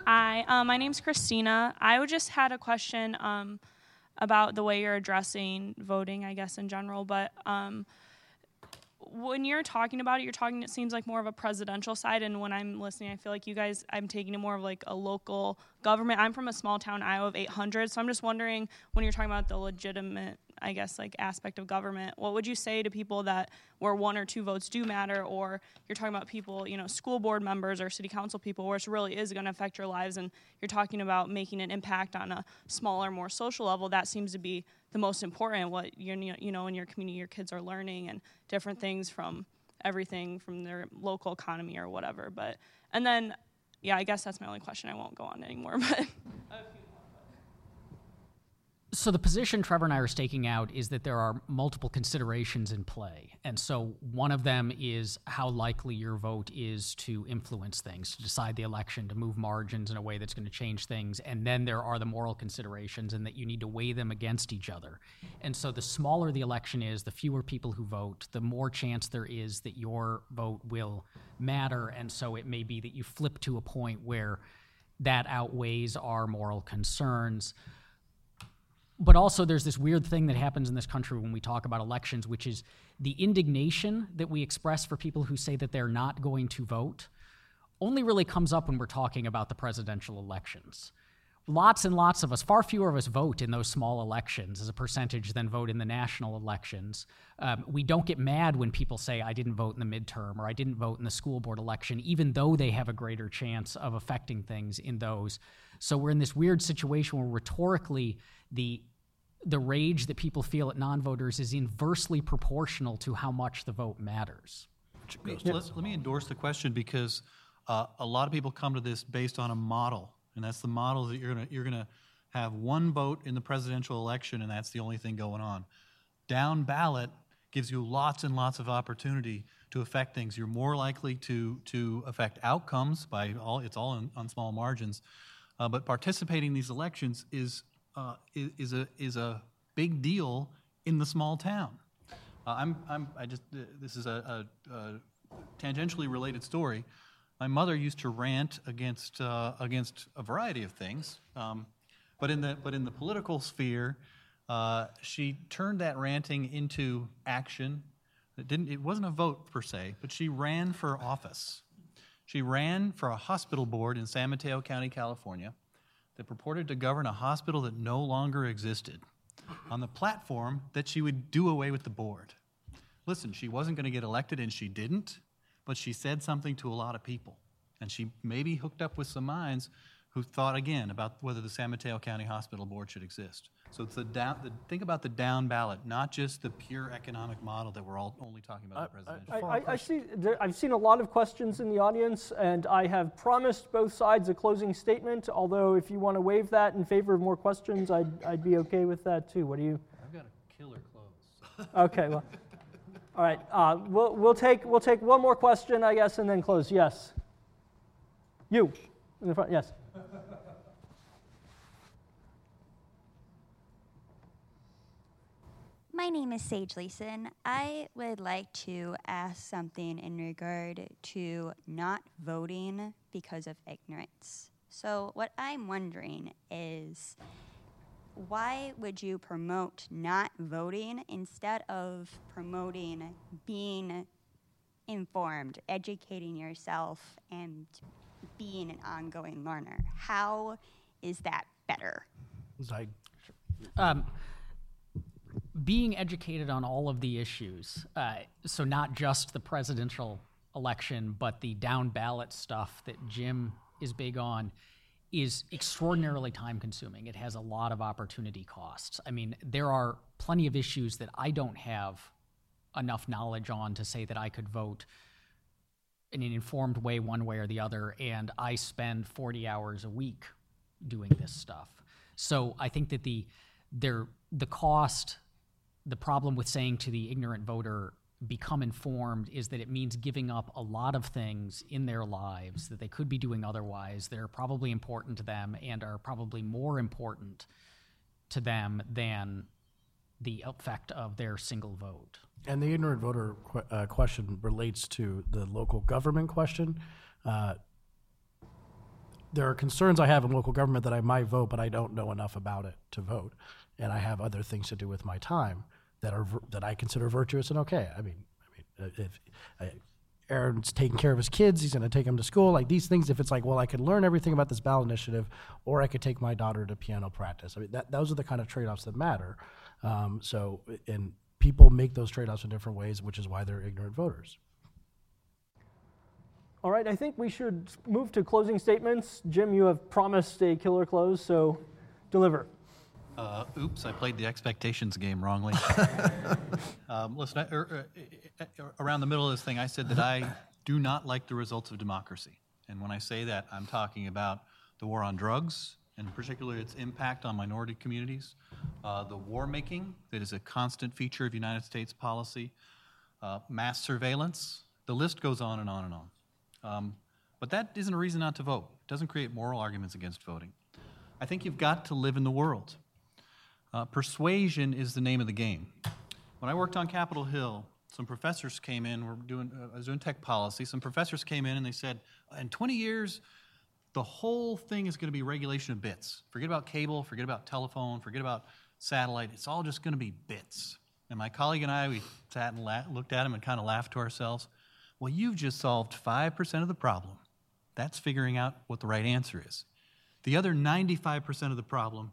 Hi, 0.06 0.44
um, 0.48 0.66
my 0.66 0.76
name's 0.76 1.00
Christina. 1.00 1.74
I 1.80 2.04
just 2.06 2.30
had 2.30 2.50
a 2.50 2.58
question 2.58 3.16
um, 3.20 3.60
about 4.18 4.54
the 4.54 4.62
way 4.62 4.80
you're 4.80 4.96
addressing 4.96 5.74
voting, 5.78 6.24
I 6.24 6.34
guess, 6.34 6.58
in 6.58 6.68
general. 6.68 7.04
But 7.04 7.30
um, 7.46 7.86
when 8.98 9.44
you're 9.44 9.62
talking 9.62 10.00
about 10.00 10.20
it, 10.20 10.24
you're 10.24 10.32
talking, 10.32 10.62
it 10.62 10.70
seems 10.70 10.92
like 10.92 11.06
more 11.06 11.20
of 11.20 11.26
a 11.26 11.32
presidential 11.32 11.94
side. 11.94 12.22
And 12.22 12.40
when 12.40 12.52
I'm 12.52 12.80
listening, 12.80 13.12
I 13.12 13.16
feel 13.16 13.30
like 13.30 13.46
you 13.46 13.54
guys, 13.54 13.84
I'm 13.90 14.08
taking 14.08 14.34
it 14.34 14.38
more 14.38 14.56
of 14.56 14.62
like 14.62 14.82
a 14.86 14.94
local 14.94 15.58
government. 15.82 16.18
I'm 16.18 16.32
from 16.32 16.48
a 16.48 16.52
small 16.52 16.78
town, 16.78 17.02
Iowa, 17.02 17.28
of 17.28 17.36
800. 17.36 17.90
So 17.90 18.00
I'm 18.00 18.08
just 18.08 18.22
wondering 18.22 18.68
when 18.94 19.04
you're 19.04 19.12
talking 19.12 19.30
about 19.30 19.48
the 19.48 19.56
legitimate 19.56 20.38
I 20.62 20.72
guess, 20.72 20.98
like 20.98 21.16
aspect 21.18 21.58
of 21.58 21.66
government. 21.66 22.14
What 22.16 22.34
would 22.34 22.46
you 22.46 22.54
say 22.54 22.82
to 22.82 22.90
people 22.90 23.24
that 23.24 23.50
where 23.78 23.94
one 23.94 24.16
or 24.16 24.24
two 24.24 24.42
votes 24.42 24.68
do 24.68 24.84
matter, 24.84 25.24
or 25.24 25.60
you're 25.88 25.94
talking 25.94 26.14
about 26.14 26.28
people, 26.28 26.66
you 26.66 26.76
know, 26.76 26.86
school 26.86 27.18
board 27.18 27.42
members 27.42 27.80
or 27.80 27.90
city 27.90 28.08
council 28.08 28.38
people, 28.38 28.66
where 28.66 28.76
it 28.76 28.86
really 28.86 29.16
is 29.16 29.32
going 29.32 29.44
to 29.44 29.50
affect 29.50 29.78
your 29.78 29.86
lives, 29.86 30.16
and 30.16 30.30
you're 30.60 30.68
talking 30.68 31.00
about 31.00 31.28
making 31.28 31.60
an 31.60 31.70
impact 31.70 32.14
on 32.14 32.32
a 32.32 32.44
smaller, 32.68 33.10
more 33.10 33.28
social 33.28 33.66
level? 33.66 33.88
That 33.88 34.06
seems 34.06 34.32
to 34.32 34.38
be 34.38 34.64
the 34.92 34.98
most 34.98 35.22
important. 35.22 35.70
What 35.70 35.98
you're, 35.98 36.16
you 36.16 36.52
know, 36.52 36.66
in 36.66 36.74
your 36.74 36.86
community, 36.86 37.18
your 37.18 37.26
kids 37.26 37.52
are 37.52 37.60
learning 37.60 38.08
and 38.08 38.20
different 38.48 38.80
things 38.80 39.10
from 39.10 39.46
everything 39.84 40.38
from 40.38 40.64
their 40.64 40.86
local 41.00 41.32
economy 41.32 41.76
or 41.76 41.88
whatever. 41.88 42.30
But 42.30 42.56
and 42.92 43.04
then, 43.04 43.34
yeah, 43.80 43.96
I 43.96 44.04
guess 44.04 44.22
that's 44.24 44.40
my 44.40 44.46
only 44.46 44.60
question. 44.60 44.90
I 44.90 44.94
won't 44.94 45.14
go 45.14 45.24
on 45.24 45.42
anymore, 45.42 45.78
but. 45.88 46.06
So 48.94 49.10
the 49.10 49.18
position 49.18 49.62
Trevor 49.62 49.86
and 49.86 49.94
I 49.94 49.96
are 49.96 50.06
staking 50.06 50.46
out 50.46 50.70
is 50.70 50.90
that 50.90 51.02
there 51.02 51.18
are 51.18 51.40
multiple 51.48 51.88
considerations 51.88 52.72
in 52.72 52.84
play. 52.84 53.30
And 53.42 53.58
so 53.58 53.94
one 54.12 54.30
of 54.30 54.44
them 54.44 54.70
is 54.78 55.18
how 55.26 55.48
likely 55.48 55.94
your 55.94 56.16
vote 56.16 56.50
is 56.54 56.94
to 56.96 57.24
influence 57.26 57.80
things, 57.80 58.14
to 58.16 58.22
decide 58.22 58.54
the 58.54 58.64
election, 58.64 59.08
to 59.08 59.14
move 59.14 59.38
margins 59.38 59.90
in 59.90 59.96
a 59.96 60.02
way 60.02 60.18
that's 60.18 60.34
going 60.34 60.44
to 60.44 60.50
change 60.50 60.84
things. 60.84 61.20
And 61.20 61.46
then 61.46 61.64
there 61.64 61.82
are 61.82 61.98
the 61.98 62.04
moral 62.04 62.34
considerations 62.34 63.14
and 63.14 63.24
that 63.24 63.34
you 63.34 63.46
need 63.46 63.60
to 63.60 63.66
weigh 63.66 63.94
them 63.94 64.10
against 64.10 64.52
each 64.52 64.68
other. 64.68 65.00
And 65.40 65.56
so 65.56 65.72
the 65.72 65.80
smaller 65.80 66.30
the 66.30 66.42
election 66.42 66.82
is, 66.82 67.02
the 67.02 67.10
fewer 67.10 67.42
people 67.42 67.72
who 67.72 67.86
vote, 67.86 68.28
the 68.32 68.42
more 68.42 68.68
chance 68.68 69.08
there 69.08 69.24
is 69.24 69.60
that 69.60 69.78
your 69.78 70.20
vote 70.32 70.60
will 70.68 71.06
matter. 71.38 71.88
And 71.88 72.12
so 72.12 72.36
it 72.36 72.44
may 72.44 72.62
be 72.62 72.78
that 72.82 72.94
you 72.94 73.04
flip 73.04 73.40
to 73.40 73.56
a 73.56 73.62
point 73.62 74.00
where 74.04 74.38
that 75.00 75.24
outweighs 75.30 75.96
our 75.96 76.26
moral 76.26 76.60
concerns 76.60 77.54
but 79.02 79.16
also 79.16 79.44
there's 79.44 79.64
this 79.64 79.76
weird 79.76 80.06
thing 80.06 80.28
that 80.28 80.36
happens 80.36 80.68
in 80.68 80.76
this 80.76 80.86
country 80.86 81.18
when 81.18 81.32
we 81.32 81.40
talk 81.40 81.66
about 81.66 81.80
elections, 81.80 82.28
which 82.28 82.46
is 82.46 82.62
the 83.00 83.10
indignation 83.12 84.06
that 84.14 84.30
we 84.30 84.42
express 84.42 84.86
for 84.86 84.96
people 84.96 85.24
who 85.24 85.36
say 85.36 85.56
that 85.56 85.72
they're 85.72 85.88
not 85.88 86.22
going 86.22 86.46
to 86.46 86.64
vote 86.64 87.08
only 87.80 88.04
really 88.04 88.24
comes 88.24 88.52
up 88.52 88.68
when 88.68 88.78
we're 88.78 88.86
talking 88.86 89.26
about 89.26 89.48
the 89.48 89.56
presidential 89.56 90.20
elections. 90.20 90.92
Lots 91.48 91.84
and 91.84 91.96
lots 91.96 92.22
of 92.22 92.32
us, 92.32 92.40
far 92.40 92.62
fewer 92.62 92.88
of 92.88 92.94
us 92.94 93.08
vote 93.08 93.42
in 93.42 93.50
those 93.50 93.66
small 93.66 94.00
elections 94.00 94.60
as 94.60 94.68
a 94.68 94.72
percentage 94.72 95.32
than 95.32 95.48
vote 95.48 95.68
in 95.68 95.78
the 95.78 95.84
national 95.84 96.36
elections. 96.36 97.04
Um, 97.40 97.64
we 97.66 97.82
don't 97.82 98.06
get 98.06 98.20
mad 98.20 98.54
when 98.54 98.70
people 98.70 98.96
say, 98.96 99.20
I 99.20 99.32
didn't 99.32 99.56
vote 99.56 99.76
in 99.76 99.80
the 99.80 100.00
midterm 100.00 100.38
or 100.38 100.46
I 100.46 100.52
didn't 100.52 100.76
vote 100.76 101.00
in 101.00 101.04
the 101.04 101.10
school 101.10 101.40
board 101.40 101.58
election, 101.58 101.98
even 101.98 102.32
though 102.34 102.54
they 102.54 102.70
have 102.70 102.88
a 102.88 102.92
greater 102.92 103.28
chance 103.28 103.74
of 103.74 103.94
affecting 103.94 104.44
things 104.44 104.78
in 104.78 104.98
those. 104.98 105.40
So 105.80 105.96
we're 105.96 106.10
in 106.10 106.20
this 106.20 106.36
weird 106.36 106.62
situation 106.62 107.18
where 107.18 107.28
rhetorically 107.28 108.18
the 108.52 108.80
the 109.44 109.58
rage 109.58 110.06
that 110.06 110.16
people 110.16 110.42
feel 110.42 110.70
at 110.70 110.78
non-voters 110.78 111.40
is 111.40 111.52
inversely 111.52 112.20
proportional 112.20 112.96
to 112.98 113.14
how 113.14 113.32
much 113.32 113.64
the 113.64 113.72
vote 113.72 113.98
matters. 113.98 114.68
Let, 115.24 115.76
let, 115.76 115.84
me 115.84 115.94
endorse 115.94 116.26
the 116.26 116.34
question 116.34 116.72
because 116.72 117.22
uh, 117.68 117.86
a 117.98 118.06
lot 118.06 118.26
of 118.26 118.32
people 118.32 118.50
come 118.50 118.74
to 118.74 118.80
this 118.80 119.02
based 119.02 119.38
on 119.38 119.50
a 119.50 119.54
model, 119.54 120.12
and 120.36 120.44
that's 120.44 120.60
the 120.60 120.68
model 120.68 121.06
that 121.06 121.18
you're 121.18 121.34
gonna 121.34 121.46
you're 121.50 121.64
gonna 121.64 121.88
have 122.30 122.54
one 122.54 122.92
vote 122.92 123.20
in 123.24 123.34
the 123.34 123.40
presidential 123.40 123.98
election, 123.98 124.42
and 124.42 124.50
that's 124.50 124.70
the 124.70 124.80
only 124.80 124.96
thing 124.96 125.16
going 125.16 125.40
on. 125.40 125.64
Down 126.28 126.62
ballot 126.62 127.10
gives 127.50 127.70
you 127.70 127.84
lots 127.84 128.24
and 128.24 128.34
lots 128.34 128.58
of 128.58 128.68
opportunity 128.68 129.44
to 129.70 129.80
affect 129.80 130.14
things. 130.14 130.36
You're 130.36 130.46
more 130.46 130.74
likely 130.74 131.14
to, 131.16 131.60
to 131.66 132.02
affect 132.06 132.38
outcomes 132.42 133.06
by 133.06 133.34
all, 133.40 133.60
it's 133.60 133.76
all 133.76 133.90
on, 133.90 134.10
on 134.16 134.28
small 134.28 134.52
margins. 134.52 135.02
Uh, 135.60 135.68
but 135.68 135.84
participating 135.84 136.48
in 136.48 136.54
these 136.54 136.70
elections 136.70 137.26
is, 137.30 137.62
uh, 137.96 138.14
is, 138.34 138.50
is, 138.58 138.72
a, 138.72 138.88
is 138.98 139.16
a 139.16 139.42
big 139.74 140.02
deal 140.02 140.50
in 140.86 140.98
the 140.98 141.06
small 141.06 141.36
town. 141.36 141.78
Uh, 142.46 142.50
I'm, 142.58 142.76
I'm, 142.88 143.08
I 143.16 143.26
just, 143.26 143.42
uh, 143.54 143.58
this 143.80 143.96
is 143.96 144.06
a, 144.06 144.46
a, 144.70 144.74
a, 144.74 145.00
tangentially 145.58 146.10
related 146.10 146.42
story. 146.42 146.84
My 147.40 147.46
mother 147.46 147.74
used 147.74 148.00
to 148.00 148.08
rant 148.08 148.60
against, 148.66 149.20
uh, 149.20 149.52
against 149.60 150.06
a 150.16 150.22
variety 150.22 150.62
of 150.62 150.72
things, 150.72 151.20
um, 151.36 151.66
but, 152.20 152.30
in 152.30 152.40
the, 152.40 152.56
but 152.62 152.74
in 152.74 152.84
the 152.84 152.90
political 152.90 153.40
sphere, 153.40 153.96
uh, 154.48 154.86
she 155.00 155.38
turned 155.48 155.80
that 155.80 155.96
ranting 155.96 156.52
into 156.52 157.08
action. 157.26 157.82
It, 158.36 158.48
didn't, 158.48 158.68
it 158.68 158.80
wasn't 158.80 159.06
a 159.06 159.10
vote 159.10 159.50
per 159.50 159.62
se, 159.62 159.96
but 160.00 160.12
she 160.12 160.28
ran 160.28 160.72
for 160.72 160.98
office. 160.98 161.62
She 162.26 162.42
ran 162.42 162.92
for 162.92 163.08
a 163.08 163.16
hospital 163.16 163.66
board 163.66 163.96
in 163.96 164.06
San 164.06 164.30
Mateo 164.30 164.60
County, 164.60 164.88
California, 164.88 165.54
that 166.16 166.26
purported 166.26 166.68
to 166.68 166.74
govern 166.74 167.06
a 167.06 167.12
hospital 167.12 167.62
that 167.62 167.76
no 167.76 168.02
longer 168.02 168.46
existed 168.46 169.00
on 169.70 169.80
the 169.80 169.88
platform 169.88 170.62
that 170.72 170.88
she 170.88 171.00
would 171.00 171.30
do 171.30 171.48
away 171.48 171.70
with 171.70 171.82
the 171.82 171.90
board. 171.90 172.34
Listen, 173.06 173.32
she 173.32 173.48
wasn't 173.48 173.76
going 173.76 173.84
to 173.84 173.90
get 173.90 174.04
elected, 174.04 174.38
and 174.38 174.52
she 174.52 174.68
didn't, 174.68 175.18
but 175.66 175.76
she 175.76 175.92
said 175.92 176.22
something 176.22 176.54
to 176.56 176.72
a 176.72 176.74
lot 176.74 176.94
of 176.94 177.02
people. 177.02 177.38
And 177.80 177.90
she 177.90 178.12
maybe 178.22 178.54
hooked 178.54 178.80
up 178.80 178.96
with 178.96 179.08
some 179.08 179.24
minds 179.24 179.70
who 180.10 180.22
thought 180.22 180.54
again 180.54 180.90
about 180.90 181.16
whether 181.20 181.40
the 181.40 181.48
San 181.48 181.70
Mateo 181.70 181.98
County 181.98 182.24
Hospital 182.24 182.66
Board 182.66 182.90
should 182.90 183.02
exist. 183.02 183.48
So 183.72 183.84
it's 183.84 183.94
the 183.94 184.04
down, 184.04 184.36
the, 184.44 184.52
think 184.68 184.82
about 184.82 185.00
the 185.00 185.08
down 185.08 185.48
ballot, 185.48 185.78
not 185.86 186.12
just 186.12 186.42
the 186.42 186.50
pure 186.50 186.92
economic 186.92 187.42
model 187.42 187.72
that 187.72 187.82
we're 187.82 187.96
all 187.96 188.14
only 188.20 188.42
talking 188.42 188.70
about 188.70 188.90
in 188.90 188.98
the 188.98 189.12
presidential. 189.12 189.48
I, 189.48 189.56
I, 189.56 189.72
I 189.72 189.76
see, 189.76 190.02
there, 190.14 190.40
I've 190.42 190.54
seen 190.54 190.72
a 190.72 190.76
lot 190.76 191.00
of 191.00 191.10
questions 191.10 191.58
in 191.58 191.70
the 191.70 191.78
audience, 191.78 192.34
and 192.38 192.66
I 192.66 192.86
have 192.86 193.16
promised 193.16 193.72
both 193.72 193.94
sides 193.94 194.28
a 194.28 194.34
closing 194.34 194.74
statement. 194.74 195.30
Although, 195.30 195.72
if 195.72 195.90
you 195.90 195.98
want 195.98 196.18
to 196.18 196.20
waive 196.20 196.50
that 196.50 196.74
in 196.74 196.84
favor 196.84 197.14
of 197.14 197.22
more 197.22 197.34
questions, 197.34 197.90
I'd, 197.90 198.22
I'd 198.24 198.44
be 198.44 198.58
okay 198.58 198.84
with 198.84 199.02
that 199.04 199.32
too. 199.32 199.46
What 199.46 199.56
do 199.58 199.64
you? 199.64 199.80
I've 200.04 200.12
got 200.12 200.26
a 200.26 200.62
killer 200.62 200.76
close. 200.92 201.66
Okay, 201.74 202.08
well, 202.08 202.24
all 203.16 203.24
right. 203.24 203.40
Uh, 203.50 203.78
we'll, 203.86 204.14
we'll 204.14 204.34
take 204.34 204.66
we'll 204.66 204.80
take 204.80 205.00
one 205.00 205.22
more 205.22 205.34
question, 205.34 205.82
I 205.82 205.94
guess, 205.94 206.18
and 206.18 206.28
then 206.28 206.42
close. 206.42 206.70
Yes. 206.70 207.14
You 208.50 208.70
in 209.22 209.28
the 209.28 209.34
front. 209.34 209.50
Yes. 209.50 209.72
My 216.02 216.08
name 216.08 216.32
is 216.32 216.42
Sage 216.42 216.76
Leeson. 216.76 217.30
I 217.44 217.86
would 217.94 218.18
like 218.18 218.52
to 218.54 218.96
ask 219.06 219.40
something 219.48 220.00
in 220.00 220.16
regard 220.16 220.88
to 221.00 221.52
not 221.68 222.02
voting 222.20 222.92
because 223.12 223.46
of 223.46 223.54
ignorance. 223.70 224.50
So, 224.68 225.12
what 225.14 225.30
I'm 225.38 225.68
wondering 225.68 226.34
is 226.50 227.16
why 228.26 228.72
would 228.78 229.00
you 229.00 229.16
promote 229.16 229.86
not 229.92 230.32
voting 230.40 231.04
instead 231.08 231.62
of 231.68 232.10
promoting 232.34 233.14
being 233.46 234.04
informed, 234.88 235.60
educating 235.68 236.34
yourself, 236.34 237.14
and 237.30 237.64
being 238.38 238.72
an 238.72 238.80
ongoing 238.84 239.44
learner? 239.44 239.78
How 239.96 240.58
is 241.00 241.20
that 241.20 241.44
better? 241.68 242.06
Zide. 242.60 242.88
Um, 243.76 244.04
being 245.64 245.96
educated 245.96 246.50
on 246.50 246.64
all 246.64 246.88
of 246.88 247.00
the 247.00 247.18
issues, 247.18 247.86
uh, 247.96 248.16
so 248.46 248.64
not 248.64 248.94
just 248.94 249.32
the 249.32 249.40
presidential 249.40 250.20
election, 250.54 251.14
but 251.18 251.40
the 251.40 251.54
down 251.54 251.88
ballot 251.88 252.32
stuff 252.32 252.82
that 252.86 252.96
Jim 253.08 253.52
is 253.80 253.92
big 253.92 254.16
on, 254.16 254.50
is 255.12 255.44
extraordinarily 255.52 256.30
time 256.30 256.58
consuming. 256.58 257.06
It 257.06 257.16
has 257.16 257.34
a 257.34 257.40
lot 257.40 257.70
of 257.70 257.82
opportunity 257.82 258.44
costs. 258.44 258.98
I 259.06 259.10
mean, 259.10 259.36
there 259.44 259.70
are 259.70 259.98
plenty 260.18 260.46
of 260.46 260.56
issues 260.56 260.96
that 260.98 261.10
I 261.14 261.30
don't 261.30 261.56
have 261.56 262.00
enough 262.76 263.08
knowledge 263.08 263.50
on 263.50 263.74
to 263.74 263.84
say 263.84 264.06
that 264.06 264.16
I 264.16 264.30
could 264.30 264.48
vote 264.48 264.86
in 266.12 266.22
an 266.22 266.32
informed 266.32 266.78
way, 266.78 266.98
one 266.98 267.24
way 267.26 267.38
or 267.38 267.46
the 267.46 267.60
other, 267.60 267.94
and 267.98 268.30
I 268.38 268.54
spend 268.54 269.06
40 269.06 269.46
hours 269.46 269.84
a 269.84 269.90
week 269.90 270.24
doing 270.86 271.10
this 271.18 271.32
stuff. 271.32 271.68
So 272.16 272.54
I 272.58 272.68
think 272.68 272.90
that 272.90 273.02
the 273.02 273.26
there 273.70 274.06
the 274.30 274.46
cost 274.46 275.18
the 275.86 275.96
problem 275.96 276.36
with 276.36 276.48
saying 276.48 276.78
to 276.78 276.90
the 276.90 277.10
ignorant 277.10 277.44
voter, 277.44 277.94
become 278.26 278.62
informed, 278.62 279.28
is 279.30 279.48
that 279.48 279.60
it 279.60 279.68
means 279.68 279.96
giving 279.96 280.30
up 280.30 280.52
a 280.54 280.62
lot 280.62 280.94
of 280.94 281.06
things 281.06 281.64
in 281.68 281.86
their 281.86 282.04
lives 282.04 282.68
that 282.68 282.78
they 282.78 282.88
could 282.88 283.08
be 283.08 283.18
doing 283.18 283.44
otherwise 283.44 284.08
that 284.08 284.18
are 284.18 284.28
probably 284.28 284.70
important 284.70 285.18
to 285.18 285.24
them 285.24 285.56
and 285.62 285.82
are 285.82 285.98
probably 285.98 286.42
more 286.42 286.78
important 286.78 287.46
to 288.30 288.40
them 288.40 288.82
than 288.88 289.44
the 290.20 290.44
effect 290.46 290.92
of 290.92 291.16
their 291.16 291.36
single 291.36 291.74
vote. 291.74 292.18
And 292.46 292.62
the 292.62 292.72
ignorant 292.72 293.00
voter 293.00 293.36
que- 293.50 293.62
uh, 293.70 293.86
question 293.86 294.38
relates 294.40 294.86
to 294.88 295.24
the 295.28 295.44
local 295.44 295.80
government 295.80 296.28
question. 296.28 296.78
Uh, 297.24 297.54
there 299.32 299.48
are 299.48 299.54
concerns 299.54 299.98
I 299.98 300.06
have 300.06 300.24
in 300.24 300.30
local 300.30 300.52
government 300.52 300.84
that 300.84 300.92
I 300.92 301.00
might 301.00 301.24
vote, 301.24 301.50
but 301.50 301.58
I 301.58 301.68
don't 301.68 301.94
know 301.94 302.12
enough 302.12 302.36
about 302.36 302.66
it 302.66 302.74
to 302.92 303.00
vote, 303.00 303.32
and 303.78 303.90
I 303.90 303.98
have 303.98 304.20
other 304.20 304.42
things 304.42 304.68
to 304.68 304.76
do 304.76 304.86
with 304.86 305.04
my 305.04 305.18
time 305.18 305.64
that 306.02 306.12
are 306.12 306.26
that 306.50 306.62
I 306.62 306.74
consider 306.74 307.08
virtuous 307.08 307.50
and 307.50 307.58
okay. 307.60 307.88
I 307.96 308.02
mean, 308.02 308.24
I 308.78 308.82
mean, 308.82 308.92
uh, 308.98 309.02
if 309.02 309.20
uh, 309.60 309.74
Aaron's 310.28 310.72
taking 310.72 310.96
care 310.96 311.12
of 311.12 311.18
his 311.18 311.28
kids, 311.28 311.60
he's 311.62 311.72
going 311.72 311.82
to 311.82 311.88
take 311.88 312.06
them 312.06 312.16
to 312.16 312.22
school. 312.22 312.52
Like 312.52 312.68
these 312.68 312.86
things, 312.86 313.10
if 313.10 313.20
it's 313.20 313.30
like, 313.30 313.44
well, 313.44 313.58
I 313.58 313.66
could 313.66 313.80
learn 313.80 314.04
everything 314.04 314.32
about 314.32 314.48
this 314.48 314.60
ballot 314.60 314.86
initiative, 314.86 315.28
or 315.64 315.82
I 315.82 315.86
could 315.86 316.00
take 316.00 316.20
my 316.20 316.34
daughter 316.34 316.64
to 316.66 316.76
piano 316.76 317.10
practice. 317.10 317.54
I 317.56 317.60
mean, 317.60 317.70
that, 317.72 317.90
those 317.90 318.10
are 318.10 318.14
the 318.14 318.24
kind 318.24 318.40
of 318.40 318.46
trade-offs 318.46 318.84
that 318.84 318.96
matter. 318.96 319.36
Um, 319.82 320.20
so, 320.22 320.60
and 320.86 321.12
people 321.38 321.70
make 321.70 321.94
those 321.94 322.10
trade-offs 322.10 322.44
in 322.44 322.50
different 322.50 322.78
ways, 322.78 323.02
which 323.02 323.18
is 323.18 323.28
why 323.28 323.44
they're 323.44 323.62
ignorant 323.62 323.94
voters. 323.94 324.38
All 326.64 326.70
right. 326.70 326.86
I 326.86 326.96
think 326.96 327.18
we 327.18 327.28
should 327.28 327.68
move 327.86 328.12
to 328.12 328.24
closing 328.24 328.58
statements. 328.58 329.20
Jim, 329.28 329.52
you 329.52 329.64
have 329.64 329.90
promised 329.90 330.40
a 330.42 330.56
killer 330.56 330.86
close, 330.86 331.20
so 331.20 331.58
deliver. 332.10 332.46
Uh, 333.18 333.44
oops, 333.58 333.84
I 333.84 333.92
played 333.92 334.16
the 334.16 334.26
expectations 334.26 334.96
game 334.96 335.22
wrongly. 335.22 335.54
um, 336.88 337.16
listen, 337.16 337.38
I, 337.38 337.54
er, 337.54 337.86
er, 338.40 338.48
er, 338.58 338.74
around 338.80 339.00
the 339.00 339.06
middle 339.06 339.26
of 339.26 339.32
this 339.32 339.42
thing, 339.42 339.58
I 339.58 339.66
said 339.66 339.88
that 339.90 339.98
I 339.98 340.24
do 340.64 340.78
not 340.78 341.06
like 341.06 341.26
the 341.26 341.34
results 341.34 341.70
of 341.70 341.78
democracy. 341.78 342.38
And 342.68 342.80
when 342.80 342.90
I 342.90 342.98
say 342.98 343.24
that, 343.24 343.46
I'm 343.52 343.66
talking 343.66 344.06
about 344.06 344.40
the 344.78 344.86
war 344.86 345.02
on 345.02 345.16
drugs, 345.16 345.76
and 345.98 346.14
particularly 346.14 346.60
its 346.60 346.74
impact 346.74 347.26
on 347.26 347.36
minority 347.36 347.74
communities, 347.74 348.34
uh, 348.82 349.04
the 349.04 349.16
war 349.16 349.46
making 349.46 349.94
that 350.10 350.22
is 350.22 350.32
a 350.32 350.38
constant 350.38 350.96
feature 350.96 351.26
of 351.26 351.34
United 351.34 351.64
States 351.64 351.92
policy, 351.92 352.50
uh, 353.20 353.40
mass 353.50 353.82
surveillance. 353.82 354.62
The 354.86 354.94
list 354.94 355.20
goes 355.20 355.40
on 355.40 355.60
and 355.60 355.68
on 355.68 355.84
and 355.84 355.94
on. 355.94 356.10
Um, 356.64 356.96
but 357.40 357.50
that 357.50 357.72
isn't 357.74 357.92
a 357.92 357.96
reason 357.96 358.20
not 358.20 358.36
to 358.36 358.42
vote. 358.42 358.68
It 358.86 358.88
doesn't 358.88 359.08
create 359.08 359.34
moral 359.34 359.60
arguments 359.60 359.94
against 359.94 360.24
voting. 360.24 360.52
I 361.20 361.26
think 361.26 361.44
you've 361.44 361.58
got 361.58 361.84
to 361.86 361.94
live 361.94 362.16
in 362.16 362.24
the 362.24 362.30
world. 362.30 362.76
Uh, 363.74 363.86
persuasion 363.86 364.74
is 364.74 364.92
the 364.92 365.00
name 365.00 365.20
of 365.20 365.26
the 365.26 365.32
game. 365.32 365.66
When 366.40 366.50
I 366.50 366.54
worked 366.54 366.76
on 366.76 366.86
Capitol 366.88 367.24
Hill, 367.24 367.64
some 367.88 368.04
professors 368.04 368.60
came 368.60 368.84
in. 368.84 369.06
We're 369.06 369.14
doing, 369.14 369.50
uh, 369.58 369.68
I 369.72 369.76
was 369.76 369.86
doing 369.86 369.98
tech 369.98 370.20
policy. 370.20 370.66
Some 370.66 370.80
professors 370.80 371.24
came 371.24 371.46
in 371.46 371.56
and 371.56 371.64
they 371.64 371.72
said, 371.72 372.00
in 372.38 372.50
20 372.50 372.74
years, 372.74 373.22
the 373.94 374.02
whole 374.02 374.58
thing 374.58 374.86
is 374.86 374.96
going 374.98 375.08
to 375.08 375.12
be 375.12 375.22
regulation 375.22 375.72
of 375.72 375.80
bits. 375.80 376.22
Forget 376.30 376.46
about 376.46 376.66
cable, 376.66 377.02
forget 377.02 377.24
about 377.24 377.46
telephone, 377.46 378.00
forget 378.00 378.20
about 378.20 378.44
satellite. 378.78 379.30
It's 379.32 379.48
all 379.48 379.62
just 379.62 379.82
going 379.82 379.92
to 379.92 379.98
be 379.98 380.12
bits. 380.26 380.76
And 381.08 381.18
my 381.18 381.30
colleague 381.30 381.62
and 381.62 381.72
I, 381.72 381.88
we 381.88 382.02
sat 382.32 382.52
and 382.52 382.62
la- 382.62 382.84
looked 382.90 383.12
at 383.12 383.24
him 383.24 383.32
and 383.32 383.42
kind 383.42 383.58
of 383.58 383.64
laughed 383.64 383.92
to 383.92 383.98
ourselves. 384.00 384.48
Well, 385.00 385.10
you've 385.10 385.36
just 385.36 385.58
solved 385.58 385.94
5% 386.04 386.62
of 386.62 386.68
the 386.68 386.74
problem. 386.74 387.16
That's 387.74 387.98
figuring 387.98 388.36
out 388.36 388.54
what 388.66 388.80
the 388.80 388.86
right 388.86 389.04
answer 389.04 389.42
is. 389.46 389.64
The 390.24 390.36
other 390.36 390.52
95% 390.52 391.50
of 391.50 391.56
the 391.56 391.62
problem 391.62 392.12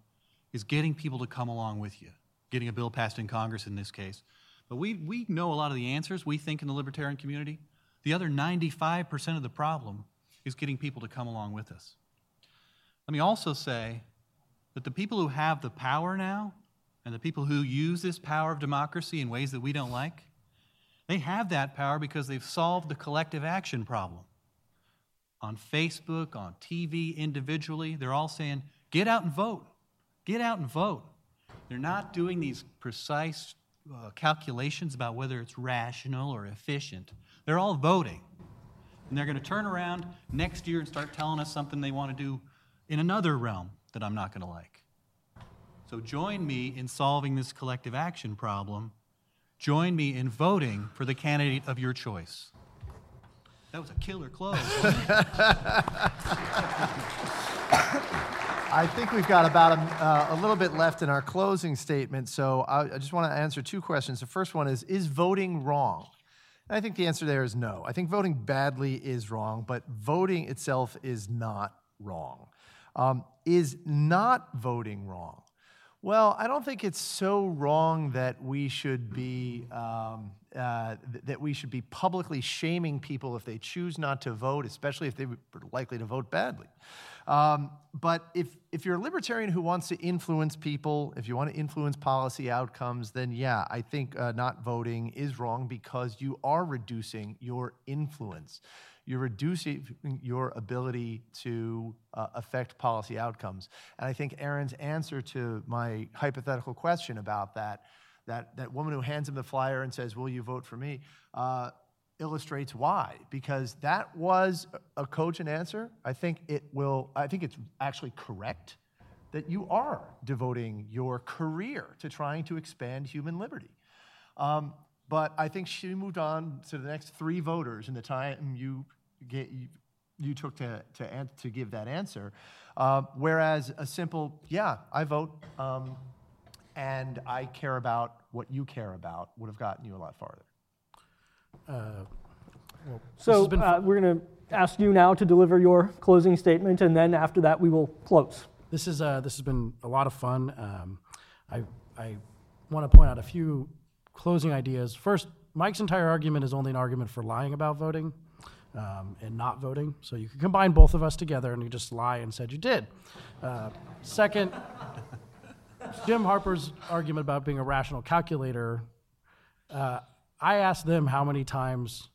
is 0.53 0.63
getting 0.63 0.93
people 0.93 1.19
to 1.19 1.27
come 1.27 1.49
along 1.49 1.79
with 1.79 2.01
you, 2.01 2.09
getting 2.51 2.67
a 2.67 2.73
bill 2.73 2.89
passed 2.89 3.19
in 3.19 3.27
Congress 3.27 3.67
in 3.67 3.75
this 3.75 3.91
case. 3.91 4.23
But 4.69 4.75
we, 4.75 4.95
we 4.95 5.25
know 5.27 5.51
a 5.51 5.55
lot 5.55 5.71
of 5.71 5.75
the 5.75 5.87
answers, 5.87 6.25
we 6.25 6.37
think 6.37 6.61
in 6.61 6.67
the 6.67 6.73
libertarian 6.73 7.17
community. 7.17 7.59
The 8.03 8.13
other 8.13 8.29
95% 8.29 9.35
of 9.35 9.43
the 9.43 9.49
problem 9.49 10.05
is 10.45 10.55
getting 10.55 10.77
people 10.77 11.01
to 11.01 11.07
come 11.07 11.27
along 11.27 11.53
with 11.53 11.71
us. 11.71 11.95
Let 13.07 13.13
me 13.13 13.19
also 13.19 13.53
say 13.53 14.03
that 14.75 14.83
the 14.83 14.91
people 14.91 15.19
who 15.19 15.27
have 15.29 15.61
the 15.61 15.69
power 15.69 16.15
now 16.15 16.53
and 17.03 17.13
the 17.13 17.19
people 17.19 17.45
who 17.45 17.61
use 17.61 18.01
this 18.01 18.19
power 18.19 18.51
of 18.51 18.59
democracy 18.59 19.19
in 19.19 19.29
ways 19.29 19.51
that 19.51 19.59
we 19.59 19.73
don't 19.73 19.91
like, 19.91 20.23
they 21.07 21.17
have 21.17 21.49
that 21.49 21.75
power 21.75 21.97
because 21.97 22.27
they've 22.27 22.43
solved 22.43 22.87
the 22.87 22.95
collective 22.95 23.43
action 23.43 23.83
problem. 23.83 24.21
On 25.41 25.57
Facebook, 25.57 26.35
on 26.35 26.53
TV, 26.61 27.17
individually, 27.17 27.95
they're 27.95 28.13
all 28.13 28.27
saying, 28.27 28.61
get 28.91 29.07
out 29.07 29.23
and 29.23 29.31
vote. 29.31 29.65
Get 30.29 30.41
out 30.41 30.59
and 30.59 30.67
vote. 30.67 31.01
They're 31.69 31.79
not 31.79 32.13
doing 32.13 32.39
these 32.39 32.63
precise 32.79 33.55
uh, 33.91 34.11
calculations 34.11 34.93
about 34.93 35.15
whether 35.15 35.41
it's 35.41 35.57
rational 35.57 36.29
or 36.29 36.45
efficient. 36.45 37.13
They're 37.47 37.57
all 37.57 37.73
voting. 37.73 38.21
And 39.09 39.17
they're 39.17 39.25
going 39.25 39.39
to 39.39 39.43
turn 39.43 39.65
around 39.65 40.05
next 40.31 40.67
year 40.67 40.77
and 40.77 40.87
start 40.87 41.13
telling 41.13 41.39
us 41.39 41.51
something 41.51 41.81
they 41.81 41.89
want 41.89 42.15
to 42.15 42.23
do 42.23 42.39
in 42.89 42.99
another 42.99 43.39
realm 43.39 43.71
that 43.93 44.03
I'm 44.03 44.13
not 44.13 44.31
going 44.31 44.43
to 44.43 44.47
like. 44.47 44.83
So 45.89 45.99
join 45.99 46.45
me 46.45 46.75
in 46.77 46.87
solving 46.87 47.33
this 47.33 47.51
collective 47.51 47.95
action 47.95 48.35
problem. 48.35 48.91
Join 49.57 49.95
me 49.95 50.15
in 50.15 50.29
voting 50.29 50.89
for 50.93 51.05
the 51.05 51.15
candidate 51.15 51.63
of 51.65 51.79
your 51.79 51.93
choice. 51.93 52.51
That 53.71 53.81
was 53.81 53.89
a 53.89 53.95
killer 53.95 54.29
close. 54.29 54.59
I 58.71 58.85
think 58.85 59.11
we've 59.11 59.27
got 59.27 59.49
about 59.49 59.79
a, 59.79 59.81
uh, 59.81 60.27
a, 60.29 60.35
little 60.41 60.55
bit 60.55 60.75
left 60.75 61.01
in 61.01 61.09
our 61.09 61.23
closing 61.23 61.75
statement, 61.75 62.29
so 62.29 62.61
I, 62.61 62.81
I 62.81 62.97
just 62.99 63.13
want 63.13 63.31
to 63.31 63.35
answer 63.35 63.63
two 63.63 63.81
questions. 63.81 64.19
The 64.19 64.27
first 64.27 64.53
one 64.53 64.67
is 64.67 64.83
Is 64.83 65.07
voting 65.07 65.63
wrong? 65.63 66.07
And 66.69 66.77
I 66.77 66.81
think 66.81 66.95
the 66.95 67.07
answer 67.07 67.25
there 67.25 67.43
is 67.43 67.55
no. 67.55 67.83
I 67.87 67.93
think 67.93 68.09
voting 68.09 68.35
badly 68.35 68.93
is 68.93 69.31
wrong, 69.31 69.65
but 69.67 69.87
voting 69.87 70.49
itself 70.49 70.95
is 71.01 71.27
not 71.27 71.73
wrong. 71.99 72.45
Um, 72.95 73.23
is 73.43 73.75
not 73.85 74.49
voting 74.53 75.07
wrong? 75.07 75.41
Well, 76.01 76.35
I 76.39 76.47
don't 76.47 76.63
think 76.63 76.85
it's 76.85 76.99
so 76.99 77.47
wrong 77.47 78.11
that 78.11 78.41
we 78.41 78.69
should 78.69 79.13
be 79.13 79.67
um, 79.69 80.31
uh, 80.55 80.95
th- 81.11 81.25
that 81.25 81.41
we 81.41 81.51
should 81.51 81.69
be 81.69 81.81
publicly 81.81 82.39
shaming 82.39 83.01
people 83.01 83.35
if 83.35 83.43
they 83.43 83.57
choose 83.57 83.97
not 83.97 84.21
to 84.21 84.31
vote, 84.31 84.65
especially 84.65 85.09
if 85.09 85.15
they 85.15 85.25
are 85.25 85.37
likely 85.73 85.97
to 85.97 86.05
vote 86.05 86.31
badly. 86.31 86.67
Um, 87.27 87.71
but 87.93 88.27
if, 88.33 88.47
if 88.71 88.85
you're 88.85 88.95
a 88.95 88.99
libertarian 88.99 89.51
who 89.51 89.61
wants 89.61 89.89
to 89.89 89.95
influence 89.97 90.55
people, 90.55 91.13
if 91.17 91.27
you 91.27 91.35
want 91.35 91.51
to 91.51 91.55
influence 91.55 91.97
policy 91.97 92.49
outcomes, 92.49 93.11
then 93.11 93.33
yeah, 93.33 93.65
I 93.69 93.81
think 93.81 94.17
uh, 94.17 94.31
not 94.31 94.63
voting 94.63 95.09
is 95.09 95.37
wrong 95.37 95.67
because 95.67 96.15
you 96.19 96.39
are 96.45 96.63
reducing 96.63 97.35
your 97.41 97.73
influence. 97.87 98.61
You're 99.09 99.17
reducing 99.17 99.87
your 100.21 100.53
ability 100.55 101.23
to 101.41 101.95
uh, 102.13 102.27
affect 102.35 102.77
policy 102.77 103.17
outcomes. 103.17 103.67
And 103.97 104.07
I 104.07 104.13
think 104.13 104.35
Aaron's 104.37 104.73
answer 104.73 105.19
to 105.33 105.63
my 105.65 106.07
hypothetical 106.13 106.75
question 106.75 107.17
about 107.17 107.55
that, 107.55 107.85
that, 108.27 108.55
that 108.57 108.71
woman 108.71 108.93
who 108.93 109.01
hands 109.01 109.27
him 109.27 109.33
the 109.33 109.41
flyer 109.41 109.81
and 109.81 109.91
says, 109.91 110.15
Will 110.15 110.29
you 110.29 110.43
vote 110.43 110.63
for 110.63 110.77
me? 110.77 110.99
Uh, 111.33 111.71
illustrates 112.19 112.75
why 112.75 113.15
because 113.29 113.77
that 113.81 114.13
was 114.13 114.67
a 114.97 115.07
cogent 115.07 115.47
answer 115.47 115.89
i 116.03 116.11
think 116.11 116.39
it 116.49 116.63
will 116.73 117.09
i 117.15 117.25
think 117.25 117.43
it's 117.43 117.55
actually 117.79 118.11
correct 118.17 118.75
that 119.31 119.49
you 119.49 119.65
are 119.69 120.01
devoting 120.25 120.85
your 120.91 121.19
career 121.19 121.95
to 121.97 122.09
trying 122.09 122.43
to 122.43 122.57
expand 122.57 123.07
human 123.07 123.39
liberty 123.39 123.71
um, 124.35 124.73
but 125.07 125.31
i 125.37 125.47
think 125.47 125.65
she 125.65 125.95
moved 125.95 126.17
on 126.17 126.59
to 126.67 126.77
the 126.77 126.89
next 126.89 127.15
three 127.15 127.39
voters 127.39 127.87
in 127.87 127.93
the 127.93 128.01
time 128.01 128.53
you 128.53 128.83
get 129.27 129.49
you, 129.51 129.67
you 130.17 130.33
took 130.33 130.55
to, 130.55 130.83
to, 130.95 131.29
to 131.41 131.49
give 131.49 131.71
that 131.71 131.87
answer 131.87 132.31
uh, 132.77 133.01
whereas 133.15 133.73
a 133.77 133.85
simple 133.85 134.41
yeah 134.47 134.77
i 134.91 135.03
vote 135.03 135.31
um, 135.57 135.95
and 136.75 137.19
i 137.25 137.45
care 137.45 137.77
about 137.77 138.21
what 138.31 138.49
you 138.51 138.65
care 138.65 138.93
about 138.93 139.31
would 139.37 139.47
have 139.47 139.57
gotten 139.57 139.85
you 139.85 139.95
a 139.95 139.97
lot 139.97 140.17
farther 140.17 140.45
uh, 141.67 142.05
well, 142.87 143.01
so 143.17 143.45
uh, 143.45 143.79
we're 143.83 143.99
going 143.99 144.19
to 144.19 144.25
ask 144.51 144.79
you 144.79 144.93
now 144.93 145.13
to 145.13 145.25
deliver 145.25 145.59
your 145.59 145.89
closing 145.99 146.35
statement, 146.37 146.81
and 146.81 146.95
then 146.95 147.13
after 147.13 147.41
that, 147.41 147.59
we 147.59 147.69
will 147.69 147.87
close. 148.05 148.47
This 148.71 148.87
is 148.87 149.01
uh, 149.01 149.19
this 149.21 149.35
has 149.35 149.41
been 149.41 149.73
a 149.83 149.87
lot 149.87 150.07
of 150.07 150.13
fun. 150.13 150.53
Um, 150.57 150.99
I 151.51 151.63
I 151.97 152.15
want 152.69 152.89
to 152.89 152.97
point 152.97 153.09
out 153.09 153.19
a 153.19 153.23
few 153.23 153.67
closing 154.13 154.51
ideas. 154.51 154.95
First, 154.95 155.27
Mike's 155.53 155.79
entire 155.79 156.07
argument 156.07 156.45
is 156.45 156.53
only 156.53 156.69
an 156.69 156.75
argument 156.75 157.09
for 157.09 157.23
lying 157.23 157.53
about 157.53 157.77
voting. 157.77 158.13
Um, 158.75 159.15
and 159.19 159.35
not 159.35 159.59
voting. 159.59 159.95
So 160.01 160.15
you 160.15 160.29
can 160.29 160.39
combine 160.39 160.73
both 160.73 160.93
of 160.93 161.01
us 161.01 161.15
together 161.15 161.53
and 161.53 161.63
you 161.63 161.69
just 161.69 161.91
lie 161.91 162.17
and 162.17 162.31
said 162.31 162.51
you 162.51 162.59
did. 162.59 162.85
Uh, 163.41 163.71
second, 164.03 164.53
Jim 166.05 166.23
Harper's 166.23 166.71
argument 166.87 167.25
about 167.25 167.45
being 167.45 167.57
a 167.57 167.63
rational 167.63 168.03
calculator. 168.03 168.83
Uh, 169.71 170.01
I 170.39 170.57
asked 170.57 170.85
them 170.85 171.07
how 171.07 171.23
many 171.23 171.43
times 171.43 172.09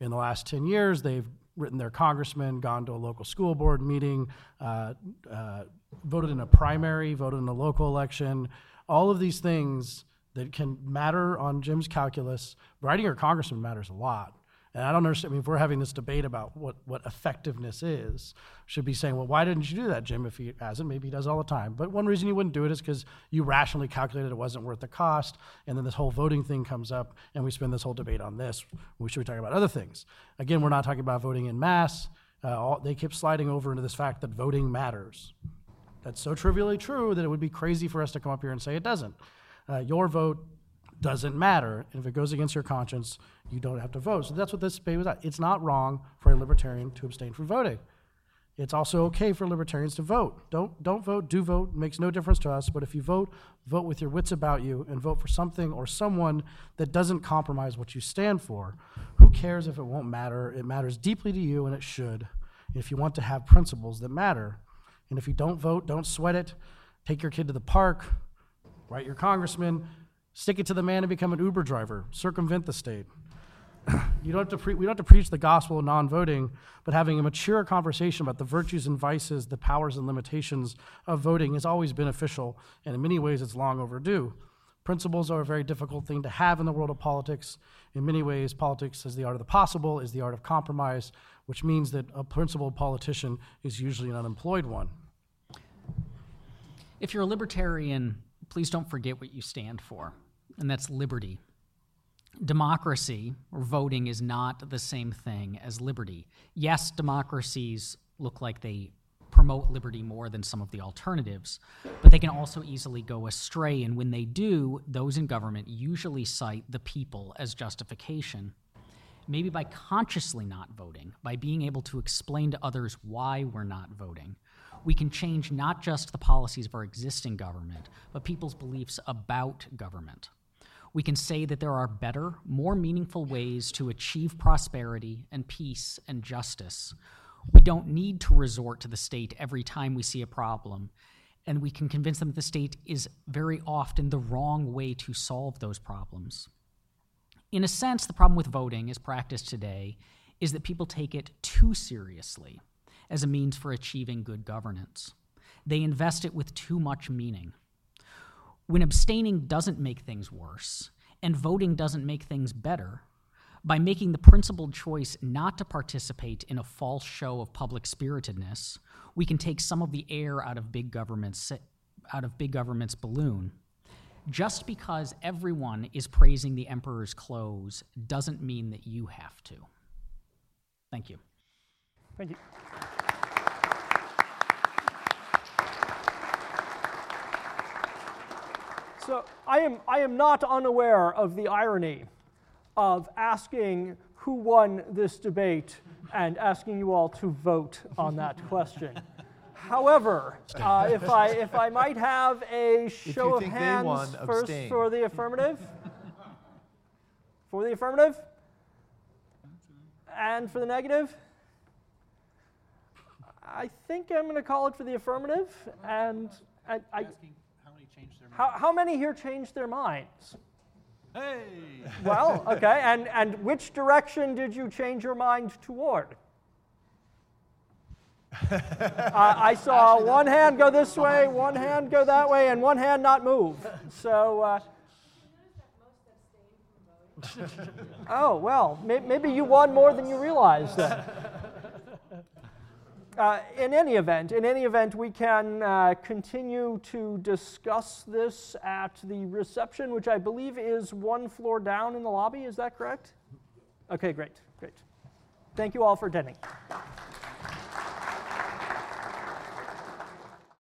in 0.00 0.10
the 0.10 0.16
last 0.16 0.46
10 0.46 0.66
years 0.66 1.00
they've 1.00 1.26
written 1.56 1.78
their 1.78 1.90
congressman, 1.90 2.60
gone 2.60 2.86
to 2.86 2.92
a 2.92 2.96
local 2.96 3.24
school 3.24 3.54
board 3.54 3.82
meeting, 3.82 4.26
uh, 4.60 4.94
uh, 5.30 5.64
voted 6.04 6.30
in 6.30 6.40
a 6.40 6.46
primary, 6.46 7.14
voted 7.14 7.38
in 7.38 7.48
a 7.48 7.52
local 7.52 7.86
election, 7.86 8.48
all 8.88 9.10
of 9.10 9.18
these 9.18 9.40
things 9.40 10.04
that 10.34 10.52
can 10.52 10.78
matter 10.84 11.38
on 11.38 11.60
Jim's 11.60 11.88
calculus. 11.88 12.56
Writing 12.80 13.04
your 13.04 13.14
congressman 13.14 13.60
matters 13.60 13.88
a 13.90 13.92
lot. 13.92 14.32
And 14.72 14.84
I 14.84 14.92
don't 14.92 14.98
understand. 14.98 15.30
I 15.30 15.32
mean, 15.32 15.40
if 15.40 15.48
we're 15.48 15.56
having 15.56 15.80
this 15.80 15.92
debate 15.92 16.24
about 16.24 16.56
what, 16.56 16.76
what 16.84 17.04
effectiveness 17.04 17.82
is, 17.82 18.34
should 18.66 18.84
be 18.84 18.94
saying, 18.94 19.16
well, 19.16 19.26
why 19.26 19.44
didn't 19.44 19.68
you 19.68 19.76
do 19.82 19.88
that, 19.88 20.04
Jim? 20.04 20.26
If 20.26 20.36
he 20.36 20.52
hasn't, 20.60 20.88
maybe 20.88 21.08
he 21.08 21.10
does 21.10 21.26
all 21.26 21.38
the 21.38 21.44
time. 21.44 21.74
But 21.74 21.90
one 21.90 22.06
reason 22.06 22.28
you 22.28 22.36
wouldn't 22.36 22.54
do 22.54 22.64
it 22.64 22.70
is 22.70 22.80
because 22.80 23.04
you 23.30 23.42
rationally 23.42 23.88
calculated 23.88 24.30
it 24.30 24.36
wasn't 24.36 24.64
worth 24.64 24.78
the 24.78 24.86
cost. 24.86 25.38
And 25.66 25.76
then 25.76 25.84
this 25.84 25.94
whole 25.94 26.12
voting 26.12 26.44
thing 26.44 26.64
comes 26.64 26.92
up, 26.92 27.16
and 27.34 27.42
we 27.42 27.50
spend 27.50 27.72
this 27.72 27.82
whole 27.82 27.94
debate 27.94 28.20
on 28.20 28.36
this. 28.36 28.64
We 29.00 29.08
should 29.08 29.20
be 29.20 29.24
talking 29.24 29.40
about 29.40 29.52
other 29.52 29.66
things. 29.66 30.06
Again, 30.38 30.60
we're 30.60 30.68
not 30.68 30.84
talking 30.84 31.00
about 31.00 31.20
voting 31.20 31.46
in 31.46 31.58
mass. 31.58 32.08
Uh, 32.44 32.56
all, 32.56 32.80
they 32.80 32.94
keep 32.94 33.12
sliding 33.12 33.50
over 33.50 33.72
into 33.72 33.82
this 33.82 33.94
fact 33.94 34.20
that 34.20 34.30
voting 34.30 34.70
matters. 34.70 35.34
That's 36.04 36.20
so 36.20 36.36
trivially 36.36 36.78
true 36.78 37.12
that 37.16 37.24
it 37.24 37.28
would 37.28 37.40
be 37.40 37.50
crazy 37.50 37.88
for 37.88 38.02
us 38.02 38.12
to 38.12 38.20
come 38.20 38.30
up 38.30 38.40
here 38.40 38.52
and 38.52 38.62
say 38.62 38.76
it 38.76 38.84
doesn't. 38.84 39.14
Uh, 39.68 39.78
your 39.78 40.06
vote 40.06 40.38
doesn't 41.00 41.36
matter. 41.36 41.86
And 41.92 42.00
if 42.00 42.06
it 42.06 42.12
goes 42.12 42.32
against 42.32 42.54
your 42.54 42.64
conscience, 42.64 43.18
you 43.50 43.60
don't 43.60 43.80
have 43.80 43.92
to 43.92 43.98
vote. 43.98 44.26
So 44.26 44.34
that's 44.34 44.52
what 44.52 44.60
this 44.60 44.76
debate 44.76 44.98
was 44.98 45.06
at. 45.06 45.24
It's 45.24 45.40
not 45.40 45.62
wrong 45.62 46.00
for 46.18 46.32
a 46.32 46.36
libertarian 46.36 46.90
to 46.92 47.06
abstain 47.06 47.32
from 47.32 47.46
voting. 47.46 47.78
It's 48.58 48.74
also 48.74 49.06
okay 49.06 49.32
for 49.32 49.46
libertarians 49.46 49.94
to 49.94 50.02
vote. 50.02 50.50
Don't, 50.50 50.82
don't 50.82 51.02
vote, 51.02 51.30
do 51.30 51.42
vote, 51.42 51.74
makes 51.74 51.98
no 51.98 52.10
difference 52.10 52.38
to 52.40 52.50
us. 52.50 52.68
But 52.68 52.82
if 52.82 52.94
you 52.94 53.00
vote, 53.00 53.32
vote 53.66 53.86
with 53.86 54.02
your 54.02 54.10
wits 54.10 54.32
about 54.32 54.62
you 54.62 54.84
and 54.88 55.00
vote 55.00 55.18
for 55.18 55.28
something 55.28 55.72
or 55.72 55.86
someone 55.86 56.42
that 56.76 56.92
doesn't 56.92 57.20
compromise 57.20 57.78
what 57.78 57.94
you 57.94 58.02
stand 58.02 58.42
for. 58.42 58.76
Who 59.16 59.30
cares 59.30 59.66
if 59.66 59.78
it 59.78 59.84
won't 59.84 60.08
matter? 60.08 60.52
It 60.52 60.66
matters 60.66 60.98
deeply 60.98 61.32
to 61.32 61.38
you 61.38 61.64
and 61.64 61.74
it 61.74 61.82
should. 61.82 62.28
If 62.74 62.90
you 62.90 62.98
want 62.98 63.14
to 63.14 63.22
have 63.22 63.46
principles 63.46 64.00
that 64.00 64.10
matter. 64.10 64.58
And 65.08 65.18
if 65.18 65.26
you 65.26 65.32
don't 65.32 65.58
vote, 65.58 65.86
don't 65.86 66.06
sweat 66.06 66.34
it. 66.34 66.54
Take 67.06 67.22
your 67.22 67.30
kid 67.30 67.46
to 67.46 67.52
the 67.54 67.60
park, 67.60 68.04
write 68.90 69.06
your 69.06 69.14
congressman, 69.14 69.88
Stick 70.32 70.58
it 70.58 70.66
to 70.66 70.74
the 70.74 70.82
man 70.82 71.02
and 71.02 71.08
become 71.08 71.32
an 71.32 71.38
Uber 71.38 71.62
driver. 71.62 72.04
Circumvent 72.10 72.66
the 72.66 72.72
state. 72.72 73.06
you 74.22 74.32
don't 74.32 74.40
have 74.40 74.48
to 74.48 74.58
pre- 74.58 74.74
we 74.74 74.84
don't 74.86 74.90
have 74.90 75.04
to 75.04 75.12
preach 75.12 75.30
the 75.30 75.38
gospel 75.38 75.78
of 75.78 75.84
non 75.84 76.08
voting, 76.08 76.50
but 76.84 76.94
having 76.94 77.18
a 77.18 77.22
mature 77.22 77.64
conversation 77.64 78.24
about 78.24 78.38
the 78.38 78.44
virtues 78.44 78.86
and 78.86 78.98
vices, 78.98 79.46
the 79.46 79.56
powers 79.56 79.96
and 79.96 80.06
limitations 80.06 80.76
of 81.06 81.20
voting 81.20 81.54
is 81.54 81.64
always 81.64 81.92
beneficial, 81.92 82.58
and 82.84 82.94
in 82.94 83.02
many 83.02 83.18
ways 83.18 83.42
it's 83.42 83.54
long 83.54 83.80
overdue. 83.80 84.32
Principles 84.84 85.30
are 85.30 85.40
a 85.40 85.44
very 85.44 85.62
difficult 85.62 86.06
thing 86.06 86.22
to 86.22 86.28
have 86.28 86.58
in 86.58 86.66
the 86.66 86.72
world 86.72 86.90
of 86.90 86.98
politics. 86.98 87.58
In 87.94 88.04
many 88.04 88.22
ways, 88.22 88.54
politics 88.54 89.04
is 89.04 89.14
the 89.14 89.24
art 89.24 89.34
of 89.34 89.38
the 89.38 89.44
possible, 89.44 90.00
is 90.00 90.12
the 90.12 90.22
art 90.22 90.32
of 90.32 90.42
compromise, 90.42 91.12
which 91.46 91.62
means 91.62 91.90
that 91.90 92.06
a 92.14 92.24
principled 92.24 92.76
politician 92.76 93.38
is 93.62 93.80
usually 93.80 94.10
an 94.10 94.16
unemployed 94.16 94.64
one. 94.64 94.88
If 96.98 97.12
you're 97.12 97.22
a 97.22 97.26
libertarian, 97.26 98.22
please 98.50 98.68
don't 98.68 98.90
forget 98.90 99.20
what 99.20 99.32
you 99.32 99.40
stand 99.40 99.80
for, 99.80 100.12
and 100.58 100.70
that's 100.70 100.90
liberty. 100.90 101.38
Democracy 102.44 103.34
or 103.50 103.60
voting 103.60 104.06
is 104.06 104.20
not 104.20 104.68
the 104.68 104.78
same 104.78 105.12
thing 105.12 105.58
as 105.64 105.80
liberty. 105.80 106.26
Yes, 106.54 106.90
democracies 106.90 107.96
look 108.18 108.40
like 108.40 108.60
they 108.60 108.90
promote 109.30 109.70
liberty 109.70 110.02
more 110.02 110.28
than 110.28 110.42
some 110.42 110.60
of 110.60 110.70
the 110.70 110.80
alternatives, 110.80 111.60
but 112.02 112.10
they 112.10 112.18
can 112.18 112.30
also 112.30 112.62
easily 112.62 113.02
go 113.02 113.26
astray. 113.26 113.82
And 113.84 113.96
when 113.96 114.10
they 114.10 114.24
do, 114.24 114.82
those 114.86 115.16
in 115.16 115.26
government 115.26 115.68
usually 115.68 116.24
cite 116.24 116.64
the 116.68 116.80
people 116.80 117.34
as 117.38 117.54
justification. 117.54 118.52
Maybe 119.28 119.48
by 119.48 119.64
consciously 119.64 120.44
not 120.44 120.70
voting, 120.76 121.12
by 121.22 121.36
being 121.36 121.62
able 121.62 121.82
to 121.82 121.98
explain 121.98 122.50
to 122.50 122.58
others 122.62 122.96
why 123.02 123.44
we're 123.44 123.64
not 123.64 123.90
voting, 123.90 124.36
we 124.84 124.94
can 124.94 125.10
change 125.10 125.52
not 125.52 125.82
just 125.82 126.12
the 126.12 126.18
policies 126.18 126.66
of 126.66 126.74
our 126.74 126.84
existing 126.84 127.36
government, 127.36 127.88
but 128.12 128.24
people's 128.24 128.54
beliefs 128.54 128.98
about 129.06 129.66
government. 129.76 130.30
We 130.92 131.02
can 131.02 131.16
say 131.16 131.44
that 131.44 131.60
there 131.60 131.72
are 131.72 131.86
better, 131.86 132.34
more 132.44 132.74
meaningful 132.74 133.24
ways 133.24 133.70
to 133.72 133.90
achieve 133.90 134.38
prosperity 134.38 135.26
and 135.30 135.46
peace 135.46 136.00
and 136.08 136.22
justice. 136.22 136.94
We 137.52 137.60
don't 137.60 137.88
need 137.88 138.20
to 138.22 138.34
resort 138.34 138.80
to 138.80 138.88
the 138.88 138.96
state 138.96 139.34
every 139.38 139.62
time 139.62 139.94
we 139.94 140.02
see 140.02 140.22
a 140.22 140.26
problem, 140.26 140.90
and 141.46 141.62
we 141.62 141.70
can 141.70 141.88
convince 141.88 142.18
them 142.18 142.28
that 142.28 142.36
the 142.36 142.42
state 142.42 142.76
is 142.84 143.08
very 143.28 143.60
often 143.66 144.10
the 144.10 144.18
wrong 144.18 144.72
way 144.72 144.94
to 144.94 145.12
solve 145.12 145.58
those 145.58 145.78
problems. 145.78 146.48
In 147.52 147.64
a 147.64 147.68
sense, 147.68 148.06
the 148.06 148.12
problem 148.12 148.36
with 148.36 148.46
voting 148.46 148.90
as 148.90 148.98
practiced 148.98 149.48
today 149.48 149.96
is 150.40 150.52
that 150.52 150.62
people 150.62 150.86
take 150.86 151.14
it 151.14 151.30
too 151.42 151.74
seriously 151.74 152.60
as 153.10 153.22
a 153.22 153.26
means 153.26 153.56
for 153.56 153.72
achieving 153.72 154.22
good 154.22 154.44
governance. 154.44 155.12
They 155.66 155.82
invest 155.82 156.24
it 156.24 156.32
with 156.32 156.54
too 156.54 156.80
much 156.80 157.10
meaning. 157.10 157.52
when 158.70 158.82
abstaining 158.82 159.40
doesn't 159.46 159.80
make 159.80 160.00
things 160.00 160.30
worse 160.30 160.90
and 161.22 161.36
voting 161.36 161.74
doesn't 161.74 162.06
make 162.06 162.22
things 162.22 162.52
better, 162.52 163.02
by 163.62 163.78
making 163.78 164.12
the 164.12 164.18
principled 164.18 164.72
choice 164.72 165.18
not 165.20 165.58
to 165.58 165.64
participate 165.64 166.44
in 166.44 166.58
a 166.58 166.62
false 166.62 167.04
show 167.04 167.40
of 167.40 167.52
public 167.52 167.84
spiritedness, 167.84 168.78
we 169.14 169.26
can 169.26 169.36
take 169.36 169.60
some 169.60 169.82
of 169.82 169.90
the 169.90 170.06
air 170.08 170.42
out 170.42 170.56
of 170.56 170.72
big 170.72 170.90
government's 170.90 171.52
out 172.14 172.24
of 172.24 172.38
big 172.38 172.52
government's 172.52 172.94
balloon. 172.94 173.52
Just 174.30 174.66
because 174.66 175.14
everyone 175.22 175.88
is 175.92 176.06
praising 176.06 176.54
the 176.54 176.68
emperor's 176.68 177.12
clothes 177.12 177.82
doesn't 178.06 178.42
mean 178.42 178.70
that 178.70 178.86
you 178.86 179.06
have 179.06 179.42
to. 179.44 179.56
Thank 180.90 181.10
you. 181.10 181.18
Thank 182.16 182.30
you. 182.30 182.36
So 189.06 189.24
I 189.46 189.60
am, 189.60 189.78
I 189.88 190.00
am 190.00 190.16
not 190.16 190.44
unaware 190.44 191.12
of 191.14 191.34
the 191.34 191.48
irony 191.48 192.04
of 192.76 193.08
asking 193.16 193.96
who 194.14 194.34
won 194.34 194.82
this 194.90 195.18
debate 195.18 195.80
and 196.12 196.36
asking 196.36 196.78
you 196.78 196.92
all 196.92 197.08
to 197.08 197.30
vote 197.30 197.80
on 197.96 198.16
that 198.16 198.36
question. 198.48 199.00
However, 199.54 200.36
uh, 200.56 200.90
if, 200.92 201.08
I, 201.08 201.28
if 201.28 201.54
I 201.54 201.70
might 201.70 201.96
have 201.96 202.42
a 202.52 202.88
show 202.88 203.36
of 203.36 203.42
hands 203.42 203.86
won, 203.86 204.08
first 204.26 204.42
abstain. 204.42 204.68
for 204.68 204.90
the 204.90 205.04
affirmative. 205.04 205.58
For 207.50 207.64
the 207.64 207.72
affirmative? 207.72 208.20
And 210.18 210.50
for 210.50 210.58
the 210.58 210.66
negative? 210.66 211.16
I 213.42 213.70
think 213.88 214.10
I'm 214.10 214.24
going 214.24 214.36
to 214.36 214.42
call 214.42 214.66
it 214.66 214.76
for 214.76 214.84
the 214.84 214.94
affirmative. 214.94 215.52
And 215.84 216.30
I, 216.68 216.80
I, 216.92 217.06
how 218.00 218.06
many 218.06 218.08
changed 218.08 218.20
their 218.20 218.28
how, 218.30 218.50
how 218.58 218.72
many 218.72 218.96
here 218.96 219.14
changed 219.14 219.54
their 219.54 219.66
minds? 219.66 220.36
Hey! 221.14 221.42
Well, 222.04 222.44
okay, 222.52 222.80
and, 222.84 223.08
and 223.08 223.42
which 223.42 223.72
direction 223.72 224.34
did 224.34 224.54
you 224.54 224.68
change 224.68 225.04
your 225.04 225.14
mind 225.14 225.52
toward? 225.62 226.08
uh, 228.50 228.60
I 229.14 229.54
saw 229.54 230.00
one 230.00 230.26
hand 230.26 230.56
go 230.56 230.70
this 230.70 230.96
way, 230.96 231.26
one 231.26 231.56
hand 231.56 231.90
go 231.90 232.04
that 232.04 232.30
way, 232.30 232.48
and 232.48 232.62
one 232.62 232.78
hand 232.78 233.02
not 233.02 233.24
move. 233.24 233.56
So, 233.88 234.40
uh, 234.40 234.60
oh, 238.08 238.36
well, 238.36 238.80
may, 238.84 239.00
maybe 239.00 239.30
you 239.30 239.44
won 239.44 239.74
more 239.74 239.92
than 239.92 240.08
you 240.08 240.16
realized 240.16 240.76
then. 240.76 241.02
Uh, 243.18 243.40
in 243.58 243.74
any 243.74 243.96
event, 243.96 244.32
in 244.32 244.44
any 244.44 244.64
event, 244.64 244.94
we 244.94 245.10
can 245.10 245.62
uh, 245.62 245.94
continue 246.02 246.80
to 246.82 247.18
discuss 247.18 248.04
this 248.06 248.54
at 248.62 248.98
the 249.04 249.26
reception, 249.26 249.90
which 249.90 250.08
I 250.08 250.16
believe 250.16 250.58
is 250.58 250.94
one 250.94 251.28
floor 251.28 251.58
down 251.58 251.96
in 251.96 252.02
the 252.02 252.10
lobby. 252.10 252.44
Is 252.44 252.56
that 252.56 252.78
correct? 252.78 253.12
Okay, 253.90 254.12
great, 254.12 254.40
great. 254.58 254.74
Thank 255.56 255.74
you 255.74 255.82
all 255.82 255.96
for 255.96 256.06
attending. 256.06 256.36